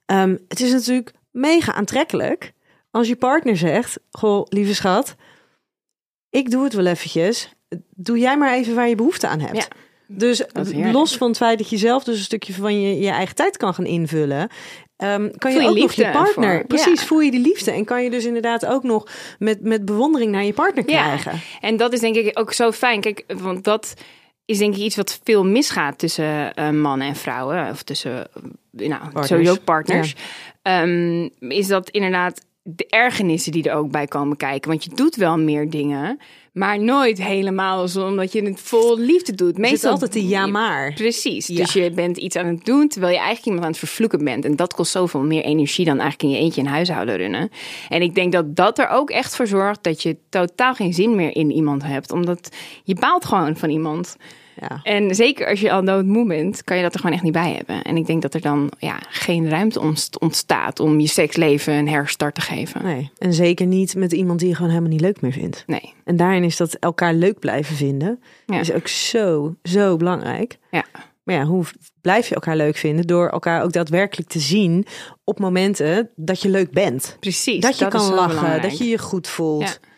Ehm, 0.05 0.35
het 0.47 0.59
is 0.59 0.71
natuurlijk 0.71 1.13
mega 1.31 1.73
aantrekkelijk 1.73 2.53
als 2.91 3.07
je 3.07 3.15
partner 3.15 3.57
zegt: 3.57 3.99
Goh, 4.11 4.45
lieve 4.49 4.75
schat, 4.75 5.15
ik 6.29 6.51
doe 6.51 6.63
het 6.63 6.73
wel 6.73 6.85
eventjes. 6.85 7.53
Doe 7.89 8.19
jij 8.19 8.37
maar 8.37 8.53
even 8.53 8.75
waar 8.75 8.87
je 8.89 8.95
behoefte 8.95 9.27
aan 9.27 9.39
hebt. 9.39 9.57
Ja, 9.57 9.67
dus 10.17 10.43
los 10.91 11.17
van 11.17 11.27
het 11.27 11.37
feit 11.37 11.57
dat 11.57 11.69
je 11.69 11.77
zelf 11.77 12.03
dus 12.03 12.17
een 12.17 12.23
stukje 12.23 12.53
van 12.53 12.81
je, 12.81 12.99
je 12.99 13.09
eigen 13.09 13.35
tijd 13.35 13.57
kan 13.57 13.73
gaan 13.73 13.85
invullen, 13.85 14.49
ehm, 14.97 15.29
kan 15.37 15.51
je 15.51 15.57
Voel 15.57 15.75
je 15.75 15.81
ook 15.81 15.81
nog 15.81 15.93
je 15.93 16.09
partner. 16.11 16.55
voor, 16.57 16.65
precies, 16.67 16.99
ja. 16.99 17.05
voel 17.07 17.19
je 17.19 17.31
die 17.31 17.39
liefde. 17.39 17.71
En 17.71 17.85
kan 17.85 18.03
je 18.03 18.09
dus 18.09 18.25
inderdaad 18.25 18.65
ook 18.65 18.83
nog 18.83 19.07
met, 19.39 19.61
met 19.61 19.85
bewondering 19.85 20.31
naar 20.31 20.43
je 20.43 20.53
partner 20.53 20.89
Ja. 20.89 21.01
krijgen. 21.03 21.39
En 21.61 21.77
dat 21.77 21.93
is 21.93 21.99
denk 21.99 22.15
ik 22.15 22.39
ook 22.39 22.53
zo 22.53 22.71
fijn. 22.71 23.01
Kijk, 23.01 23.23
want 23.27 23.63
dat 23.63 23.93
is 24.45 24.57
denk 24.57 24.75
ik 24.75 24.81
iets 24.81 24.95
wat 24.95 25.19
veel 25.23 25.45
misgaat 25.45 25.97
tussen 25.97 26.53
eh, 26.53 26.69
mannen 26.69 27.07
en 27.07 27.15
vrouwen. 27.15 27.69
Of 27.69 27.83
tussen, 27.83 28.27
eh, 28.77 28.87
nou, 28.87 29.01
Partners. 29.01 29.27
sowieso 29.27 29.55
partners. 29.63 30.15
Ehm, 30.61 31.29
is 31.39 31.67
dat 31.67 31.89
inderdaad 31.89 32.45
de 32.63 32.85
ergernissen 32.89 33.51
die 33.51 33.69
er 33.69 33.75
ook 33.75 33.91
bij 33.91 34.07
komen 34.07 34.37
kijken. 34.37 34.69
Want 34.69 34.83
je 34.83 34.89
doet 34.95 35.15
wel 35.15 35.37
meer 35.37 35.69
dingen, 35.69 36.19
maar 36.51 36.79
nooit 36.79 37.23
helemaal 37.23 37.87
zo 37.87 38.07
omdat 38.07 38.31
je 38.31 38.43
het 38.43 38.59
vol 38.59 38.99
liefde 38.99 39.35
doet. 39.35 39.59
Er 39.59 39.67
zit 39.67 39.85
altijd 39.85 40.13
die 40.13 40.27
ja 40.27 40.47
maar. 40.47 40.93
Precies. 40.93 41.47
Ja. 41.47 41.55
Dus 41.55 41.73
je 41.73 41.91
bent 41.91 42.17
iets 42.17 42.35
aan 42.35 42.45
het 42.45 42.65
doen 42.65 42.87
terwijl 42.87 43.13
je 43.13 43.19
eigenlijk 43.19 43.45
iemand 43.45 43.63
aan 43.63 43.71
het 43.71 43.79
vervloeken 43.79 44.23
bent. 44.23 44.45
En 44.45 44.55
dat 44.55 44.73
kost 44.73 44.91
zoveel 44.91 45.21
meer 45.21 45.43
energie 45.43 45.85
dan 45.85 45.99
eigenlijk 45.99 46.23
in 46.23 46.39
je 46.39 46.45
eentje 46.45 46.61
een 46.61 46.67
huishouden 46.67 47.17
runnen. 47.17 47.49
En 47.89 48.01
ik 48.01 48.15
denk 48.15 48.31
dat 48.31 48.55
dat 48.55 48.79
er 48.79 48.89
ook 48.89 49.09
echt 49.09 49.35
voor 49.35 49.47
zorgt 49.47 49.83
dat 49.83 50.03
je 50.03 50.17
totaal 50.29 50.73
geen 50.73 50.93
zin 50.93 51.15
meer 51.15 51.35
in 51.35 51.51
iemand 51.51 51.83
hebt. 51.83 52.11
Omdat 52.11 52.55
je 52.83 52.95
baalt 52.95 53.25
gewoon 53.25 53.57
van 53.57 53.69
iemand. 53.69 54.17
Ja. 54.69 54.79
En 54.83 55.15
zeker 55.15 55.47
als 55.47 55.59
je 55.61 55.71
al 55.71 55.85
doodmoe 55.85 56.27
bent, 56.27 56.63
kan 56.63 56.77
je 56.77 56.83
dat 56.83 56.93
er 56.93 56.99
gewoon 56.99 57.15
echt 57.15 57.23
niet 57.23 57.33
bij 57.33 57.53
hebben. 57.55 57.81
En 57.81 57.97
ik 57.97 58.05
denk 58.05 58.21
dat 58.21 58.33
er 58.33 58.41
dan 58.41 58.71
ja, 58.77 58.99
geen 59.09 59.49
ruimte 59.49 59.79
ontst- 59.79 60.19
ontstaat 60.19 60.79
om 60.79 60.99
je 60.99 61.07
seksleven 61.07 61.73
een 61.73 61.87
herstart 61.89 62.35
te 62.35 62.41
geven. 62.41 62.83
Nee, 62.83 63.11
en 63.17 63.33
zeker 63.33 63.65
niet 63.65 63.95
met 63.95 64.11
iemand 64.11 64.39
die 64.39 64.47
je 64.49 64.55
gewoon 64.55 64.69
helemaal 64.69 64.91
niet 64.91 65.01
leuk 65.01 65.21
meer 65.21 65.31
vindt. 65.31 65.63
Nee. 65.67 65.93
En 66.03 66.15
daarin 66.15 66.43
is 66.43 66.57
dat 66.57 66.73
elkaar 66.73 67.13
leuk 67.13 67.39
blijven 67.39 67.75
vinden, 67.75 68.19
Ja. 68.45 68.59
is 68.59 68.71
ook 68.71 68.87
zo, 68.87 69.55
zo 69.63 69.97
belangrijk. 69.97 70.57
Ja. 70.71 70.85
Maar 71.23 71.35
ja, 71.35 71.45
hoe 71.45 71.65
blijf 72.01 72.27
je 72.27 72.35
elkaar 72.35 72.55
leuk 72.55 72.75
vinden? 72.75 73.07
Door 73.07 73.29
elkaar 73.29 73.63
ook 73.63 73.71
daadwerkelijk 73.73 74.29
te 74.29 74.39
zien 74.39 74.85
op 75.23 75.39
momenten 75.39 76.09
dat 76.15 76.41
je 76.41 76.49
leuk 76.49 76.71
bent. 76.71 77.17
Precies. 77.19 77.61
Dat 77.61 77.77
je 77.79 77.85
is 77.85 77.91
kan 77.91 78.01
lachen, 78.13 78.35
belangrijk. 78.35 78.61
dat 78.61 78.77
je 78.77 78.85
je 78.87 78.97
goed 78.97 79.27
voelt. 79.27 79.79
Ja. 79.81 79.89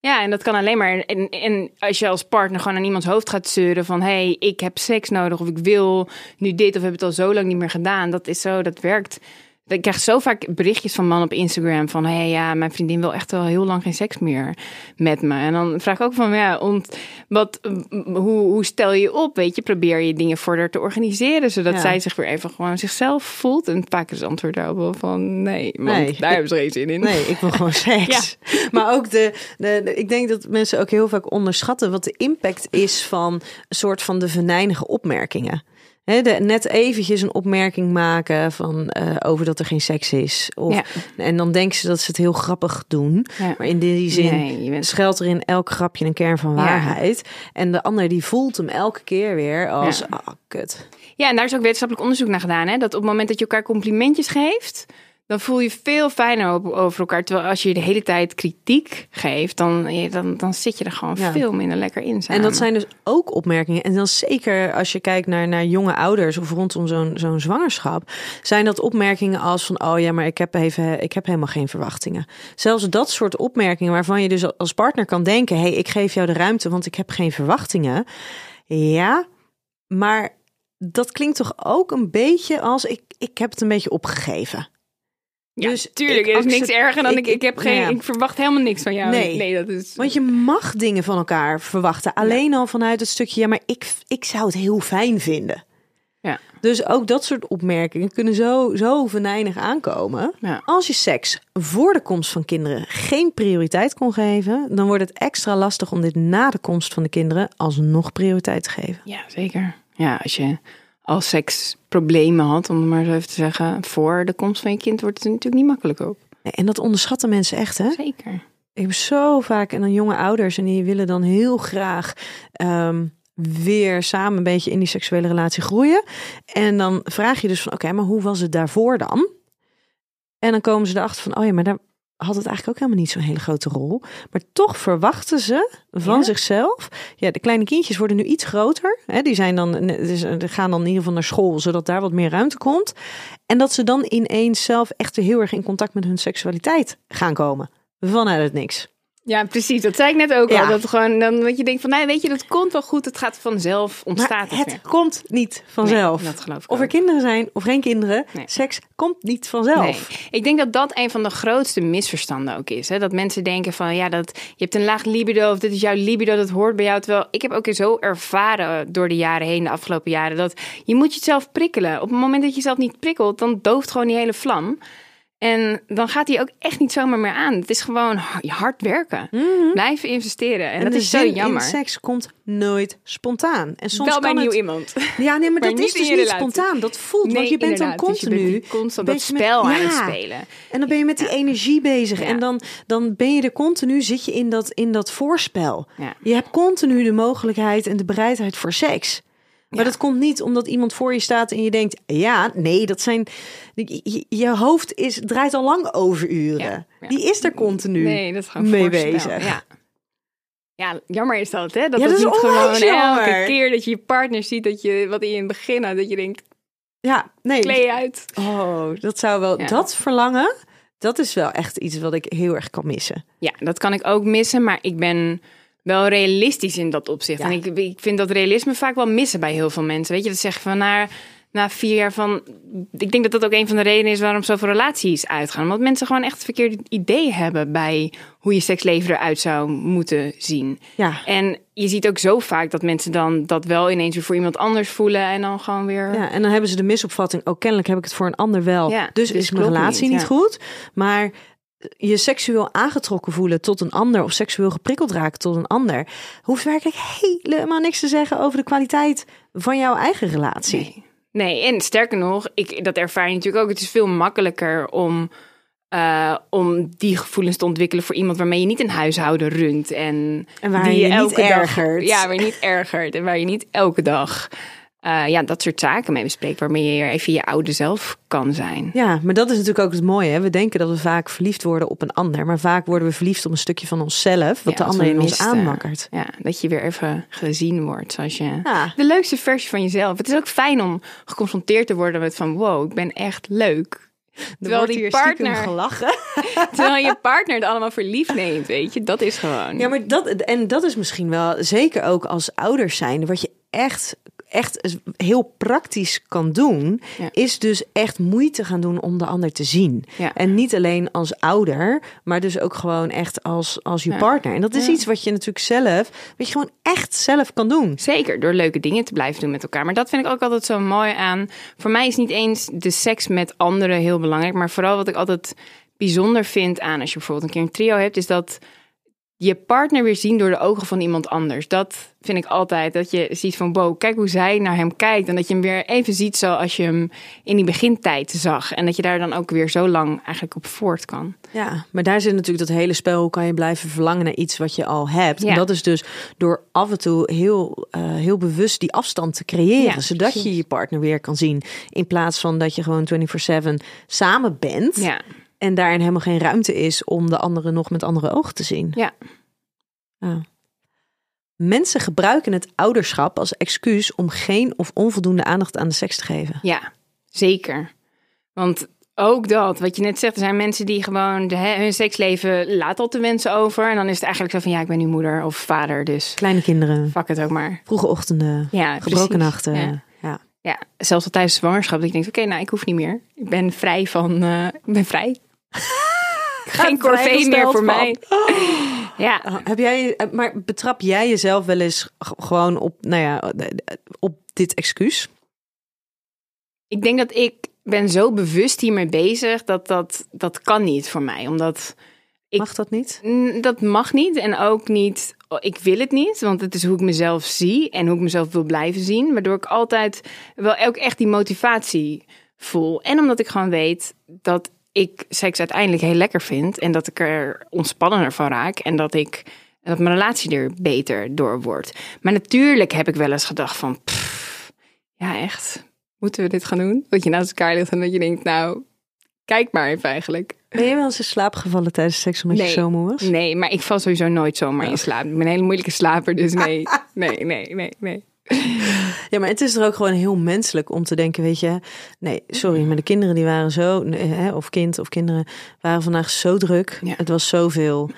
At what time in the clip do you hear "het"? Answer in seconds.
6.92-7.02, 24.20-24.28, 42.06-42.16, 53.00-53.10, 83.50-83.60, 93.00-93.08, 94.44-94.54, 105.02-105.18, 112.76-112.86, 115.16-115.26, 128.40-128.52, 132.36-132.46, 148.42-148.52, 153.04-153.18, 154.58-154.80, 172.10-172.18, 177.54-177.70, 184.50-184.58, 189.80-189.92, 212.06-212.16, 215.38-215.46, 236.34-236.44, 248.04-248.14, 263.70-263.80, 279.92-280.02, 290.18-290.28, 297.56-297.64, 362.52-362.68, 374.14-374.22, 377.28-377.40, 405.98-406.10, 406.60-406.74, 439.48-439.60, 447.16-447.28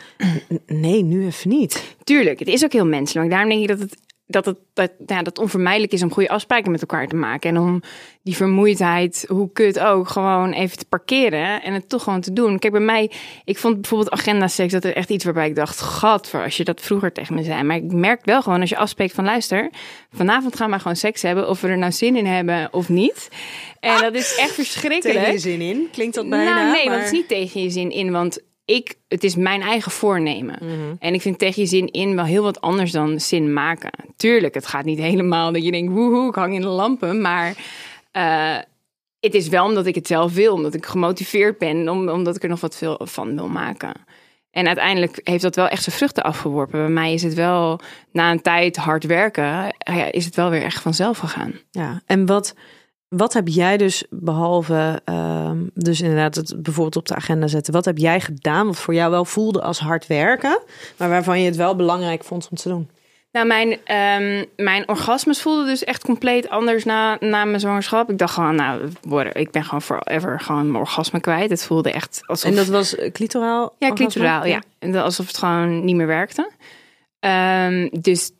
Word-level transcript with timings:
Nee, 0.67 1.03
nu 1.03 1.27
even 1.27 1.49
niet. 1.49 1.97
Tuurlijk, 2.05 2.39
het 2.39 2.49
is 2.49 2.65
ook 2.65 2.73
heel 2.73 2.87
menselijk. 2.87 3.31
Daarom 3.31 3.49
denk 3.49 3.63
ik 3.63 3.69
dat 3.69 3.79
het, 3.79 3.97
dat 4.31 4.45
het 4.45 4.57
dat, 4.81 4.91
ja, 5.07 5.23
dat 5.23 5.39
onvermijdelijk 5.39 5.93
is 5.93 6.03
om 6.03 6.13
goede 6.13 6.29
afspraken 6.29 6.71
met 6.71 6.81
elkaar 6.81 7.09
te 7.09 7.17
maken. 7.17 7.51
En 7.51 7.59
om 7.59 7.83
die 8.23 8.37
vermoeidheid, 8.37 9.25
hoe 9.29 9.53
kut 9.53 9.79
ook, 9.79 10.09
gewoon 10.09 10.53
even 10.53 10.79
te 10.79 10.85
parkeren 10.85 11.63
en 11.63 11.75
het 11.75 11.89
toch 11.89 12.03
gewoon 12.03 12.21
te 12.21 12.33
doen. 12.33 12.59
Kijk, 12.59 12.73
bij 12.73 12.83
mij, 12.83 13.11
ik 13.45 13.59
vond 13.59 13.81
bijvoorbeeld 13.81 14.11
agenda 14.11 14.49
seks, 14.49 14.73
dat 14.73 14.85
is 14.85 14.93
echt 14.93 15.11
iets 15.11 15.25
waarbij 15.25 15.49
ik 15.49 15.55
dacht, 15.55 15.81
gadver, 15.81 16.43
als 16.43 16.57
je 16.57 16.65
dat 16.65 16.81
vroeger 16.81 17.13
tegen 17.13 17.35
me 17.35 17.43
zei. 17.43 17.63
Maar 17.63 17.77
ik 17.77 17.93
merk 17.93 18.25
wel 18.25 18.43
gewoon, 18.43 18.61
als 18.61 18.71
je 18.71 18.77
afspreekt 18.77 19.15
van 19.15 19.25
luister, 19.25 19.71
vanavond 20.13 20.57
gaan 20.57 20.71
we 20.71 20.79
gewoon 20.79 20.97
seks 20.97 21.23
hebben, 21.23 21.49
of 21.49 21.61
we 21.61 21.69
er 21.69 21.79
nou 21.79 21.93
zin 21.93 22.17
in 22.17 22.27
hebben 22.27 22.69
of 22.73 22.89
niet. 22.89 23.29
En 23.81 24.01
dat 24.01 24.15
is 24.15 24.37
echt 24.37 24.55
verschrikkelijk. 24.55 25.19
Tegen 25.19 25.33
je 25.33 25.39
zin 25.39 25.61
in? 25.61 25.89
Klinkt 25.93 26.15
dat 26.15 26.29
bijna? 26.29 26.55
Nou, 26.55 26.73
nee, 26.73 26.85
maar... 26.85 26.95
want 26.95 27.05
het 27.05 27.13
is 27.13 27.19
niet 27.19 27.29
tegen 27.29 27.63
je 27.63 27.71
zin 27.71 27.91
in. 27.91 28.11
Want 28.11 28.39
ik, 28.71 28.95
het 29.09 29.25
is 29.25 29.37
mijn 29.37 29.63
eigen 29.63 29.91
voornemen. 29.91 30.59
Mhm. 30.61 30.95
En 30.99 31.15
ik 31.15 31.21
vind 31.21 31.39
tegen 31.39 31.63
je 31.63 31.69
zin 31.69 31.91
in 31.91 32.17
wel 32.17 32.25
heel 32.25 32.43
wat 32.43 32.61
anders 32.61 32.93
dan 32.93 33.21
zin 33.21 33.53
maken. 33.53 33.91
Tuurlijk, 34.17 34.55
het 34.55 34.67
gaat 34.67 34.85
niet 34.85 34.99
helemaal 35.11 35.53
dat 35.53 35.65
je 35.65 35.71
denkt, 35.71 35.93
woehoe, 35.93 36.29
ik 36.29 36.35
hang 36.35 36.55
in 36.55 36.61
de 36.61 36.67
lampen. 36.67 37.21
Maar 37.21 37.55
eh, 38.13 38.57
het 39.21 39.35
is 39.35 39.49
wel 39.49 39.65
omdat 39.65 39.87
ik 39.87 39.95
het 39.95 40.07
zelf 40.07 40.35
wil. 40.35 40.53
Omdat 40.55 40.75
ik 40.75 40.87
gemotiveerd 40.87 41.59
ben. 41.59 41.89
Om, 41.89 42.09
omdat 42.09 42.37
ik 42.37 42.43
er 42.43 42.49
nog 42.49 42.61
wat 42.61 42.77
veel 42.77 43.01
van 43.03 43.35
wil 43.35 43.49
maken. 43.49 43.93
En 44.51 44.67
uiteindelijk 44.67 45.21
heeft 45.25 45.43
dat 45.43 45.57
wel 45.57 45.69
echt 45.69 45.83
zijn 45.83 45.97
vruchten 45.97 46.23
afgeworpen. 46.23 46.81
Bij 46.81 46.89
mij 46.89 47.13
is 47.13 47.23
het 47.23 47.35
wel, 47.35 47.81
na 48.13 48.31
een 48.31 48.43
tijd 48.43 48.77
hard 48.77 49.05
werken, 49.05 49.71
eh, 49.79 50.07
is 50.11 50.25
het 50.25 50.35
wel 50.35 50.51
weer 50.51 50.63
echt 50.63 50.83
vanzelf 50.83 51.19
gegaan. 51.19 51.53
Ja, 51.71 52.03
en 52.07 52.27
wat, 52.27 52.55
wat 53.11 53.33
heb 53.33 53.49
jij 53.49 53.77
dus, 53.77 54.05
behalve 54.11 55.01
ehm, 55.05 55.59
dus 55.75 56.01
inderdaad 56.01 56.35
het 56.35 56.63
bijvoorbeeld 56.63 56.97
op 56.97 57.09
de 57.09 57.15
agenda 57.15 57.47
zetten, 57.47 57.73
wat 57.73 57.85
heb 57.85 57.99
jij 57.99 58.21
gedaan 58.21 58.67
wat 58.67 58.77
voor 58.77 58.95
jou 58.95 59.11
wel 59.11 59.25
voelde 59.25 59.63
als 59.63 59.79
hard 59.79 60.07
werken, 60.07 60.61
maar 60.97 61.09
waarvan 61.09 61.41
je 61.41 61.47
het 61.47 61.57
wel 61.57 61.77
belangrijk 61.77 62.25
vond 62.25 62.49
om 62.51 62.57
te 62.57 62.69
doen? 62.69 62.91
Nou, 63.33 63.47
mijn, 63.47 63.79
ehm, 63.85 64.45
mijn 64.57 64.89
orgasmes 64.89 65.43
voelden 65.43 65.67
dus 65.67 65.85
echt 65.85 66.05
compleet 66.05 66.49
anders 66.49 66.85
na, 66.85 67.17
na 67.21 67.45
mijn 67.45 67.61
zwangerschap. 67.61 68.11
Ik 68.11 68.19
dacht 68.19 68.35
gewoon, 68.35 68.55
nou, 68.55 68.89
worden- 69.03 69.35
ik 69.35 69.51
ben 69.51 69.65
gewoon 69.65 69.83
forever 69.83 70.41
gewoon 70.41 70.71
mijn 70.71 70.85
orgasme 70.85 71.21
kwijt. 71.21 71.51
Het 71.51 71.65
voelde 71.65 71.93
echt 71.93 72.23
alsof... 72.27 72.51
En 72.51 72.57
dat 72.57 72.67
was 72.67 72.95
eh, 72.97 73.13
clitoraal? 73.13 73.75
ja, 73.79 73.89
orgasme? 73.89 73.95
clitoraal, 73.95 74.47
ja. 74.47 74.63
En 74.79 74.95
Alsof 74.95 75.27
het 75.27 75.39
gewoon 75.39 75.85
niet 75.85 75.97
meer 75.97 76.07
werkte. 76.07 76.51
Ehm, 77.21 77.89
dus 78.01 78.31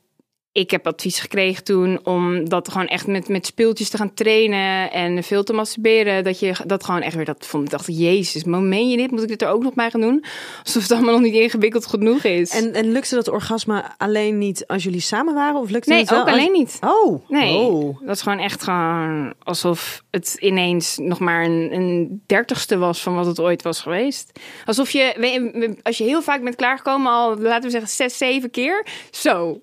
ik 0.53 0.71
heb 0.71 0.87
advies 0.87 1.19
gekregen 1.19 1.63
toen 1.63 1.99
om 2.05 2.49
dat 2.49 2.71
gewoon 2.71 2.87
echt 2.87 3.07
met, 3.07 3.27
met 3.27 3.45
speeltjes 3.45 3.89
te 3.89 3.97
gaan 3.97 4.13
trainen 4.13 4.91
en 4.91 5.23
veel 5.23 5.43
te 5.43 5.53
masturberen. 5.53 6.23
Dat 6.23 6.39
je 6.39 6.53
dat 6.65 6.83
gewoon 6.83 7.01
echt 7.01 7.15
weer 7.15 7.25
dat 7.25 7.45
vond. 7.47 7.63
Ik 7.63 7.69
dacht, 7.69 7.85
jezus, 7.87 8.43
maar 8.43 8.61
meen 8.61 8.89
je 8.89 8.97
dit? 8.97 9.11
Moet 9.11 9.21
ik 9.21 9.27
dit 9.27 9.41
er 9.41 9.47
ook 9.47 9.63
nog 9.63 9.73
bij 9.73 9.89
gaan 9.91 10.01
doen? 10.01 10.23
Alsof 10.63 10.81
het 10.81 10.91
allemaal 10.91 11.13
nog 11.13 11.21
niet 11.21 11.33
ingewikkeld 11.33 11.85
genoeg 11.87 12.23
is. 12.23 12.49
En, 12.51 12.73
en 12.73 12.91
lukte 12.91 13.15
dat 13.15 13.27
orgasme 13.27 13.83
alleen 13.97 14.37
niet 14.37 14.67
als 14.67 14.83
jullie 14.83 14.99
samen 14.99 15.33
waren? 15.33 15.59
Of 15.59 15.69
lukte 15.69 15.89
nee, 15.89 15.99
het 15.99 16.09
wel 16.09 16.19
ook 16.19 16.25
als- 16.27 16.35
alleen 16.35 16.51
niet. 16.51 16.77
Oh, 16.81 17.29
Nee, 17.29 17.55
oh. 17.57 17.99
dat 18.01 18.15
is 18.15 18.21
gewoon 18.21 18.39
echt 18.39 18.63
gewoon 18.63 19.33
alsof 19.43 20.03
het 20.09 20.37
ineens 20.39 20.97
nog 20.97 21.19
maar 21.19 21.43
een, 21.45 21.69
een 21.73 22.21
dertigste 22.25 22.77
was 22.77 23.01
van 23.01 23.15
wat 23.15 23.25
het 23.25 23.39
ooit 23.39 23.61
was 23.61 23.81
geweest. 23.81 24.39
Alsof 24.65 24.89
je, 24.91 25.77
als 25.83 25.97
je 25.97 26.03
heel 26.03 26.21
vaak 26.21 26.43
bent 26.43 26.55
klaargekomen, 26.55 27.11
al 27.11 27.37
laten 27.37 27.63
we 27.63 27.69
zeggen 27.69 27.89
zes, 27.89 28.17
zeven 28.17 28.49
keer, 28.51 28.85
zo. 29.11 29.61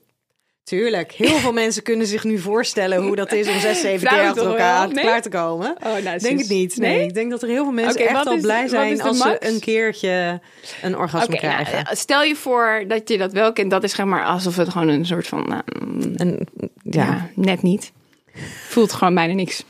Tuurlijk. 0.68 1.12
Heel 1.12 1.36
veel 1.38 1.52
mensen 1.62 1.82
kunnen 1.82 2.06
zich 2.06 2.24
nu 2.24 2.38
voorstellen 2.38 3.02
hoe 3.02 3.16
dat 3.16 3.32
is 3.32 3.48
om 3.48 3.60
zes, 3.60 3.80
zeven 3.80 4.08
keer 4.08 4.28
achter 4.28 4.46
elkaar? 4.46 4.88
Nee? 4.88 5.04
klaar 5.04 5.22
te 5.22 5.28
komen. 5.28 5.76
Oh, 5.86 5.96
nou, 6.04 6.18
denk 6.18 6.38
het 6.38 6.48
niet. 6.48 6.76
Nee. 6.76 7.02
ik 7.02 7.14
denk 7.14 7.30
dat 7.30 7.42
er 7.42 7.48
heel 7.48 7.62
veel 7.62 7.72
mensen 7.72 8.08
echt 8.08 8.26
al 8.26 8.34
is- 8.34 8.40
blij 8.42 8.68
zijn 8.68 9.02
als 9.02 9.18
max? 9.18 9.46
ze 9.46 9.52
een 9.52 9.60
keertje 9.60 10.40
een 10.82 10.96
orgasme 10.96 11.28
nou, 11.28 11.38
krijgen. 11.38 11.96
stel 11.96 12.22
je 12.22 12.34
voor 12.36 12.84
dat 12.88 13.08
je 13.08 13.18
dat 13.18 13.32
wel 13.32 13.52
kent. 13.52 13.70
Dat 13.70 13.84
is 13.84 13.94
zeg 13.94 14.06
maar 14.06 14.24
alsof 14.24 14.56
het 14.56 14.68
gewoon 14.68 14.88
een 14.88 15.06
soort 15.06 15.26
van, 15.26 15.44
nou, 15.48 15.62
En, 16.16 16.46
ja. 16.82 17.04
ja. 17.04 17.28
net 17.34 17.62
niet. 17.62 17.92
Voelt 18.68 18.92
gewoon 18.92 19.14
bijna 19.14 19.32
niks. 19.34 19.64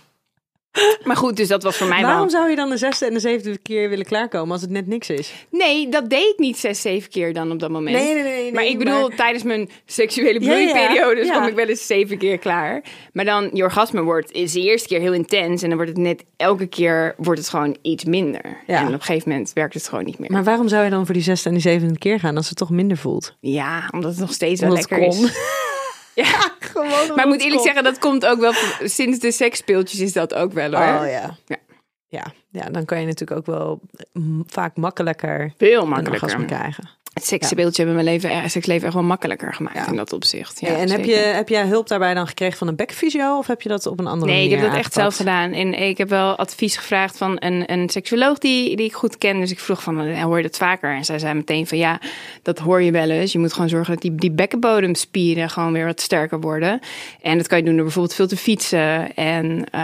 Maar 1.05 1.17
goed, 1.17 1.37
dus 1.37 1.49
dat 1.49 1.63
was 1.63 1.77
voor 1.77 1.87
mij 1.87 2.03
Waarom 2.03 2.21
wel... 2.21 2.31
zou 2.31 2.51
je 2.51 2.57
dan 2.57 2.69
de 2.71 2.77
zesde 2.77 3.07
en 3.07 3.13
de 3.15 3.21
zevende 3.21 3.59
keer 3.59 3.89
willen 3.89 4.05
klaarkomen 4.05 4.53
als 4.53 4.61
het 4.61 4.71
net 4.71 4.87
niks 4.87 5.11
is? 5.11 5.33
Nee, 5.51 5.89
dat 5.89 6.11
deed 6.11 6.33
ik 6.33 6.39
niet 6.39 6.59
zes, 6.59 6.81
zeven 6.81 7.11
keer 7.11 7.33
dan 7.33 7.51
op 7.51 7.59
dat 7.59 7.71
moment. 7.71 7.97
Nee, 7.97 8.15
nee, 8.15 8.23
nee, 8.23 8.43
nee, 8.43 8.53
maar 8.53 8.65
ik 8.65 8.79
bedoel, 8.79 9.09
maar- 9.09 9.17
tijdens 9.17 9.45
mijn 9.45 9.69
seksuele 9.87 10.41
Ja, 10.41 10.57
ja, 10.59 11.33
kom 11.33 11.47
ik 11.49 11.55
wel 11.55 11.67
eens 11.67 11.87
zeven 11.87 12.19
keer 12.19 12.39
klaar. 12.39 12.83
Maar 13.13 13.25
dan, 13.25 13.51
je 13.53 13.63
orgasme 13.63 14.03
wordt, 14.03 14.33
is 14.33 14.53
de 14.53 14.61
eerste 14.61 14.89
keer 14.89 15.01
heel 15.01 15.13
intens. 15.13 15.63
En 15.63 15.69
dan 15.69 15.77
wordt 15.79 15.93
het 15.93 16.01
net, 16.01 16.25
elke 16.37 16.67
keer 16.67 17.15
wordt 17.17 17.41
het 17.41 17.49
gewoon 17.49 17.77
iets 17.83 18.05
minder. 18.05 18.63
Ja. 18.67 18.81
En 18.81 18.87
op 18.87 18.93
een 18.93 19.01
gegeven 19.03 19.29
moment 19.31 19.53
werkt 19.53 19.75
het 19.75 19.89
gewoon 19.89 20.05
niet 20.05 20.19
meer. 20.19 20.33
Maar 20.33 20.45
waarom 20.45 20.69
zou 20.69 20.85
je 20.85 20.91
dan 20.91 21.05
voor 21.05 21.15
die 21.15 21.23
zesde 21.23 21.49
en 21.49 21.55
die 21.55 21.63
zevende 21.63 21.99
keer 21.99 22.21
gaan 22.21 22.37
als 22.37 22.49
het 22.49 22.59
toch 22.59 22.71
minder 22.71 22.97
voelt? 22.97 23.37
ja, 23.41 23.89
omdat 23.91 24.11
het 24.11 24.21
nog 24.21 24.33
steeds 24.33 24.61
wel 24.61 24.71
Omdat 24.71 24.91
lekker 24.91 25.09
is. 25.09 25.17
Ja, 26.25 26.51
Gewoon 26.61 26.89
maar 26.89 27.25
ik 27.25 27.27
moet 27.27 27.41
eerlijk 27.41 27.63
zeggen, 27.63 27.85
dat 27.85 27.99
komt 27.99 28.27
ook 28.27 28.39
wel, 28.41 28.53
sinds 28.85 29.19
de 29.19 29.33
seksspeeltjes 29.33 30.01
is 30.01 30.13
dat 30.13 30.35
ook 30.35 30.53
wel 30.53 30.71
hoor. 30.71 31.01
Oh 31.01 31.11
ja. 31.11 31.37
Ja. 31.47 31.57
ja. 32.07 32.25
Ja, 32.51 32.71
dan 32.71 32.85
kan 32.85 33.01
je 33.01 33.07
natuurlijk 33.07 33.41
ook 33.41 33.47
wel 33.47 33.81
vaak 34.47 34.77
makkelijker 34.77 35.53
Veel 35.57 35.87
makkelijker. 35.87 36.45
krijgen. 36.45 36.89
Het 37.19 37.27
seksspeeltje 37.27 37.85
hebben 37.85 38.05
mijn 38.05 38.17
leven, 38.17 38.51
seksleven 38.51 38.85
echt 38.87 38.95
wel 38.95 39.03
makkelijker 39.03 39.55
gemaakt 39.55 39.77
Ja. 39.77 39.87
in 39.87 39.97
dat 39.97 40.13
opzicht. 40.13 40.61
Ja, 40.61 40.69
en 40.69 40.91
heb, 40.91 41.05
je, 41.05 41.15
heb 41.15 41.49
jij 41.49 41.67
hulp 41.67 41.89
daarbij 41.89 42.15
dan 42.15 42.27
gekregen 42.27 42.59
van 42.59 42.69
een 42.69 42.77
bekfysio 42.77 43.39
of 43.39 43.47
heb 43.47 43.63
je 43.63 43.69
dat 43.69 43.87
op 43.87 43.99
een 43.99 44.07
andere 44.07 44.33
Nee, 44.33 44.45
ik 44.45 44.51
manier 44.51 44.65
heb 44.65 44.73
dat 44.73 44.79
echt 44.85 44.93
zelf 44.93 45.17
gedaan. 45.17 45.53
En 45.53 45.75
ik 45.75 45.99
heb 45.99 46.09
wel 46.09 46.37
advies 46.37 46.77
gevraagd 46.77 47.17
van 47.17 47.37
een, 47.41 47.73
een 47.73 47.89
seksuoloog 47.89 48.39
die, 48.39 48.77
die 48.77 48.87
ik 48.87 48.93
goed 48.93 49.19
ken. 49.19 49.41
Dus 49.41 49.51
ik 49.51 49.59
vroeg 49.59 49.83
van, 49.83 50.21
hoor 50.21 50.37
je 50.37 50.43
dat 50.43 50.57
vaker? 50.57 50.95
En 50.95 51.05
zij 51.05 51.19
zei 51.19 51.35
meteen 51.35 51.67
van, 51.67 51.79
ja, 51.79 52.01
dat 52.43 52.59
hoor 52.59 52.83
je 52.83 52.91
wel 52.91 53.11
eens. 53.11 53.33
Je 53.33 53.39
moet 53.39 53.53
gewoon 53.53 53.69
zorgen 53.69 53.93
dat 53.93 54.03
die, 54.03 54.15
die 54.15 54.31
bekkenbodemspieren 54.31 55.51
gewoon 55.51 55.73
weer 55.73 55.87
wat 55.87 56.01
sterker 56.01 56.41
worden. 56.41 56.81
En 57.23 57.37
dat 57.39 57.47
kan 57.47 57.59
je 57.59 57.65
doen 57.65 57.75
door 57.75 57.85
bijvoorbeeld 57.85 58.15
veel 58.15 58.27
te 58.27 58.37
fietsen. 58.37 59.15
En 59.15 59.65
eh, 59.71 59.81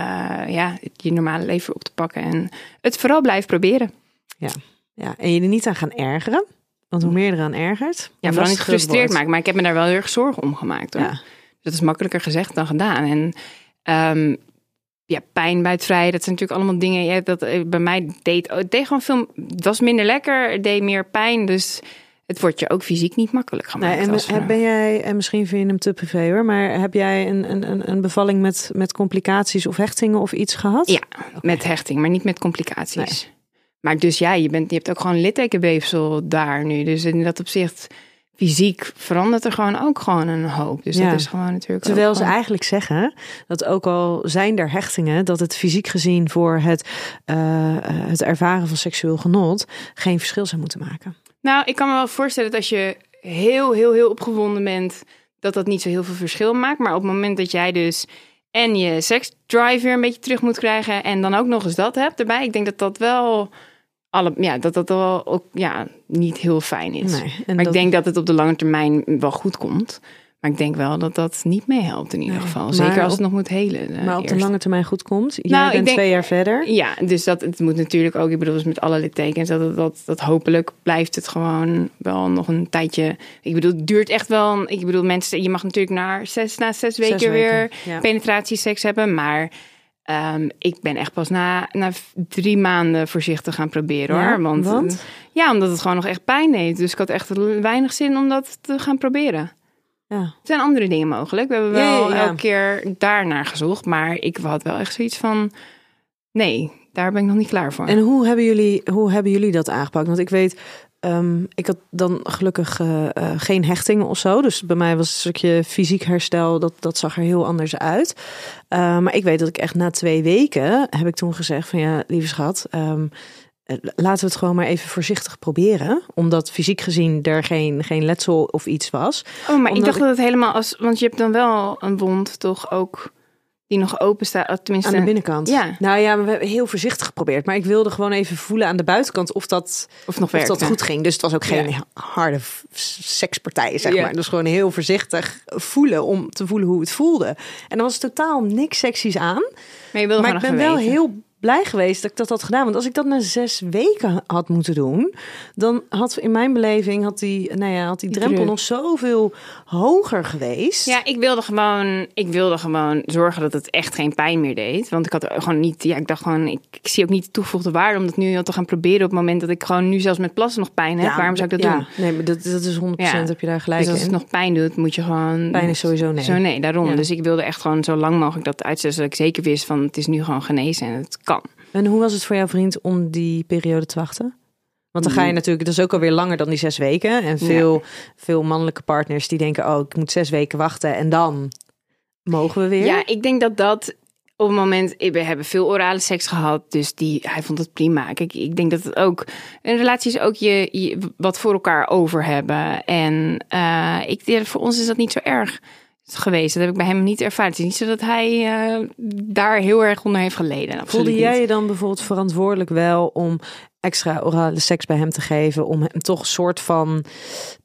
ja, 0.48 0.78
je 0.96 1.12
normale 1.12 1.44
leven 1.44 1.74
op 1.74 1.84
te 1.84 1.92
pakken. 1.94 2.22
En 2.22 2.48
het 2.80 2.96
vooral 2.96 3.20
blijven 3.20 3.46
proberen. 3.46 3.92
Ja, 4.94 5.14
en 5.18 5.32
je 5.32 5.40
er 5.40 5.48
niet 5.48 5.66
aan 5.66 5.74
gaan 5.74 5.92
ergeren. 5.92 6.44
Want 7.00 7.06
hoe 7.06 7.12
meer 7.12 7.26
je 7.26 7.32
eraan 7.32 7.54
ergert, 7.54 8.10
Ja, 8.20 8.28
vooral 8.32 8.48
niet 8.50 8.58
gefrustreerd 8.60 9.12
maken. 9.12 9.30
Maar 9.30 9.38
ik 9.38 9.46
heb 9.46 9.54
me 9.54 9.62
daar 9.62 9.74
wel 9.74 9.84
heel 9.84 9.94
erg 9.94 10.08
zorgen 10.08 10.42
om 10.42 10.54
gemaakt. 10.54 10.94
Hoor. 10.94 11.02
Ja. 11.02 11.20
Dat 11.62 11.72
is 11.72 11.80
makkelijker 11.80 12.20
gezegd 12.20 12.54
dan 12.54 12.66
gedaan. 12.66 13.04
En 13.04 13.32
ehm, 13.82 14.36
ja, 15.04 15.20
pijn 15.32 15.62
bij 15.62 15.72
het 15.72 15.84
vrij, 15.84 16.10
dat 16.10 16.22
zijn 16.22 16.34
natuurlijk 16.34 16.60
allemaal 16.60 16.80
dingen. 16.80 17.04
Ja, 17.04 17.20
dat 17.20 17.42
eh, 17.42 17.60
bij 17.66 17.80
mij 17.80 18.10
deed, 18.22 18.50
het 18.50 18.70
deed 18.70 18.86
gewoon 18.86 19.02
veel. 19.02 19.26
Het 19.48 19.64
was 19.64 19.80
minder 19.80 20.04
lekker, 20.04 20.50
het 20.50 20.62
deed 20.62 20.82
meer 20.82 21.04
pijn. 21.06 21.46
Dus 21.46 21.80
het 22.26 22.40
wordt 22.40 22.60
je 22.60 22.70
ook 22.70 22.82
fysiek 22.82 23.16
niet 23.16 23.32
makkelijk 23.32 23.68
gemaakt. 23.68 23.94
Nee, 23.96 24.06
en 24.06 24.12
als 24.12 24.26
ben 24.46 24.60
jij, 24.60 25.02
en 25.02 25.16
misschien 25.16 25.46
vind 25.46 25.60
je 25.62 25.66
hem 25.68 25.78
te 25.78 25.92
privé 25.92 26.30
hoor, 26.30 26.44
maar 26.44 26.80
heb 26.80 26.94
jij 26.94 27.28
een, 27.28 27.50
een, 27.50 27.70
een- 27.70 27.90
een 27.90 28.00
bevalling 28.00 28.40
met, 28.40 28.70
met 28.74 28.92
complicaties 28.92 29.66
of 29.66 29.76
hechtingen 29.76 30.20
of 30.20 30.32
iets 30.32 30.54
gehad? 30.54 30.88
Ja, 30.90 31.00
met 31.40 31.64
hechting, 31.64 32.00
maar 32.00 32.10
niet 32.10 32.24
met 32.24 32.38
complicaties. 32.38 33.32
Maar 33.84 33.98
dus 33.98 34.18
ja, 34.18 34.32
je, 34.34 34.48
bent, 34.48 34.70
je 34.70 34.76
hebt 34.76 34.90
ook 34.90 35.00
gewoon 35.00 35.20
littekenweefsel 35.20 36.28
daar 36.28 36.64
nu. 36.64 36.84
Dus 36.84 37.04
in 37.04 37.22
dat 37.24 37.40
opzicht 37.40 37.86
fysiek 38.36 38.92
verandert 38.96 39.44
er 39.44 39.52
gewoon 39.52 39.80
ook 39.80 39.98
gewoon 39.98 40.28
een 40.28 40.48
hoop. 40.48 40.82
Dus 40.82 40.96
Ja. 40.96 41.10
dat 41.10 41.20
is 41.20 41.26
gewoon 41.26 41.52
natuurlijk. 41.52 41.84
Terwijl 41.84 42.10
ze 42.12 42.16
gewoon- 42.18 42.32
eigenlijk 42.32 42.62
zeggen 42.62 43.14
dat 43.46 43.64
ook 43.64 43.86
al 43.86 44.20
zijn 44.22 44.58
er 44.58 44.70
hechtingen, 44.70 45.24
dat 45.24 45.40
het 45.40 45.56
fysiek 45.56 45.86
gezien 45.86 46.30
voor 46.30 46.58
het, 46.58 46.88
eh, 47.24 47.76
eh, 47.76 47.82
het 47.86 48.22
ervaren 48.22 48.68
van 48.68 48.76
seksueel 48.76 49.16
genot 49.16 49.66
geen 49.94 50.18
verschil 50.18 50.46
zou 50.46 50.60
moeten 50.60 50.80
maken. 50.80 51.14
Nou, 51.40 51.62
ik 51.64 51.74
kan 51.76 51.88
me 51.88 51.94
wel 51.94 52.08
voorstellen 52.08 52.50
dat 52.50 52.58
als 52.60 52.68
je 52.68 52.96
heel, 53.20 53.72
heel, 53.72 53.92
heel 53.92 54.10
opgewonden 54.10 54.64
bent, 54.64 55.02
dat 55.40 55.54
dat 55.54 55.66
niet 55.66 55.82
zo 55.82 55.88
heel 55.88 56.04
veel 56.04 56.14
verschil 56.14 56.52
maakt. 56.54 56.78
Maar 56.78 56.94
op 56.94 57.02
het 57.02 57.12
moment 57.12 57.36
dat 57.36 57.50
jij 57.50 57.72
dus 57.72 58.06
en 58.50 58.76
je 58.76 59.00
seksdrive 59.00 59.80
weer 59.82 59.92
een 59.92 60.00
beetje 60.00 60.20
terug 60.20 60.40
moet 60.42 60.58
krijgen 60.58 61.02
en 61.02 61.20
dan 61.22 61.34
ook 61.34 61.46
nog 61.46 61.64
eens 61.64 61.74
dat 61.74 61.94
hebt 61.94 62.20
erbij, 62.20 62.44
ik 62.44 62.52
denk 62.52 62.64
dat 62.64 62.78
dat 62.78 62.98
wel 62.98 63.50
alle, 64.14 64.32
ja, 64.36 64.58
dat 64.58 64.74
dat 64.74 64.88
wel 64.88 65.26
ook 65.26 65.44
ja, 65.52 65.86
niet 66.06 66.36
heel 66.36 66.60
fijn 66.60 66.94
is. 66.94 67.12
Nee, 67.12 67.32
maar 67.46 67.56
dat- 67.56 67.66
ik 67.66 67.72
denk 67.72 67.92
dat 67.92 68.04
het 68.04 68.16
op 68.16 68.26
de 68.26 68.32
lange 68.32 68.56
termijn 68.56 69.04
wel 69.06 69.30
goed 69.32 69.56
komt. 69.56 70.00
Maar 70.40 70.52
ik 70.52 70.58
denk 70.58 70.76
wel 70.76 70.98
dat 70.98 71.14
dat 71.14 71.40
niet 71.44 71.66
meehelpt 71.66 72.12
in 72.12 72.20
ieder 72.20 72.36
Nee, 72.36 72.44
geval. 72.46 72.72
Zeker 72.72 72.94
als 73.02 73.02
op- 73.02 73.10
het 73.10 73.20
nog 73.20 73.30
moet 73.30 73.48
helen. 73.48 73.96
eh, 73.96 74.04
maar 74.04 74.18
op 74.18 74.28
de 74.28 74.36
lange 74.38 74.58
termijn 74.58 74.84
goed 74.84 75.02
komt. 75.02 75.34
Jij 75.42 75.50
Nou, 75.58 75.66
ik 75.66 75.72
bent 75.72 75.84
denk- 75.84 75.96
twee 75.98 76.10
jaar 76.10 76.24
verder. 76.24 76.68
Ja, 76.70 76.88
dus 77.04 77.24
dat 77.24 77.40
het 77.40 77.60
moet 77.60 77.76
natuurlijk 77.76 78.14
ook, 78.16 78.30
ik 78.30 78.38
bedoel, 78.38 78.54
dus 78.54 78.64
met 78.64 78.80
alle 78.80 78.98
littekens, 79.00 79.48
dat, 79.48 79.60
dat, 79.60 79.76
dat, 79.76 80.02
dat 80.04 80.20
hopelijk 80.20 80.70
blijft 80.82 81.14
het 81.14 81.28
gewoon 81.28 81.88
wel 81.96 82.28
nog 82.28 82.48
een 82.48 82.68
tijdje. 82.70 83.16
Ik 83.42 83.54
bedoel, 83.54 83.70
het 83.70 83.86
duurt 83.86 84.08
echt 84.08 84.28
wel. 84.28 84.62
Ik 84.70 84.86
bedoel, 84.86 85.04
mensen, 85.04 85.42
je 85.42 85.50
mag 85.50 85.62
natuurlijk 85.62 85.94
na 85.94 86.24
zes, 86.24 86.58
na 86.58 86.72
zes 86.72 86.98
weken, 86.98 87.18
weken, 87.18 87.32
weer 87.32 87.70
ja. 87.84 88.00
penetratieseks 88.00 88.82
hebben, 88.82 89.14
maar. 89.14 89.50
Ehm, 90.04 90.48
ik 90.58 90.76
ben 90.80 90.96
echt 90.96 91.12
pas 91.12 91.28
na, 91.28 91.68
na 91.72 91.90
drie 92.14 92.56
maanden 92.58 93.08
voorzichtig 93.08 93.54
gaan 93.54 93.68
proberen 93.68 94.16
Ja, 94.16 94.28
hoor. 94.28 94.42
Want, 94.42 94.64
want? 94.66 94.92
eh, 94.92 94.98
ja, 95.32 95.52
omdat 95.52 95.70
het 95.70 95.80
gewoon 95.80 95.96
nog 95.96 96.06
echt 96.06 96.24
pijn 96.24 96.52
deed. 96.52 96.76
Dus 96.76 96.92
ik 96.92 96.98
had 96.98 97.10
echt 97.10 97.28
weinig 97.60 97.92
zin 97.92 98.16
om 98.16 98.28
dat 98.28 98.58
te 98.60 98.78
gaan 98.78 98.98
proberen. 98.98 99.52
Ja. 100.08 100.20
Er 100.20 100.32
zijn 100.42 100.60
andere 100.60 100.88
dingen 100.88 101.08
mogelijk. 101.08 101.48
We 101.48 101.54
hebben 101.54 101.72
wel 101.72 102.10
ja, 102.10 102.16
ja. 102.16 102.22
elke 102.22 102.36
keer 102.36 102.94
daarnaar 102.98 103.46
gezocht. 103.46 103.84
Maar 103.84 104.14
ik 104.14 104.36
had 104.36 104.62
wel 104.62 104.78
echt 104.78 104.94
zoiets 104.94 105.16
van... 105.16 105.52
Nee, 106.32 106.72
daar 106.92 107.12
ben 107.12 107.22
ik 107.22 107.28
nog 107.28 107.36
niet 107.36 107.48
klaar 107.48 107.72
voor. 107.72 107.86
En 107.86 107.98
hoe 107.98 108.26
hebben 108.26 108.44
jullie, 108.44 108.82
hoe 108.92 109.12
hebben 109.12 109.32
jullie 109.32 109.52
dat 109.52 109.68
aangepakt? 109.70 110.06
Want 110.06 110.18
ik 110.18 110.28
weet, 110.30 110.60
ehm, 111.04 111.42
ik 111.54 111.66
had 111.66 111.76
dan 111.90 112.20
gelukkig 112.22 112.80
eh, 112.80 113.04
eh, 113.16 113.30
geen 113.36 113.64
hechtingen 113.64 114.06
of 114.06 114.18
zo. 114.18 114.42
Dus 114.42 114.62
bij 114.62 114.76
mij 114.76 114.96
was 114.96 115.06
een 115.08 115.14
stukje 115.20 115.64
fysiek 115.64 116.02
herstel, 116.02 116.58
dat, 116.58 116.72
dat 116.80 116.98
zag 116.98 117.16
er 117.16 117.22
heel 117.22 117.46
anders 117.46 117.76
uit. 117.76 118.14
Eh, 118.68 118.98
maar 118.98 119.14
ik 119.14 119.24
weet 119.24 119.38
dat 119.38 119.48
ik 119.48 119.58
echt 119.58 119.74
na 119.74 119.90
twee 119.90 120.22
weken 120.22 120.86
heb 120.90 121.06
ik 121.06 121.14
toen 121.14 121.34
gezegd 121.34 121.68
van 121.68 121.78
ja, 121.78 122.02
lieve 122.06 122.26
schat, 122.28 122.66
ehm, 122.70 123.06
eh, 123.64 123.76
laten 123.80 124.20
we 124.24 124.30
het 124.30 124.36
gewoon 124.36 124.54
maar 124.54 124.66
even 124.66 124.88
voorzichtig 124.88 125.38
proberen. 125.38 126.02
Omdat 126.14 126.50
fysiek 126.50 126.80
gezien 126.80 127.22
er 127.22 127.44
geen, 127.44 127.84
geen 127.84 128.04
letsel 128.04 128.44
of 128.44 128.66
iets 128.66 128.90
was. 128.90 129.24
oh, 129.48 129.62
maar 129.62 129.72
ik 129.72 129.84
dacht 129.84 129.96
ik- 129.96 130.00
dat 130.02 130.16
het 130.16 130.26
helemaal 130.26 130.52
als... 130.52 130.76
Want 130.78 130.98
je 130.98 131.04
hebt 131.06 131.18
dan 131.18 131.32
wel 131.32 131.76
een 131.78 131.98
wond 131.98 132.40
toch 132.40 132.70
ook... 132.70 133.12
Die 133.66 133.78
nog 133.78 134.00
open 134.00 134.26
staat. 134.26 134.48
oh, 134.50 134.56
Tenminste, 134.56 134.92
Aan 134.92 134.98
de 134.98 135.04
binnenkant. 135.04 135.48
Ja. 135.48 135.76
Nou 135.78 135.98
ja, 135.98 136.18
we 136.18 136.30
hebben 136.30 136.48
heel 136.48 136.66
voorzichtig 136.66 137.06
geprobeerd. 137.06 137.46
Maar 137.46 137.54
ik 137.56 137.64
wilde 137.64 137.90
gewoon 137.90 138.12
even 138.12 138.36
voelen 138.36 138.66
aan 138.66 138.76
de 138.76 138.84
buitenkant 138.84 139.32
of 139.32 139.46
dat 139.46 139.88
Of 140.06 140.20
nog 140.20 140.34
of 140.34 140.44
dat 140.44 140.62
goed 140.64 140.82
ging. 140.82 141.02
Dus 141.02 141.12
het 141.12 141.22
was 141.22 141.34
ook 141.34 141.44
geen 141.44 141.68
Ja. 141.68 141.84
harde 141.92 142.38
sekspartij, 142.72 143.78
zeg 143.78 143.94
Ja. 143.94 144.02
maar. 144.02 144.12
Dus 144.12 144.28
gewoon 144.28 144.44
heel 144.44 144.70
voorzichtig 144.70 145.38
voelen 145.46 146.04
om 146.04 146.30
te 146.30 146.46
voelen 146.46 146.68
hoe 146.68 146.80
het 146.80 146.90
voelde. 146.90 147.36
En 147.68 147.76
er 147.78 147.82
was 147.82 147.98
totaal 147.98 148.40
niks 148.40 148.78
seksies 148.78 149.16
aan. 149.16 149.42
Maar 149.92 150.02
je 150.02 150.08
wilde 150.08 150.22
maar 150.22 150.34
ik 150.34 150.40
ben 150.40 150.56
wel 150.56 150.76
heel 150.76 151.14
blij 151.44 151.64
geweest 151.64 152.02
dat 152.02 152.10
ik 152.10 152.16
dat 152.16 152.28
had 152.28 152.42
gedaan. 152.42 152.64
Want 152.64 152.76
als 152.76 152.86
ik 152.86 152.94
dat 152.94 153.04
na 153.06 153.20
zes 153.20 153.62
weken 153.70 154.22
had 154.26 154.48
moeten 154.48 154.74
doen, 154.74 155.14
dan 155.54 155.82
had 155.88 156.16
in 156.16 156.30
mijn 156.30 156.52
beleving 156.52 157.04
had 157.04 157.18
die, 157.18 157.54
nou 157.56 157.72
ja, 157.72 157.86
had 157.86 158.00
die 158.00 158.10
drempel 158.10 158.34
druk. 158.34 158.48
nog 158.48 158.58
zoveel 158.58 159.32
hoger 159.64 160.24
geweest. 160.24 160.86
Ja, 160.86 161.04
ik 161.04 161.16
wilde 161.16 161.42
gewoon, 161.42 162.06
ik 162.14 162.28
wilde 162.28 162.58
gewoon 162.58 163.02
zorgen 163.06 163.42
dat 163.42 163.52
het 163.52 163.70
echt 163.70 163.94
geen 163.94 164.14
pijn 164.14 164.40
meer 164.40 164.54
deed. 164.54 164.88
Want 164.88 165.06
ik 165.06 165.12
had 165.12 165.26
gewoon 165.36 165.60
niet, 165.60 165.82
ja, 165.82 165.96
ik 165.96 166.06
dacht 166.06 166.22
gewoon, 166.22 166.46
ik, 166.46 166.60
ik 166.70 166.88
zie 166.88 167.04
ook 167.04 167.10
niet 167.10 167.24
de 167.24 167.30
toegevoegde 167.30 167.70
waarde 167.70 167.98
om 167.98 168.06
dat 168.06 168.16
nu 168.16 168.36
al 168.36 168.42
te 168.42 168.52
gaan 168.52 168.64
proberen 168.64 169.04
op 169.04 169.10
het 169.10 169.20
moment 169.20 169.40
dat 169.40 169.50
ik 169.50 169.64
gewoon 169.64 169.88
nu 169.88 170.00
zelfs 170.00 170.18
met 170.18 170.34
plassen 170.34 170.60
nog 170.60 170.74
pijn 170.74 170.98
heb. 170.98 171.16
Waarom 171.16 171.36
zou 171.36 171.48
ik 171.50 171.60
dat 171.60 171.70
ja, 171.70 171.76
doen? 171.76 171.86
Nee, 171.96 172.12
maar 172.12 172.24
dat, 172.24 172.42
dat 172.42 172.62
is 172.62 172.78
100% 172.78 172.80
Ja. 172.96 173.24
heb 173.24 173.40
je 173.40 173.46
daar 173.46 173.60
gelijk 173.60 173.82
Dus 173.82 173.90
als 173.90 173.98
in. 173.98 174.04
het 174.04 174.14
nog 174.20 174.26
pijn 174.30 174.54
doet, 174.54 174.76
moet 174.76 174.94
je 174.94 175.02
gewoon. 175.02 175.50
Pijn 175.50 175.68
is 175.68 175.78
sowieso 175.78 176.12
nee. 176.12 176.24
Zo 176.24 176.36
nee, 176.38 176.60
daarom. 176.60 176.96
Dus 176.96 177.10
ik 177.10 177.22
wilde 177.22 177.42
echt 177.42 177.60
gewoon 177.60 177.84
zo 177.84 177.96
lang 177.96 178.18
mogelijk 178.18 178.44
dat 178.44 178.62
uitzetten, 178.62 178.92
zodat 178.92 179.12
ik 179.18 179.26
zeker 179.26 179.42
wist 179.42 179.64
van 179.64 179.82
het 179.82 179.96
is 179.96 180.06
nu 180.06 180.24
gewoon 180.24 180.42
genezen 180.42 180.86
en 180.86 180.92
het 180.92 181.18
kan. 181.22 181.33
En 181.70 181.86
hoe 181.86 182.00
was 182.00 182.12
het 182.12 182.24
voor 182.24 182.36
jouw 182.36 182.48
vriend 182.48 182.80
om 182.80 183.10
die 183.10 183.44
periode 183.44 183.86
te 183.86 183.98
wachten? 183.98 184.34
Want 184.90 185.04
dan 185.04 185.14
ga 185.14 185.22
je 185.22 185.28
Mm. 185.28 185.34
natuurlijk, 185.34 185.64
dat 185.64 185.74
is 185.74 185.80
ook 185.80 185.92
alweer 185.92 186.12
langer 186.12 186.36
dan 186.36 186.48
die 186.48 186.58
zes 186.58 186.78
weken. 186.78 187.22
En 187.22 187.38
veel, 187.38 187.82
veel 188.16 188.42
mannelijke 188.42 188.82
partners 188.82 189.28
die 189.28 189.38
denken, 189.38 189.68
oh, 189.68 189.80
ik 189.80 189.96
moet 189.96 190.12
zes 190.12 190.30
weken 190.30 190.58
wachten 190.58 190.94
en 190.94 191.08
dan 191.08 191.52
mogen 192.22 192.62
we 192.62 192.68
weer. 192.68 192.84
Ja, 192.84 193.06
ik 193.06 193.22
denk 193.22 193.40
dat 193.40 193.56
dat 193.56 193.94
op 194.36 194.46
het 194.46 194.56
moment, 194.56 194.94
we 194.98 195.22
hebben 195.22 195.44
veel 195.44 195.66
orale 195.66 195.98
seks 195.98 196.26
gehad, 196.26 196.70
dus 196.70 196.94
die, 196.94 197.20
hij 197.22 197.42
vond 197.42 197.58
het 197.58 197.72
prima. 197.72 198.12
Kijk, 198.12 198.34
ik 198.34 198.56
denk 198.56 198.70
dat 198.70 198.82
het 198.82 198.96
ook, 198.96 199.24
een 199.62 199.76
relatie 199.76 200.12
is 200.12 200.18
ook 200.18 200.34
je, 200.34 200.68
je 200.72 200.98
wat 201.16 201.38
voor 201.38 201.52
elkaar 201.52 201.88
over 201.88 202.24
hebben. 202.24 202.84
En 202.84 203.44
eh, 203.48 204.00
ik, 204.06 204.46
voor 204.46 204.60
ons 204.60 204.80
is 204.80 204.86
dat 204.86 204.96
niet 204.96 205.12
zo 205.12 205.18
erg 205.22 205.60
geweest. 206.06 206.54
Dat 206.54 206.62
heb 206.62 206.72
ik 206.72 206.78
bij 206.78 206.86
hem 206.86 207.02
niet 207.02 207.20
ervaren. 207.20 207.50
Het 207.50 207.60
is 207.60 207.64
niet 207.64 207.76
zo 207.76 207.86
dat 207.86 208.00
hij 208.00 208.46
eh, 208.46 208.88
daar 209.24 209.58
heel 209.58 209.84
erg 209.84 210.04
onder 210.04 210.20
heeft 210.20 210.36
geleden. 210.36 210.80
Absoluut 210.80 210.90
Voelde 210.90 211.20
jij 211.20 211.40
je 211.40 211.46
dan 211.46 211.66
bijvoorbeeld 211.66 212.00
verantwoordelijk 212.00 212.70
wel 212.70 213.06
om 213.06 213.40
extra 213.80 214.20
orale 214.20 214.60
seks 214.60 214.84
bij 214.84 214.96
hem 214.96 215.10
te 215.10 215.20
geven, 215.20 215.66
om 215.66 215.80
hem 215.80 216.00
toch 216.00 216.20
een 216.20 216.26
soort 216.26 216.60
van 216.60 217.04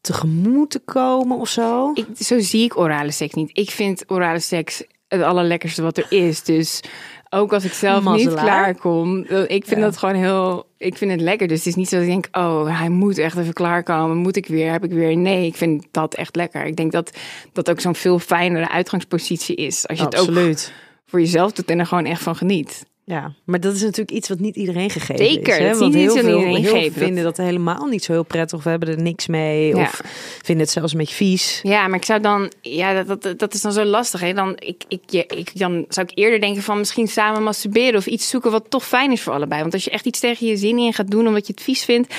tegemoet 0.01 0.69
te 0.69 0.79
komen 0.79 1.37
of 1.37 1.49
zo? 1.49 1.91
Ik, 1.93 2.05
zo 2.17 2.39
zie 2.39 2.63
ik 2.63 2.77
orale 2.77 3.11
seks 3.11 3.33
niet. 3.33 3.49
Ik 3.53 3.71
vind 3.71 4.03
orale 4.07 4.39
seks 4.39 4.83
het 5.07 5.21
allerlekkerste 5.21 5.81
wat 5.81 5.97
er 5.97 6.05
is. 6.09 6.43
Dus 6.43 6.81
ook 7.29 7.53
als 7.53 7.63
ik 7.63 7.73
zelf 7.73 7.95
niet 7.95 8.03
Mazzelaar. 8.03 8.43
klaarkom, 8.43 9.23
eh, 9.23 9.41
ik 9.41 9.65
vind 9.65 9.79
Ja. 9.79 9.85
dat 9.85 9.97
gewoon 9.97 10.15
heel. 10.15 10.67
Ik 10.77 10.97
vind 10.97 11.11
het 11.11 11.21
lekker. 11.21 11.47
Dus 11.47 11.57
het 11.57 11.67
is 11.67 11.75
niet 11.75 11.89
zo 11.89 11.95
dat 11.95 12.05
ik 12.05 12.11
denk, 12.11 12.27
oh, 12.31 12.77
hij 12.79 12.89
moet 12.89 13.17
echt 13.17 13.37
even 13.37 13.53
klaarkomen. 13.53 14.17
Moet 14.17 14.35
ik 14.35 14.47
weer? 14.47 14.71
Heb 14.71 14.83
ik 14.83 14.91
weer? 14.91 15.17
Nee, 15.17 15.45
ik 15.45 15.55
vind 15.55 15.85
dat 15.91 16.13
echt 16.15 16.35
lekker. 16.35 16.65
Ik 16.65 16.75
denk 16.75 16.91
dat 16.91 17.17
dat 17.53 17.69
ook 17.69 17.79
zo'n 17.79 17.95
veel 17.95 18.19
fijnere 18.19 18.69
uitgangspositie 18.69 19.55
is. 19.55 19.87
Als 19.87 19.99
je 19.99 20.05
het 20.05 20.15
ook 20.17 20.57
voor 21.05 21.19
jezelf 21.19 21.51
doet 21.51 21.69
en 21.69 21.79
er 21.79 21.85
gewoon 21.85 22.05
echt 22.05 22.21
van 22.23 22.35
geniet. 22.35 22.85
Ja, 23.09 23.33
maar 23.43 23.59
dat 23.59 23.75
is 23.75 23.81
natuurlijk 23.81 24.11
iets 24.11 24.29
wat 24.29 24.39
niet 24.39 24.55
iedereen 24.55 24.89
gegeven 24.89 25.25
Zeker, 25.25 25.53
is. 25.53 25.59
Hè? 25.59 25.69
dat 25.69 25.79
Want 25.79 25.93
niet 25.93 26.01
heel 26.03 26.13
veel, 26.13 26.37
iedereen 26.39 26.55
heel 26.63 26.73
geeft. 26.73 26.93
veel 26.93 27.05
vinden 27.05 27.23
dat 27.23 27.37
helemaal 27.37 27.85
niet 27.85 28.03
zo 28.03 28.11
heel 28.11 28.23
prettig 28.23 28.57
of 28.57 28.63
hebben 28.63 28.89
er 28.89 29.01
niks 29.01 29.27
mee. 29.27 29.75
Ja. 29.75 29.81
Of 29.81 30.01
vinden 30.43 30.63
het 30.65 30.73
zelfs 30.73 30.91
een 30.91 30.97
beetje 30.97 31.15
vies. 31.15 31.59
Ja, 31.63 31.87
maar 31.87 31.97
ik 31.97 32.05
zou 32.05 32.19
dan, 32.21 32.51
ja, 32.61 33.03
dat, 33.03 33.21
dat, 33.21 33.39
dat 33.39 33.53
is 33.53 33.61
dan 33.61 33.71
zo 33.73 33.83
lastig. 33.83 34.19
Hè? 34.19 34.33
Dan, 34.33 34.53
ik, 34.59 34.83
ik, 34.87 35.01
ik, 35.31 35.59
dan 35.59 35.85
zou 35.87 36.07
ik 36.09 36.17
eerder 36.17 36.39
denken 36.39 36.61
van 36.63 36.77
misschien 36.77 37.07
samen 37.07 37.43
masturberen 37.43 37.95
of 37.95 38.05
iets 38.05 38.29
zoeken 38.29 38.51
wat 38.51 38.65
toch 38.69 38.85
fijn 38.87 39.11
is 39.11 39.21
voor 39.21 39.33
allebei. 39.33 39.61
Want 39.61 39.73
als 39.73 39.83
je 39.83 39.89
echt 39.89 40.05
iets 40.05 40.19
tegen 40.19 40.47
je 40.47 40.57
zin 40.57 40.77
in 40.77 40.93
gaat 40.93 41.11
doen 41.11 41.27
omdat 41.27 41.47
je 41.47 41.53
het 41.53 41.63
vies 41.63 41.85
vindt, 41.85 42.15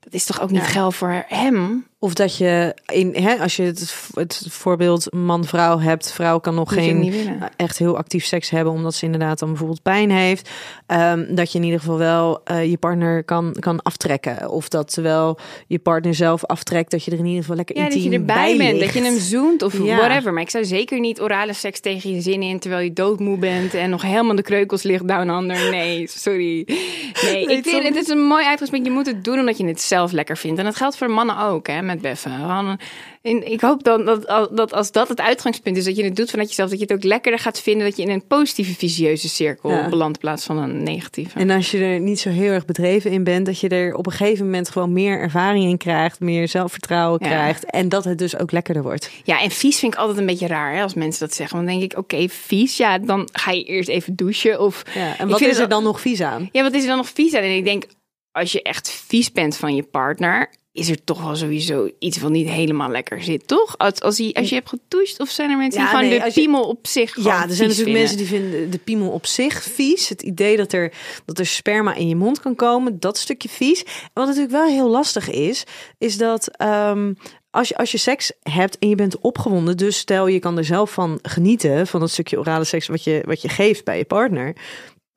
dat 0.00 0.14
is 0.14 0.24
toch 0.24 0.40
ook 0.40 0.50
niet 0.50 0.60
Ja. 0.60 0.66
geil 0.68 0.92
voor 0.92 1.24
hem. 1.28 1.86
Of 2.06 2.14
dat 2.14 2.36
je, 2.36 2.74
in, 2.92 3.14
hè, 3.14 3.34
als 3.34 3.56
je 3.56 3.62
het, 3.62 3.94
het 4.14 4.46
voorbeeld 4.48 5.12
man-vrouw 5.14 5.78
hebt, 5.78 6.12
vrouw 6.12 6.38
kan 6.38 6.54
nog 6.54 6.72
geen 6.72 7.12
echt 7.56 7.78
heel 7.78 7.96
actief 7.96 8.24
seks 8.24 8.50
hebben, 8.50 8.72
omdat 8.72 8.94
ze 8.94 9.04
inderdaad 9.04 9.38
dan 9.38 9.48
bijvoorbeeld 9.48 9.82
pijn 9.82 10.10
heeft. 10.10 10.50
Ehm, 10.86 11.34
dat 11.34 11.52
je 11.52 11.58
in 11.58 11.64
ieder 11.64 11.80
geval 11.80 11.98
wel 11.98 12.40
eh, 12.44 12.70
je 12.70 12.76
partner 12.78 13.24
kan, 13.24 13.56
kan 13.60 13.82
aftrekken. 13.82 14.50
Of 14.50 14.68
dat 14.68 14.92
terwijl 14.92 15.38
je 15.66 15.78
partner 15.78 16.14
zelf 16.14 16.44
aftrekt, 16.44 16.90
dat 16.90 17.04
je 17.04 17.10
er 17.10 17.18
in 17.18 17.24
ieder 17.24 17.40
geval 17.40 17.56
lekker 17.56 17.76
Ja, 17.76 17.82
dat 17.84 17.92
intiem 17.92 18.12
je 18.12 18.18
erbij 18.18 18.34
bij 18.36 18.56
bent, 18.56 18.78
ligt. 18.78 18.94
dat 18.94 19.02
je 19.02 19.08
hem 19.10 19.18
zoent 19.20 19.62
of 19.62 19.82
Ja. 19.82 19.96
whatever. 19.96 20.32
Maar 20.32 20.42
ik 20.42 20.50
zou 20.50 20.64
zeker 20.64 21.00
niet 21.00 21.20
orale 21.20 21.52
seks 21.52 21.80
tegen 21.80 22.14
je 22.14 22.20
zin 22.20 22.42
in 22.42 22.58
terwijl 22.58 22.82
je 22.84 22.92
doodmoe 22.92 23.38
bent 23.38 23.74
en 23.74 23.90
nog 23.90 24.02
helemaal 24.02 24.36
de 24.36 24.42
kreukels 24.42 24.82
ligt 24.82 25.08
down 25.08 25.28
under. 25.28 25.70
Nee, 25.70 26.06
sorry. 26.08 26.64
Nee, 27.22 27.46
Nee, 27.46 27.56
ik 27.56 27.66
vind 27.66 27.82
het 27.82 27.96
is 27.96 28.08
een 28.08 28.26
mooi 28.26 28.44
uitgangspunt. 28.46 28.86
Je 28.86 28.92
moet 28.92 29.06
het 29.06 29.24
doen 29.24 29.38
omdat 29.38 29.58
je 29.58 29.66
het 29.66 29.80
zelf 29.80 30.12
lekker 30.12 30.36
vindt. 30.36 30.58
En 30.58 30.64
dat 30.64 30.76
geldt 30.76 30.96
voor 30.96 31.10
mannen 31.10 31.38
ook, 31.38 31.66
hè, 31.66 31.82
met 31.82 31.95
beffen. 32.00 32.78
En 33.22 33.50
ik 33.52 33.60
hoop 33.60 33.84
dan 33.84 34.04
dat, 34.04 34.48
dat 34.52 34.72
als 34.72 34.92
dat 34.92 35.08
het 35.08 35.20
uitgangspunt 35.20 35.76
is, 35.76 35.84
dat 35.84 35.96
je 35.96 36.04
het 36.04 36.16
doet 36.16 36.30
vanuit 36.30 36.48
jezelf, 36.48 36.70
dat 36.70 36.78
je 36.78 36.84
het 36.84 36.94
ook 36.94 37.04
lekkerder 37.04 37.40
gaat 37.40 37.60
vinden, 37.60 37.86
dat 37.86 37.96
je 37.96 38.02
in 38.02 38.10
een 38.10 38.26
positieve 38.26 38.74
visieuze 38.74 39.28
cirkel 39.28 39.70
Ja. 39.70 39.88
belandt 39.88 40.14
in 40.16 40.20
plaats 40.20 40.44
van 40.44 40.56
een 40.58 40.82
negatieve. 40.82 41.38
En 41.38 41.50
als 41.50 41.70
je 41.70 41.78
er 41.78 42.00
niet 42.00 42.20
zo 42.20 42.28
heel 42.30 42.52
erg 42.52 42.64
bedreven 42.64 43.10
in 43.10 43.24
bent, 43.24 43.46
dat 43.46 43.60
je 43.60 43.68
er 43.68 43.94
op 43.94 44.06
een 44.06 44.12
gegeven 44.12 44.44
moment 44.44 44.68
gewoon 44.68 44.92
meer 44.92 45.20
ervaring 45.20 45.64
in 45.64 45.76
krijgt, 45.78 46.20
meer 46.20 46.48
zelfvertrouwen 46.48 47.18
Ja. 47.22 47.28
krijgt. 47.28 47.64
En 47.64 47.88
dat 47.88 48.04
het 48.04 48.18
dus 48.18 48.38
ook 48.38 48.52
lekkerder 48.52 48.82
wordt. 48.82 49.10
Ja, 49.24 49.40
en 49.40 49.50
vies 49.50 49.78
vind 49.78 49.92
ik 49.92 49.98
altijd 49.98 50.18
een 50.18 50.26
beetje 50.26 50.46
raar 50.46 50.74
hè, 50.74 50.82
als 50.82 50.94
mensen 50.94 51.26
dat 51.26 51.34
zeggen. 51.36 51.56
Want 51.56 51.68
dan 51.68 51.78
denk 51.78 51.92
ik, 51.92 51.98
oké, 51.98 52.28
vies, 52.28 52.76
ja, 52.76 52.98
dan 52.98 53.28
ga 53.32 53.50
je 53.50 53.64
eerst 53.64 53.88
even 53.88 54.16
douchen. 54.16 54.60
Of 54.60 54.82
Ja, 54.94 55.18
en 55.18 55.28
wat 55.28 55.40
is 55.40 55.58
er 55.58 55.68
dan 55.68 55.82
nog 55.82 56.00
vies 56.00 56.20
aan? 56.20 56.48
Ja, 56.52 56.62
wat 56.62 56.72
is 56.74 56.82
er 56.82 56.88
dan 56.88 56.96
nog 56.96 57.08
vies 57.08 57.34
aan? 57.34 57.42
En 57.42 57.56
ik 57.56 57.64
denk, 57.64 57.84
als 58.32 58.52
je 58.52 58.62
echt 58.62 58.90
vies 59.06 59.32
bent 59.32 59.56
van 59.56 59.74
je 59.74 59.82
partner, 59.82 60.50
is 60.76 60.88
er 60.88 61.04
toch 61.04 61.22
wel 61.22 61.36
sowieso 61.36 61.90
iets 61.98 62.18
wat 62.18 62.30
niet 62.30 62.48
helemaal 62.48 62.90
lekker 62.90 63.22
zit, 63.22 63.46
toch? 63.48 63.78
Als, 63.78 64.00
als, 64.00 64.18
hij, 64.18 64.32
als 64.32 64.48
je 64.48 64.54
hebt 64.54 64.68
gedoucht, 64.68 65.20
of 65.20 65.28
zijn 65.28 65.50
er 65.50 65.56
mensen 65.56 65.80
Ja, 65.80 65.86
die 65.86 65.96
gewoon 65.96 66.10
nee, 66.10 66.18
de 66.20 66.26
je- 66.26 66.32
piemel 66.32 66.62
op 66.68 66.86
zich 66.86 67.16
Ja, 67.16 67.22
er 67.22 67.24
zijn 67.26 67.38
natuurlijk 67.48 67.74
vinden? 67.74 67.92
mensen 67.92 68.16
die 68.16 68.26
vinden 68.26 68.70
de 68.70 68.78
piemel 68.78 69.10
op 69.10 69.26
zich 69.26 69.62
vies. 69.62 70.08
Het 70.08 70.22
idee 70.22 70.56
dat 70.56 70.72
er, 70.72 70.92
dat 71.24 71.38
er 71.38 71.46
sperma 71.46 71.94
in 71.94 72.08
je 72.08 72.16
mond 72.16 72.40
kan 72.40 72.54
komen, 72.54 73.00
dat 73.00 73.18
stukje 73.18 73.48
vies. 73.48 73.82
En 73.82 73.90
wat 74.14 74.26
natuurlijk 74.26 74.52
wel 74.52 74.66
heel 74.66 74.88
lastig 74.88 75.30
is, 75.30 75.64
is 75.98 76.16
dat 76.16 76.56
ehm, 76.56 77.12
als 77.50 77.68
je, 77.68 77.76
als 77.76 77.90
je 77.92 77.98
seks 77.98 78.32
hebt 78.42 78.78
en 78.78 78.88
je 78.88 78.94
bent 78.94 79.18
opgewonden, 79.18 79.76
dus 79.76 79.98
stel 79.98 80.26
je 80.26 80.38
kan 80.38 80.58
er 80.58 80.64
zelf 80.64 80.90
van 80.92 81.18
genieten, 81.22 81.86
van 81.86 82.00
dat 82.00 82.10
stukje 82.10 82.38
orale 82.38 82.64
seks 82.64 82.86
wat 82.86 83.04
je, 83.04 83.22
wat 83.26 83.42
je 83.42 83.48
geeft 83.48 83.84
bij 83.84 83.98
je 83.98 84.04
partner. 84.04 84.56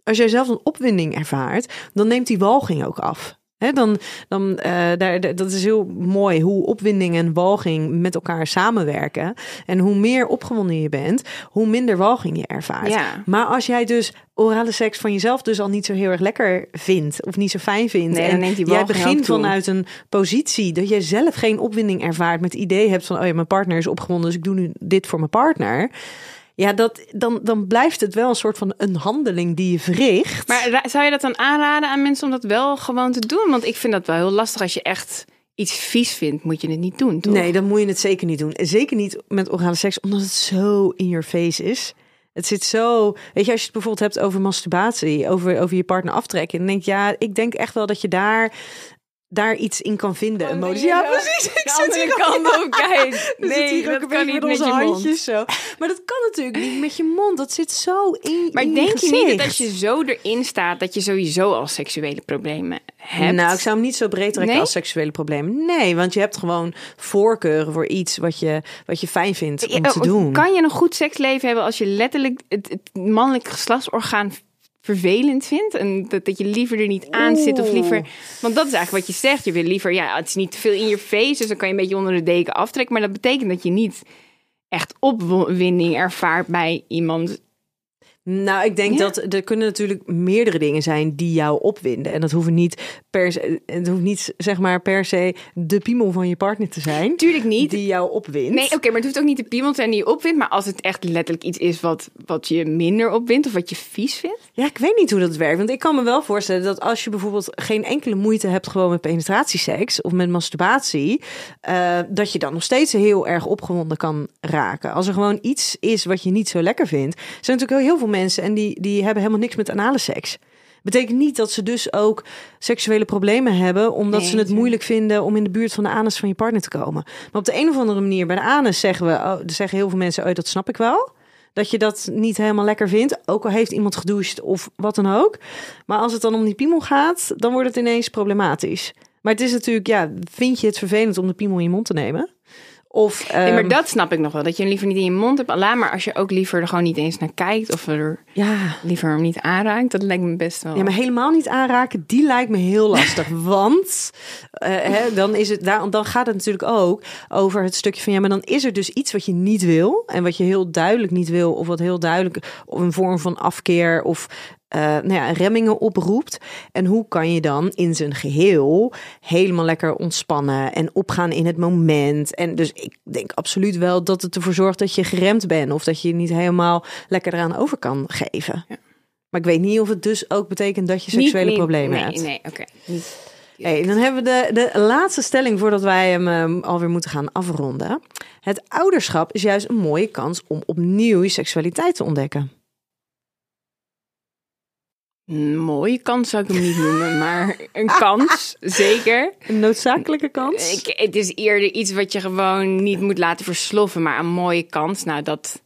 Als 0.03 0.17
jij 0.17 0.27
zelf 0.27 0.47
een 0.47 0.59
opwinding 0.63 1.15
ervaart, 1.15 1.73
dan 1.93 2.07
neemt 2.07 2.27
die 2.27 2.37
walging 2.39 2.85
ook 2.85 2.99
af. 2.99 3.37
Dan, 3.59 3.97
dan, 4.27 4.57
eh, 4.57 4.71
daar, 4.97 5.35
dat 5.35 5.51
is 5.51 5.63
heel 5.63 5.85
mooi 5.97 6.41
hoe 6.41 6.65
opwinding 6.65 7.15
en 7.15 7.33
walging 7.33 7.99
met 7.99 8.15
elkaar 8.15 8.47
samenwerken. 8.47 9.33
En 9.65 9.79
hoe 9.79 9.95
meer 9.95 10.27
opgewonden 10.27 10.81
je 10.81 10.89
bent, 10.89 11.21
hoe 11.45 11.67
minder 11.67 11.97
walging 11.97 12.37
je 12.37 12.47
ervaart. 12.47 12.89
Ja. 12.89 13.23
Maar 13.25 13.45
als 13.45 13.65
jij 13.65 13.85
dus 13.85 14.13
orale 14.33 14.71
seks 14.71 14.97
van 14.97 15.11
jezelf 15.11 15.41
dus 15.41 15.59
al 15.59 15.69
niet 15.69 15.85
zo 15.85 15.93
heel 15.93 16.09
erg 16.09 16.19
lekker 16.19 16.67
vindt 16.71 17.25
of 17.25 17.37
niet 17.37 17.51
zo 17.51 17.59
fijn 17.59 17.89
vindt. 17.89 18.17
Nee, 18.17 18.29
en 18.29 18.53
jij 18.53 18.85
begint 18.85 19.25
vanuit 19.25 19.67
een 19.67 19.85
positie 20.09 20.73
dat 20.73 20.89
je 20.89 21.01
zelf 21.01 21.35
geen 21.35 21.59
opwinding 21.59 22.03
ervaart 22.03 22.41
met 22.41 22.51
het 22.53 22.61
idee 22.61 22.89
hebt 22.89 23.05
van 23.05 23.19
oh 23.19 23.25
ja, 23.25 23.33
mijn 23.33 23.47
partner 23.47 23.77
is 23.77 23.87
opgewonden, 23.87 24.25
dus 24.25 24.35
ik 24.35 24.43
doe 24.43 24.55
nu 24.55 24.71
dit 24.73 25.07
voor 25.07 25.19
mijn 25.19 25.31
partner. 25.31 25.89
Ja, 26.59 26.73
dat, 26.73 27.05
dan, 27.11 27.39
dan 27.43 27.67
blijft 27.67 28.01
het 28.01 28.13
wel 28.13 28.29
een 28.29 28.35
soort 28.35 28.57
van 28.57 28.73
een 28.77 28.95
handeling 28.95 29.55
die 29.55 29.71
je 29.71 29.79
verricht. 29.79 30.47
Maar 30.47 30.85
zou 30.89 31.05
je 31.05 31.11
dat 31.11 31.21
dan 31.21 31.37
aanraden 31.37 31.89
aan 31.89 32.01
mensen 32.01 32.25
om 32.25 32.31
dat 32.31 32.43
wel 32.43 32.77
gewoon 32.77 33.11
te 33.11 33.19
doen? 33.19 33.47
Want 33.49 33.65
ik 33.65 33.75
vind 33.75 33.93
dat 33.93 34.07
wel 34.07 34.15
heel 34.15 34.31
lastig. 34.31 34.61
Als 34.61 34.73
je 34.73 34.81
echt 34.81 35.25
iets 35.55 35.73
vies 35.73 36.13
vindt, 36.13 36.43
moet 36.43 36.61
je 36.61 36.69
het 36.69 36.79
niet 36.79 36.97
doen, 36.97 37.19
toch? 37.19 37.33
Nee, 37.33 37.51
dan 37.51 37.63
moet 37.63 37.79
je 37.79 37.85
het 37.85 37.99
zeker 37.99 38.27
niet 38.27 38.39
doen. 38.39 38.51
En 38.51 38.65
Zeker 38.65 38.97
niet 38.97 39.17
met 39.27 39.53
orale 39.53 39.75
seks, 39.75 39.99
omdat 39.99 40.21
het 40.21 40.31
zo 40.31 40.89
in 40.89 41.07
your 41.07 41.23
face 41.23 41.63
is. 41.63 41.93
Het 42.33 42.45
zit 42.45 42.63
zo. 42.63 43.13
Weet 43.33 43.45
je, 43.45 43.51
als 43.51 43.59
je 43.59 43.65
het 43.65 43.73
bijvoorbeeld 43.73 44.13
hebt 44.13 44.19
over 44.19 44.41
masturbatie, 44.41 45.29
over, 45.29 45.59
over 45.59 45.75
je 45.75 45.83
partner 45.83 46.13
aftrekken. 46.13 46.57
Dan 46.57 46.67
denk 46.67 46.79
ik, 46.79 46.85
ja, 46.85 47.15
ik 47.17 47.35
denk 47.35 47.53
echt 47.53 47.73
wel 47.73 47.85
dat 47.85 48.01
je 48.01 48.07
daar, 48.07 48.53
daar 49.29 49.55
iets 49.55 49.81
in 49.81 49.95
kan 49.95 50.15
vinden. 50.15 50.49
een 50.51 50.59
modus. 50.59 50.81
Ja, 50.81 51.01
precies. 51.11 51.45
Ik 51.45 51.69
zit 51.69 51.95
hier 51.95 52.13
kant 52.13 52.45
ook- 52.57 52.71
kijk. 52.71 53.35
Nee, 53.37 53.73
hier 53.73 53.93
ook 53.93 53.99
dat 53.99 54.09
kan 54.09 54.25
niet 54.25 54.33
met 54.33 54.43
met 54.43 54.51
onze 54.51 54.63
je 54.65 54.69
mond. 54.73 54.83
handjes 54.83 55.23
zo. 55.23 55.33
Maar 55.79 55.87
dat 55.87 56.01
kan 56.05 56.17
natuurlijk 56.29 56.57
niet 56.57 56.79
met 56.79 56.95
je 56.95 57.03
mond. 57.15 57.37
Dat 57.37 57.51
zit 57.51 57.71
zo 57.71 58.11
in, 58.11 58.49
Maar 58.51 58.63
in 58.63 58.73
denk 58.73 58.97
je 58.97 59.11
niet 59.11 59.37
dat 59.37 59.45
als 59.47 59.57
je 59.57 59.77
zo 59.77 60.01
erin 60.03 60.45
staat, 60.45 60.79
dat 60.79 60.93
je 60.93 61.01
sowieso 61.01 61.53
al 61.53 61.67
seksuele 61.67 62.21
problemen 62.25 62.79
hebt? 62.95 63.33
Nou, 63.35 63.53
ik 63.53 63.59
zou 63.59 63.75
hem 63.75 63.83
niet 63.85 63.95
zo 63.95 64.07
breed 64.07 64.33
trekken 64.33 64.53
Nee? 64.53 64.61
als 64.61 64.71
seksuele 64.71 65.11
problemen. 65.11 65.65
Nee, 65.65 65.95
want 65.95 66.13
je 66.13 66.19
hebt 66.19 66.37
gewoon 66.37 66.73
voorkeuren 66.97 67.73
voor 67.73 67.87
iets 67.87 68.17
wat 68.17 68.39
je, 68.39 68.61
wat 68.85 69.01
je 69.01 69.07
fijn 69.07 69.35
vindt 69.35 69.67
om 69.67 69.83
Ja, 69.85 69.91
te 69.91 69.99
doen. 69.99 70.33
Kan 70.33 70.53
je 70.53 70.63
een 70.63 70.69
goed 70.69 70.95
seksleven 70.95 71.47
hebben 71.47 71.65
als 71.65 71.77
je 71.77 71.85
letterlijk 71.85 72.39
het, 72.49 72.69
het 72.69 73.03
mannelijk 73.05 73.47
geslachtsorgaan 73.47 74.33
vervelend 74.81 75.45
vindt? 75.45 75.73
En 75.73 76.07
dat, 76.07 76.25
dat 76.25 76.37
je 76.37 76.45
liever 76.45 76.79
er 76.79 76.87
niet 76.87 77.09
aan 77.09 77.35
zit 77.35 77.59
of 77.59 77.71
liever... 77.71 78.07
Want 78.41 78.55
dat 78.55 78.67
is 78.67 78.73
eigenlijk 78.73 79.05
wat 79.05 79.15
je 79.15 79.27
zegt. 79.27 79.45
Je 79.45 79.51
wil 79.51 79.63
liever, 79.63 79.93
ja, 79.93 80.15
het 80.15 80.27
is 80.27 80.35
niet 80.35 80.51
te 80.51 80.57
veel 80.57 80.73
in 80.73 80.87
je 80.87 80.97
face, 80.97 81.37
dus 81.37 81.47
dan 81.47 81.57
kan 81.57 81.67
je 81.67 81.73
een 81.73 81.79
beetje 81.79 81.97
onder 81.97 82.13
de 82.13 82.23
deken 82.23 82.53
aftrekken. 82.53 82.93
Maar 82.93 83.01
dat 83.01 83.21
betekent 83.21 83.49
dat 83.49 83.63
je 83.63 83.71
niet 83.71 84.01
echt 84.69 84.93
opwinding 84.99 85.95
ervaart 85.95 86.47
bij 86.47 86.83
iemand. 86.87 87.41
Nou, 88.23 88.65
ik 88.65 88.75
denk 88.75 88.91
Ja. 88.97 88.97
dat 89.09 89.33
er 89.33 89.43
kunnen 89.43 89.65
natuurlijk 89.67 90.07
meerdere 90.07 90.59
dingen 90.59 90.81
zijn 90.81 91.15
die 91.15 91.33
jou 91.33 91.61
opwinden. 91.61 92.13
En 92.13 92.21
dat 92.21 92.31
hoeven 92.31 92.53
niet 92.53 93.01
per 93.09 93.31
se, 93.31 93.61
het 93.65 93.87
hoeft 93.87 94.01
niet 94.01 94.33
zeg 94.37 94.59
maar 94.59 94.81
per 94.81 95.05
se 95.05 95.35
de 95.53 95.79
piemel 95.79 96.11
van 96.11 96.27
je 96.27 96.35
partner 96.35 96.69
te 96.69 96.79
zijn. 96.79 97.15
Tuurlijk 97.17 97.43
niet. 97.43 97.69
Die 97.69 97.85
jou 97.85 98.11
opwindt. 98.11 98.55
Nee, 98.55 98.71
oké, 98.71 98.85
maar 98.87 98.95
het 98.95 99.03
hoeft 99.03 99.17
ook 99.19 99.23
niet 99.23 99.37
de 99.37 99.43
piemel 99.43 99.69
te 99.69 99.75
zijn 99.75 99.89
die 99.89 99.99
je 99.99 100.05
opwindt. 100.05 100.37
Maar 100.37 100.47
als 100.49 100.65
het 100.65 100.81
echt 100.81 101.03
letterlijk 101.03 101.45
iets 101.45 101.57
is 101.57 101.79
wat, 101.81 102.09
wat 102.25 102.47
je 102.47 102.65
minder 102.65 103.11
opwindt 103.11 103.47
of 103.47 103.53
wat 103.53 103.69
je 103.69 103.75
vies 103.75 104.15
vindt. 104.15 104.49
Ja, 104.53 104.65
ik 104.65 104.77
weet 104.77 104.97
niet 104.97 105.11
hoe 105.11 105.19
dat 105.19 105.35
werkt. 105.35 105.57
Want 105.57 105.69
ik 105.69 105.79
kan 105.79 105.95
me 105.95 106.03
wel 106.03 106.21
voorstellen 106.21 106.63
dat 106.63 106.79
als 106.79 107.03
je 107.03 107.09
bijvoorbeeld 107.09 107.47
geen 107.55 107.83
enkele 107.83 108.15
moeite 108.15 108.47
hebt 108.47 108.67
gewoon 108.67 108.89
met 108.89 109.01
penetratieseks 109.01 110.01
of 110.01 110.11
met 110.11 110.29
masturbatie, 110.29 111.21
eh, 111.61 111.99
dat 112.09 112.31
je 112.31 112.39
dan 112.39 112.53
nog 112.53 112.63
steeds 112.63 112.91
heel 112.91 113.27
erg 113.27 113.45
opgewonden 113.45 113.97
kan 113.97 114.27
raken. 114.41 114.93
Als 114.93 115.07
er 115.07 115.13
gewoon 115.13 115.37
iets 115.41 115.77
is 115.79 116.05
wat 116.05 116.23
je 116.23 116.31
niet 116.31 116.49
zo 116.49 116.61
lekker 116.61 116.87
vindt. 116.87 117.21
Zijn 117.41 117.57
natuurlijk 117.57 117.87
heel 117.87 117.97
veel 117.97 118.07
mensen 118.09 118.43
en 118.43 118.53
die, 118.53 118.81
die 118.81 119.03
hebben 119.03 119.17
helemaal 119.17 119.41
niks 119.41 119.55
met 119.55 119.69
anale 119.69 119.97
seks. 119.97 120.37
Betekent 120.83 121.17
niet 121.17 121.35
dat 121.35 121.51
ze 121.51 121.63
dus 121.63 121.93
ook 121.93 122.25
seksuele 122.59 123.05
problemen 123.05 123.55
hebben, 123.57 123.93
omdat 123.93 124.19
Nee, 124.19 124.29
ze 124.29 124.37
het 124.37 124.49
moeilijk 124.49 124.81
vinden 124.81 125.23
om 125.23 125.35
in 125.35 125.43
de 125.43 125.49
buurt 125.49 125.73
van 125.73 125.83
de 125.83 125.89
anus 125.89 126.17
van 126.17 126.29
je 126.29 126.35
partner 126.35 126.61
te 126.61 126.69
komen. 126.69 127.03
Maar 127.03 127.41
op 127.41 127.45
de 127.45 127.55
een 127.55 127.69
of 127.69 127.77
andere 127.77 128.01
manier 128.01 128.27
bij 128.27 128.35
de 128.35 128.41
anus 128.41 128.79
zeggen 128.79 129.05
we, 129.05 129.13
oh, 129.13 129.37
zeggen 129.45 129.77
heel 129.77 129.89
veel 129.89 129.97
mensen, 129.97 130.25
oh, 130.25 130.33
dat 130.33 130.47
snap 130.47 130.69
ik 130.69 130.77
wel. 130.77 131.11
Dat 131.53 131.69
je 131.69 131.77
dat 131.77 132.09
niet 132.11 132.37
helemaal 132.37 132.65
lekker 132.65 132.89
vindt, 132.89 133.17
ook 133.25 133.45
al 133.45 133.51
heeft 133.51 133.71
iemand 133.71 133.95
gedoucht 133.95 134.41
of 134.41 134.69
wat 134.75 134.95
dan 134.95 135.13
ook. 135.13 135.37
Maar 135.85 135.99
als 135.99 136.13
het 136.13 136.21
dan 136.21 136.33
om 136.33 136.45
die 136.45 136.53
piemel 136.53 136.79
gaat, 136.79 137.31
dan 137.35 137.51
wordt 137.51 137.67
het 137.67 137.77
ineens 137.77 138.09
problematisch. 138.09 138.93
Maar 139.21 139.33
het 139.33 139.41
is 139.41 139.51
natuurlijk, 139.51 139.87
ja, 139.87 140.11
vind 140.31 140.59
je 140.59 140.67
het 140.67 140.77
vervelend 140.77 141.17
om 141.17 141.27
de 141.27 141.33
piemel 141.33 141.57
in 141.57 141.63
je 141.63 141.69
mond 141.69 141.85
te 141.85 141.93
nemen? 141.93 142.29
Of, 142.91 143.33
Nee, 143.33 143.51
maar 143.51 143.59
ehm, 143.61 143.69
dat 143.69 143.89
snap 143.89 144.11
ik 144.11 144.19
nog 144.19 144.31
wel. 144.31 144.43
Dat 144.43 144.55
je 144.55 144.61
hem 144.61 144.71
liever 144.71 144.87
niet 144.87 144.97
in 144.97 145.03
je 145.03 145.11
mond 145.11 145.37
hebt. 145.37 145.49
Alleen 145.49 145.77
maar 145.77 145.91
als 145.91 146.03
je 146.03 146.15
ook 146.15 146.31
liever 146.31 146.61
er 146.61 146.67
gewoon 146.67 146.83
niet 146.83 146.97
eens 146.97 147.17
naar 147.17 147.31
kijkt. 147.33 147.73
Of 147.73 147.87
er 147.87 148.23
ja, 148.33 148.55
liever 148.83 149.09
hem 149.09 149.21
niet 149.21 149.39
aanraakt. 149.39 149.91
Dat 149.91 150.03
lijkt 150.03 150.23
me 150.23 150.35
best 150.35 150.63
wel. 150.63 150.75
Ja, 150.75 150.83
maar 150.83 150.93
helemaal 150.93 151.31
niet 151.31 151.47
aanraken, 151.47 152.03
die 152.07 152.25
lijkt 152.25 152.49
me 152.49 152.57
heel 152.57 152.89
lastig. 152.89 153.27
Want 153.43 154.09
eh, 154.51 154.69
hè, 154.69 155.13
dan, 155.13 155.35
is 155.35 155.49
het, 155.49 155.63
daar, 155.63 155.89
dan 155.89 156.05
gaat 156.05 156.25
het 156.25 156.35
natuurlijk 156.35 156.63
ook 156.63 157.03
over 157.27 157.63
het 157.63 157.75
stukje 157.75 158.01
van 158.01 158.13
ja, 158.13 158.19
maar 158.19 158.29
dan 158.29 158.41
is 158.41 158.65
er 158.65 158.73
dus 158.73 158.89
iets 158.89 159.11
wat 159.11 159.25
je 159.25 159.33
niet 159.33 159.61
wil. 159.61 160.03
En 160.05 160.23
wat 160.23 160.37
je 160.37 160.43
heel 160.43 160.71
duidelijk 160.71 161.11
niet 161.11 161.29
wil, 161.29 161.53
of 161.53 161.67
wat 161.67 161.79
heel 161.79 161.99
duidelijk 161.99 162.63
of 162.65 162.79
een 162.79 162.93
vorm 162.93 163.19
van 163.19 163.37
afkeer 163.37 164.01
of 164.01 164.27
eh, 164.69 164.79
nou 164.81 165.13
ja, 165.13 165.31
remmingen 165.31 165.79
oproept. 165.79 166.37
En 166.71 166.85
hoe 166.85 167.05
kan 167.07 167.33
je 167.33 167.41
dan 167.41 167.69
in 167.69 167.95
zijn 167.95 168.13
geheel 168.13 168.93
helemaal 169.21 169.65
lekker 169.65 169.95
ontspannen 169.95 170.73
en 170.73 170.95
opgaan 170.95 171.31
in 171.31 171.45
het 171.45 171.57
moment? 171.57 172.35
En 172.35 172.55
dus 172.55 172.71
ik 172.73 172.97
denk 173.03 173.31
absoluut 173.31 173.77
wel 173.77 174.03
dat 174.03 174.21
het 174.21 174.35
ervoor 174.35 174.53
zorgt 174.53 174.79
dat 174.79 174.95
je 174.95 175.03
geremd 175.03 175.47
bent 175.47 175.71
of 175.71 175.83
dat 175.83 176.01
je 176.01 176.07
je 176.07 176.13
niet 176.13 176.29
helemaal 176.29 176.85
lekker 177.07 177.33
eraan 177.33 177.55
over 177.55 177.77
kan 177.77 178.03
geven. 178.07 178.65
Maar 179.29 179.39
ik 179.41 179.45
weet 179.45 179.59
niet 179.61 179.79
of 179.79 179.87
het 179.89 180.03
dus 180.03 180.29
ook 180.29 180.47
betekent 180.47 180.87
dat 180.87 181.05
je 181.05 181.11
seksuele 181.11 181.49
niet- 181.49 181.57
problemen 181.57 181.89
nee, 181.97 182.03
hebt. 182.03 182.21
Nee, 182.21 182.39
oké. 182.47 182.63
Niet- 182.85 183.27
Hey, 183.57 183.85
dan 183.85 183.97
hebben 183.97 184.23
we 184.23 184.29
de, 184.53 184.69
de 184.73 184.79
laatste 184.79 185.21
stelling 185.21 185.59
voordat 185.59 185.81
wij 185.81 186.09
hem 186.11 186.27
ehm, 186.27 186.59
alweer 186.59 186.89
moeten 186.89 187.09
gaan 187.09 187.31
afronden. 187.31 188.01
Het 188.39 188.61
ouderschap 188.67 189.33
is 189.33 189.41
juist 189.41 189.69
een 189.69 189.75
mooie 189.75 190.07
kans 190.07 190.41
om 190.47 190.61
opnieuw 190.65 191.23
je 191.23 191.29
seksualiteit 191.29 191.95
te 191.95 192.03
ontdekken. 192.03 192.51
Een 195.29 195.57
mooie 195.57 195.99
kans 195.99 196.29
zou 196.29 196.43
ik 196.43 196.49
hem 196.49 196.61
niet 196.61 196.77
noemen. 196.77 197.17
Maar 197.17 197.57
een 197.73 197.85
kans, 197.85 198.55
zeker. 198.81 199.33
Een 199.47 199.59
noodzakelijke 199.59 200.29
kans? 200.29 200.73
Ik, 200.73 200.97
het 200.97 201.15
is 201.15 201.35
eerder 201.35 201.71
iets 201.71 201.91
wat 201.91 202.11
je 202.11 202.19
gewoon 202.19 202.83
niet 202.83 202.99
moet 202.99 203.17
laten 203.17 203.45
versloffen. 203.45 204.01
Maar 204.01 204.19
een 204.19 204.31
mooie 204.31 204.63
kans, 204.63 205.03
nou 205.03 205.21
dat... 205.21 205.61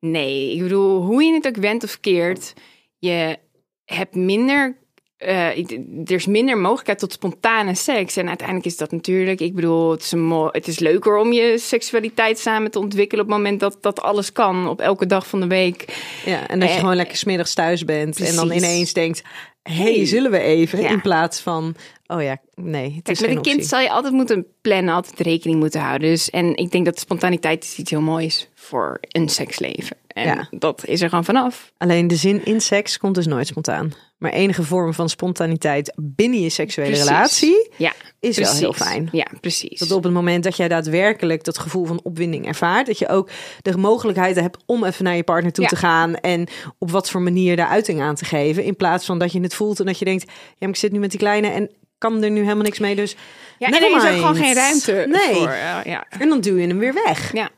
Nee, 0.00 0.54
ik 0.54 0.62
bedoel, 0.62 1.02
hoe 1.02 1.22
je 1.22 1.32
het 1.32 1.46
ook 1.46 1.56
went 1.56 1.84
of 1.84 2.00
keert... 2.00 2.52
Je 2.98 3.38
hebt 3.84 4.14
minder... 4.14 4.76
eh, 5.22 5.58
er 6.04 6.12
is 6.12 6.26
minder 6.26 6.58
mogelijkheid 6.58 6.98
tot 6.98 7.12
spontane 7.12 7.74
seks. 7.74 8.16
En 8.16 8.28
uiteindelijk 8.28 8.66
is 8.66 8.76
dat 8.76 8.92
natuurlijk... 8.92 9.40
Ik 9.40 9.54
bedoel, 9.54 9.90
het 9.90 10.02
is, 10.02 10.12
een 10.12 10.48
het 10.50 10.68
is 10.68 10.78
leuker 10.78 11.16
om 11.16 11.32
je 11.32 11.58
seksualiteit 11.58 12.38
samen 12.38 12.70
te 12.70 12.78
ontwikkelen... 12.78 13.24
op 13.24 13.30
het 13.30 13.38
moment 13.38 13.60
dat 13.60 13.78
dat 13.80 14.00
alles 14.00 14.32
kan. 14.32 14.68
Op 14.68 14.80
elke 14.80 15.06
dag 15.06 15.26
van 15.26 15.40
de 15.40 15.46
week. 15.46 15.84
Ja, 16.24 16.48
en 16.48 16.58
dat 16.58 16.68
je 16.68 16.74
Eh, 16.74 16.80
gewoon 16.80 16.96
lekker 16.96 17.16
smiddags 17.16 17.54
thuis 17.54 17.84
bent 17.84 18.20
en 18.20 18.34
dan 18.34 18.52
ineens 18.52 18.92
denkt... 18.92 19.22
hey, 19.62 19.92
Hey. 19.92 20.06
zullen 20.06 20.30
we 20.30 20.38
even? 20.38 20.80
Ja. 20.80 20.88
In 20.88 21.00
plaats 21.00 21.40
van, 21.40 21.74
oh 22.06 22.22
ja, 22.22 22.36
nee, 22.54 22.92
het 22.94 23.02
Kijk, 23.04 23.20
met 23.20 23.30
een 23.30 23.42
kind 23.42 23.66
zal 23.66 23.80
je 23.80 23.90
altijd 23.90 24.14
moeten 24.14 24.46
plannen, 24.60 24.94
altijd 24.94 25.20
rekening 25.20 25.60
moeten 25.60 25.80
houden. 25.80 26.08
Dus, 26.08 26.30
en 26.30 26.56
ik 26.56 26.70
denk 26.70 26.84
dat 26.84 26.98
spontaniteit 26.98 27.64
is 27.64 27.76
iets 27.76 27.90
heel 27.90 28.00
moois 28.00 28.48
voor 28.54 28.98
een 29.08 29.28
seksleven. 29.28 29.96
En 30.06 30.26
Ja. 30.26 30.48
dat 30.50 30.86
is 30.86 31.00
er 31.02 31.08
gewoon 31.08 31.24
vanaf. 31.24 31.72
Alleen 31.78 32.08
de 32.08 32.16
zin 32.16 32.44
in 32.44 32.60
seks 32.60 32.98
komt 32.98 33.14
dus 33.14 33.26
nooit 33.26 33.46
spontaan. 33.46 33.92
Maar 34.18 34.32
enige 34.32 34.62
vorm 34.62 34.94
van 34.94 35.08
spontaniteit 35.08 35.92
binnen 35.96 36.40
je 36.40 36.48
seksuele 36.48 36.90
Precies. 36.90 37.08
relatie 37.08 37.70
Ja, 37.76 37.92
is 38.20 38.34
precies. 38.34 38.44
wel 38.46 38.54
heel 38.54 38.72
fijn. 38.72 39.08
Ja, 39.12 39.26
precies. 39.40 39.78
Dat 39.78 39.90
op 39.90 40.02
het 40.02 40.12
moment 40.12 40.44
dat 40.44 40.56
jij 40.56 40.68
daadwerkelijk 40.68 41.44
dat 41.44 41.58
gevoel 41.58 41.84
van 41.84 42.00
opwinding 42.02 42.46
ervaart, 42.46 42.86
dat 42.86 42.98
je 42.98 43.08
ook 43.08 43.30
de 43.62 43.76
mogelijkheid 43.76 44.36
hebt 44.36 44.58
om 44.66 44.84
even 44.84 45.04
naar 45.04 45.16
je 45.16 45.22
partner 45.22 45.52
toe 45.52 45.62
Ja. 45.64 45.70
te 45.70 45.76
gaan 45.76 46.14
en 46.14 46.46
op 46.78 46.90
wat 46.90 47.10
voor 47.10 47.22
manier 47.22 47.56
daar 47.56 47.68
uiting 47.68 48.00
aan 48.00 48.14
te 48.14 48.24
geven. 48.24 48.64
In 48.64 48.76
plaats 48.76 49.06
van 49.06 49.18
dat 49.18 49.32
je 49.32 49.40
het 49.40 49.54
voelt 49.54 49.80
en 49.80 49.86
dat 49.86 49.98
je 49.98 50.04
denkt, 50.04 50.24
ja, 50.26 50.32
maar 50.58 50.68
ik 50.68 50.76
zit 50.76 50.92
nu 50.92 50.98
met 50.98 51.10
die 51.10 51.18
kleine 51.18 51.48
en 51.48 51.70
kan 52.10 52.22
er 52.22 52.30
nu 52.30 52.40
helemaal 52.42 52.62
niks 52.64 52.78
mee. 52.78 52.94
Dus 52.96 53.16
ja, 53.58 53.66
en 53.66 53.74
er 53.74 53.96
is 53.96 54.02
ook 54.10 54.16
gewoon 54.18 54.34
geen 54.34 54.54
ruimte 54.54 55.04
Nee. 55.08 55.34
voor. 55.34 55.50
Ja, 55.52 55.80
ja. 55.84 56.04
En 56.18 56.28
dan 56.28 56.40
duw 56.40 56.56
je 56.56 56.66
hem 56.66 56.78
weer 56.78 56.94
weg. 57.04 57.32
ja. 57.32 57.50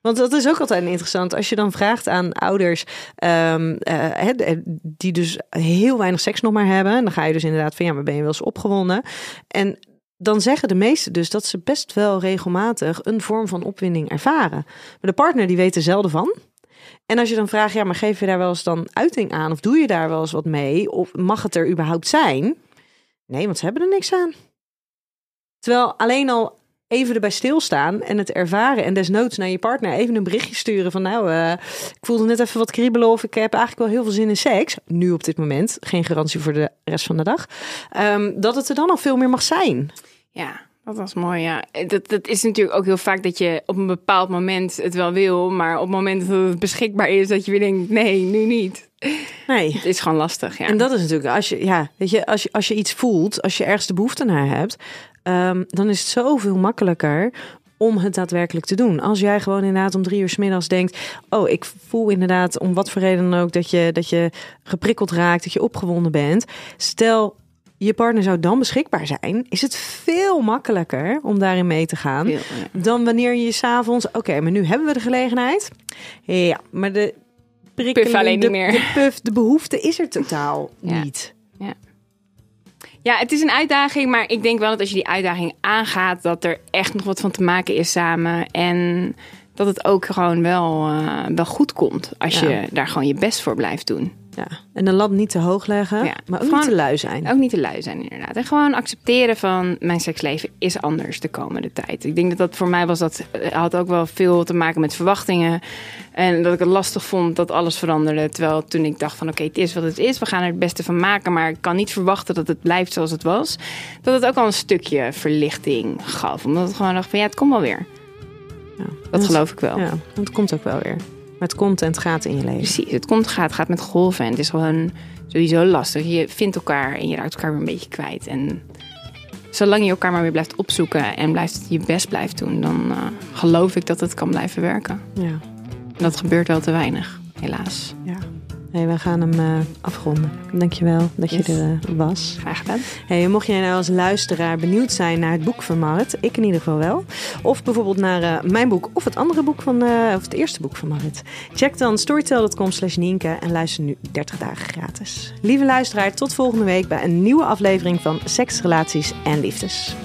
Want 0.00 0.16
dat 0.18 0.32
is 0.32 0.48
ook 0.48 0.58
altijd 0.60 0.84
interessant. 0.84 1.34
Als 1.34 1.48
je 1.48 1.56
dan 1.56 1.72
vraagt 1.72 2.08
aan 2.08 2.32
ouders 2.32 2.84
eh, 3.14 3.54
de- 4.36 4.62
die 4.82 5.12
dus 5.12 5.38
heel 5.50 5.98
weinig 5.98 6.20
seks 6.20 6.40
nog 6.40 6.52
maar 6.52 6.66
hebben. 6.66 6.92
Dan 7.04 7.12
ga 7.12 7.24
je 7.24 7.32
dus 7.32 7.44
inderdaad 7.44 7.74
van 7.74 7.86
ja, 7.86 7.92
maar 7.92 8.02
ben 8.02 8.14
je 8.14 8.18
wel 8.20 8.28
eens 8.28 8.42
opgewonden? 8.42 9.02
En 9.48 9.78
dan 10.16 10.40
zeggen 10.40 10.68
de 10.68 10.74
meesten 10.74 11.12
dus 11.12 11.30
dat 11.30 11.44
ze 11.44 11.58
best 11.64 11.92
wel 11.92 12.20
regelmatig 12.20 12.98
een 13.02 13.20
vorm 13.20 13.48
van 13.48 13.62
opwinding 13.62 14.08
ervaren. 14.10 14.62
Maar 14.66 14.98
de 15.00 15.12
partner 15.12 15.46
die 15.46 15.56
weet 15.56 15.76
er 15.76 15.82
zelden 15.82 16.10
van. 16.10 16.34
En 17.06 17.18
als 17.18 17.28
je 17.28 17.34
dan 17.36 17.48
vraagt, 17.48 17.74
ja, 17.74 17.84
maar 17.84 17.94
geef 17.94 18.20
je 18.20 18.26
daar 18.26 18.38
wel 18.38 18.48
eens 18.48 18.62
dan 18.62 18.88
uiting 18.92 19.32
aan? 19.32 19.52
Of 19.52 19.60
doe 19.60 19.76
je 19.78 19.86
daar 19.86 20.08
wel 20.08 20.20
eens 20.20 20.32
wat 20.32 20.44
mee? 20.44 20.90
Of 20.90 21.14
mag 21.14 21.42
het 21.42 21.54
er 21.54 21.68
überhaupt 21.70 22.06
zijn? 22.08 22.56
Nee, 23.26 23.44
want 23.44 23.58
ze 23.58 23.64
hebben 23.64 23.82
er 23.82 23.88
niks 23.88 24.12
aan. 24.12 24.32
Terwijl 25.58 25.98
alleen 25.98 26.30
al 26.30 26.58
even 26.88 27.14
erbij 27.14 27.30
stilstaan 27.30 28.02
en 28.02 28.18
het 28.18 28.32
ervaren. 28.32 28.84
En 28.84 28.94
desnoods 28.94 29.36
naar 29.36 29.48
je 29.48 29.58
partner 29.58 29.92
even 29.92 30.14
een 30.14 30.22
berichtje 30.22 30.54
sturen 30.54 30.92
van 30.92 31.02
nou, 31.02 31.30
uh, 31.30 31.52
ik 31.52 31.98
voelde 32.00 32.24
net 32.24 32.40
even 32.40 32.58
wat 32.58 32.70
kriebelen 32.70 33.08
of 33.08 33.22
ik 33.22 33.34
heb 33.34 33.52
eigenlijk 33.52 33.82
wel 33.82 33.92
heel 33.92 34.02
veel 34.02 34.12
zin 34.12 34.28
in 34.28 34.36
seks. 34.36 34.76
Nu 34.84 35.12
op 35.12 35.24
dit 35.24 35.36
moment, 35.36 35.76
geen 35.80 36.04
garantie 36.04 36.40
voor 36.40 36.52
de 36.52 36.70
rest 36.84 37.06
van 37.06 37.16
de 37.16 37.22
dag. 37.22 37.46
Um, 37.96 38.40
dat 38.40 38.54
het 38.54 38.68
er 38.68 38.74
dan 38.74 38.90
al 38.90 38.96
veel 38.96 39.16
meer 39.16 39.28
mag 39.28 39.42
zijn. 39.42 39.90
Ja, 40.30 40.65
dat 40.86 40.96
was 40.96 41.14
mooi, 41.14 41.40
ja. 41.40 41.64
Dat, 41.86 42.08
dat 42.08 42.28
is 42.28 42.42
natuurlijk 42.42 42.76
ook 42.76 42.84
heel 42.84 42.96
vaak 42.96 43.22
dat 43.22 43.38
je 43.38 43.62
op 43.66 43.76
een 43.76 43.86
bepaald 43.86 44.28
moment 44.28 44.76
het 44.76 44.94
wel 44.94 45.12
wil, 45.12 45.50
maar 45.50 45.74
op 45.74 45.82
het 45.82 45.90
moment 45.90 46.28
dat 46.28 46.48
het 46.48 46.58
beschikbaar 46.58 47.08
is, 47.08 47.28
dat 47.28 47.44
je 47.44 47.50
weer 47.50 47.60
denkt, 47.60 47.90
nee, 47.90 48.22
nu 48.22 48.44
niet. 48.44 48.88
Nee. 49.46 49.72
Het 49.72 49.84
is 49.84 50.00
gewoon 50.00 50.18
lastig, 50.18 50.58
ja. 50.58 50.66
En 50.66 50.76
dat 50.76 50.92
is 50.92 51.00
natuurlijk, 51.00 51.34
als 51.34 51.48
je, 51.48 51.64
ja, 51.64 51.90
weet 51.96 52.10
je, 52.10 52.26
als 52.26 52.42
je, 52.42 52.48
als 52.52 52.68
je 52.68 52.74
iets 52.74 52.92
voelt, 52.92 53.42
als 53.42 53.56
je 53.56 53.64
ergens 53.64 53.86
de 53.86 53.94
behoefte 53.94 54.24
naar 54.24 54.48
hebt, 54.48 54.76
um, 55.22 55.64
dan 55.68 55.88
is 55.88 56.00
het 56.00 56.08
zoveel 56.08 56.56
makkelijker 56.56 57.32
om 57.76 57.98
het 57.98 58.14
daadwerkelijk 58.14 58.66
te 58.66 58.74
doen. 58.74 59.00
Als 59.00 59.20
jij 59.20 59.40
gewoon 59.40 59.64
inderdaad 59.64 59.94
om 59.94 60.02
drie 60.02 60.20
uur 60.20 60.28
s 60.28 60.36
middags 60.36 60.68
denkt: 60.68 60.98
Oh, 61.30 61.48
ik 61.48 61.64
voel 61.64 62.08
inderdaad 62.08 62.58
om 62.58 62.74
wat 62.74 62.90
voor 62.90 63.02
reden 63.02 63.30
dan 63.30 63.40
ook 63.40 63.52
dat 63.52 63.70
je, 63.70 63.90
dat 63.92 64.08
je 64.08 64.30
geprikkeld 64.62 65.10
raakt, 65.10 65.44
dat 65.44 65.52
je 65.52 65.62
opgewonden 65.62 66.12
bent. 66.12 66.44
Stel, 66.76 67.36
je 67.78 67.94
partner 67.94 68.22
zou 68.22 68.40
dan 68.40 68.58
beschikbaar 68.58 69.06
zijn, 69.06 69.46
is 69.48 69.62
het 69.62 69.76
veel 69.76 70.40
makkelijker 70.40 71.20
om 71.22 71.38
daarin 71.38 71.66
mee 71.66 71.86
te 71.86 71.96
gaan 71.96 72.30
dan 72.72 73.04
wanneer 73.04 73.34
je 73.34 73.52
s'avonds, 73.52 74.10
oké, 74.12 74.40
maar 74.40 74.50
nu 74.52 74.64
hebben 74.64 74.86
we 74.86 74.92
de 74.92 75.00
gelegenheid. 75.00 75.70
Ja, 76.22 76.60
maar 76.70 76.92
de 76.92 77.14
prikkeling, 77.74 78.08
puff 78.10 78.14
alleen 78.20 78.40
de, 78.40 78.48
niet 78.48 78.56
meer. 78.56 78.72
de 78.72 78.90
puff, 78.94 79.20
de 79.20 79.32
behoefte 79.32 79.80
is 79.80 79.98
er 79.98 80.08
totaal 80.08 80.70
Ja. 80.80 81.02
niet. 81.02 81.34
Ja. 81.58 81.74
Ja, 83.02 83.16
het 83.16 83.32
is 83.32 83.40
een 83.42 83.50
uitdaging, 83.50 84.10
maar 84.10 84.30
ik 84.30 84.42
denk 84.42 84.58
wel 84.58 84.70
dat 84.70 84.80
als 84.80 84.88
je 84.88 84.94
die 84.94 85.08
uitdaging 85.08 85.52
aangaat, 85.60 86.22
dat 86.22 86.44
er 86.44 86.60
echt 86.70 86.94
nog 86.94 87.04
wat 87.04 87.20
van 87.20 87.30
te 87.30 87.42
maken 87.42 87.74
is 87.74 87.90
samen. 87.90 88.46
En 88.46 89.14
dat 89.54 89.66
het 89.66 89.84
ook 89.84 90.04
gewoon 90.06 90.42
wel, 90.42 90.86
eh, 90.88 91.24
wel 91.34 91.44
goed 91.44 91.72
komt 91.72 92.10
als 92.18 92.40
Ja. 92.40 92.48
je 92.48 92.66
daar 92.72 92.88
gewoon 92.88 93.06
je 93.06 93.14
best 93.14 93.40
voor 93.42 93.54
blijft 93.54 93.86
doen. 93.86 94.12
Ja. 94.36 94.46
En 94.74 94.84
de 94.84 94.92
lat 94.92 95.10
niet 95.10 95.30
te 95.30 95.38
hoog 95.38 95.66
leggen, 95.66 96.04
Ja. 96.04 96.14
maar 96.26 96.38
ook 96.40 96.44
Gewoon- 96.44 96.60
niet 96.60 96.68
te 96.68 96.74
lui 96.74 96.96
zijn. 96.96 97.28
Ook 97.30 97.38
niet 97.38 97.50
te 97.50 97.60
lui 97.60 97.82
zijn, 97.82 98.02
inderdaad. 98.02 98.36
En 98.36 98.44
gewoon 98.44 98.74
accepteren 98.74 99.36
van 99.36 99.76
mijn 99.80 100.00
seksleven 100.00 100.48
is 100.58 100.80
anders 100.80 101.20
de 101.20 101.28
komende 101.28 101.72
tijd. 101.72 102.04
Ik 102.04 102.14
denk 102.14 102.28
dat 102.28 102.38
dat 102.38 102.56
voor 102.56 102.68
mij 102.68 102.86
was 102.86 102.98
dat 102.98 103.22
eh, 103.30 103.52
had 103.52 103.76
ook 103.76 103.88
wel 103.88 104.06
veel 104.06 104.44
te 104.44 104.54
maken 104.54 104.80
met 104.80 104.94
verwachtingen. 104.94 105.60
En 106.12 106.42
dat 106.42 106.52
ik 106.52 106.58
het 106.58 106.68
lastig 106.68 107.04
vond 107.04 107.36
dat 107.36 107.50
alles 107.50 107.78
veranderde. 107.78 108.28
Terwijl 108.28 108.64
toen 108.64 108.84
ik 108.84 108.98
dacht 108.98 109.16
van 109.16 109.28
oké, 109.28 109.42
het 109.42 109.58
is 109.58 109.74
wat 109.74 109.82
het 109.82 109.98
is. 109.98 110.18
We 110.18 110.26
gaan 110.26 110.40
er 110.40 110.46
het 110.46 110.58
beste 110.58 110.82
van 110.82 110.96
maken. 110.96 111.32
Maar 111.32 111.48
ik 111.48 111.56
kan 111.60 111.76
niet 111.76 111.90
verwachten 111.92 112.34
dat 112.34 112.48
het 112.48 112.60
blijft 112.62 112.92
zoals 112.92 113.10
het 113.10 113.22
was. 113.22 113.56
Dat 114.02 114.14
het 114.14 114.26
ook 114.26 114.36
al 114.36 114.46
een 114.46 114.52
stukje 114.52 115.08
verlichting 115.12 116.00
gaf. 116.04 116.44
Omdat 116.44 116.66
het 116.68 116.76
gewoon 116.76 116.94
dacht 116.94 117.10
van 117.10 117.18
ja, 117.18 117.24
het 117.24 117.34
komt 117.34 117.50
wel 117.52 117.60
weer. 117.60 117.86
Ja. 118.78 118.84
Dat 119.10 119.24
geloof 119.24 119.52
ik 119.52 119.60
wel. 119.60 119.78
Ja, 119.78 119.92
het 120.14 120.30
komt 120.30 120.54
ook 120.54 120.64
wel 120.64 120.78
weer. 120.82 120.96
Maar 121.38 121.48
het 121.48 121.54
komt 121.54 121.82
en 121.82 121.88
het 121.88 121.98
gaat 121.98 122.24
in 122.24 122.36
je 122.36 122.44
leven. 122.44 122.56
Precies, 122.56 122.90
het 122.90 123.06
komt, 123.06 123.26
gaat, 123.26 123.52
gaat 123.52 123.68
met 123.68 123.80
golven. 123.80 124.24
En 124.24 124.30
het 124.30 124.40
is 124.40 124.48
gewoon 124.50 124.90
sowieso 125.26 125.64
lastig. 125.64 126.04
Je 126.04 126.28
vindt 126.28 126.56
elkaar 126.56 126.94
en 126.94 127.08
je 127.08 127.16
raakt 127.16 127.34
elkaar 127.34 127.50
weer 127.50 127.60
een 127.60 127.66
beetje 127.66 127.88
kwijt. 127.88 128.26
En 128.26 128.62
zolang 129.50 129.84
je 129.84 129.90
elkaar 129.90 130.12
maar 130.12 130.22
weer 130.22 130.30
blijft 130.30 130.56
opzoeken 130.56 131.16
en 131.16 131.32
blijft, 131.32 131.66
je 131.68 131.78
best 131.86 132.08
blijft 132.08 132.38
doen, 132.38 132.60
dan 132.60 132.90
eh, 132.90 132.96
geloof 133.32 133.76
ik 133.76 133.86
dat 133.86 134.00
het 134.00 134.14
kan 134.14 134.30
blijven 134.30 134.62
werken. 134.62 135.00
Ja. 135.14 135.38
En 135.96 136.02
dat 136.02 136.16
gebeurt 136.16 136.48
wel 136.48 136.60
te 136.60 136.70
weinig, 136.70 137.20
helaas. 137.40 137.94
ja. 138.02 138.16
Hey, 138.76 138.86
we 138.86 138.98
gaan 138.98 139.20
hem 139.20 139.32
eh, 139.32 139.58
afronden. 139.80 140.30
Dankjewel 140.52 141.10
dat 141.14 141.30
Yes. 141.30 141.46
je 141.46 141.52
er 141.52 141.78
eh, 141.90 141.96
was. 141.96 142.36
Graag 142.40 142.58
gedaan. 142.58 142.78
Hey, 143.06 143.28
mocht 143.28 143.46
jij 143.46 143.60
nou 143.60 143.76
als 143.76 143.88
luisteraar 143.88 144.56
benieuwd 144.58 144.92
zijn 144.92 145.18
naar 145.18 145.32
het 145.32 145.44
boek 145.44 145.62
van 145.62 145.78
Marit, 145.78 146.16
ik 146.20 146.36
in 146.36 146.44
ieder 146.44 146.60
geval 146.60 146.78
wel. 146.78 147.04
Of 147.42 147.62
bijvoorbeeld 147.62 147.96
naar 147.96 148.22
eh, 148.22 148.50
mijn 148.50 148.68
boek 148.68 148.90
of 148.92 149.04
het 149.04 149.16
andere 149.16 149.42
boek 149.42 149.62
van, 149.62 149.82
of 150.16 150.22
het 150.22 150.32
eerste 150.32 150.60
boek 150.60 150.76
van 150.76 150.88
Marit. 150.88 151.22
Check 151.54 151.78
dan 151.78 151.98
storytel.com 151.98 152.70
slash 152.70 152.96
Nienke 152.96 153.28
en 153.40 153.52
luister 153.52 153.84
nu 153.84 153.96
30 154.10 154.38
dagen 154.38 154.66
gratis. 154.66 155.32
Lieve 155.42 155.64
luisteraar, 155.64 156.14
tot 156.14 156.34
volgende 156.34 156.64
week 156.64 156.88
bij 156.88 157.04
een 157.04 157.22
nieuwe 157.22 157.44
aflevering 157.44 158.00
van 158.00 158.18
Seks, 158.24 158.60
Relaties 158.60 159.12
en 159.24 159.40
Liefdes. 159.40 159.96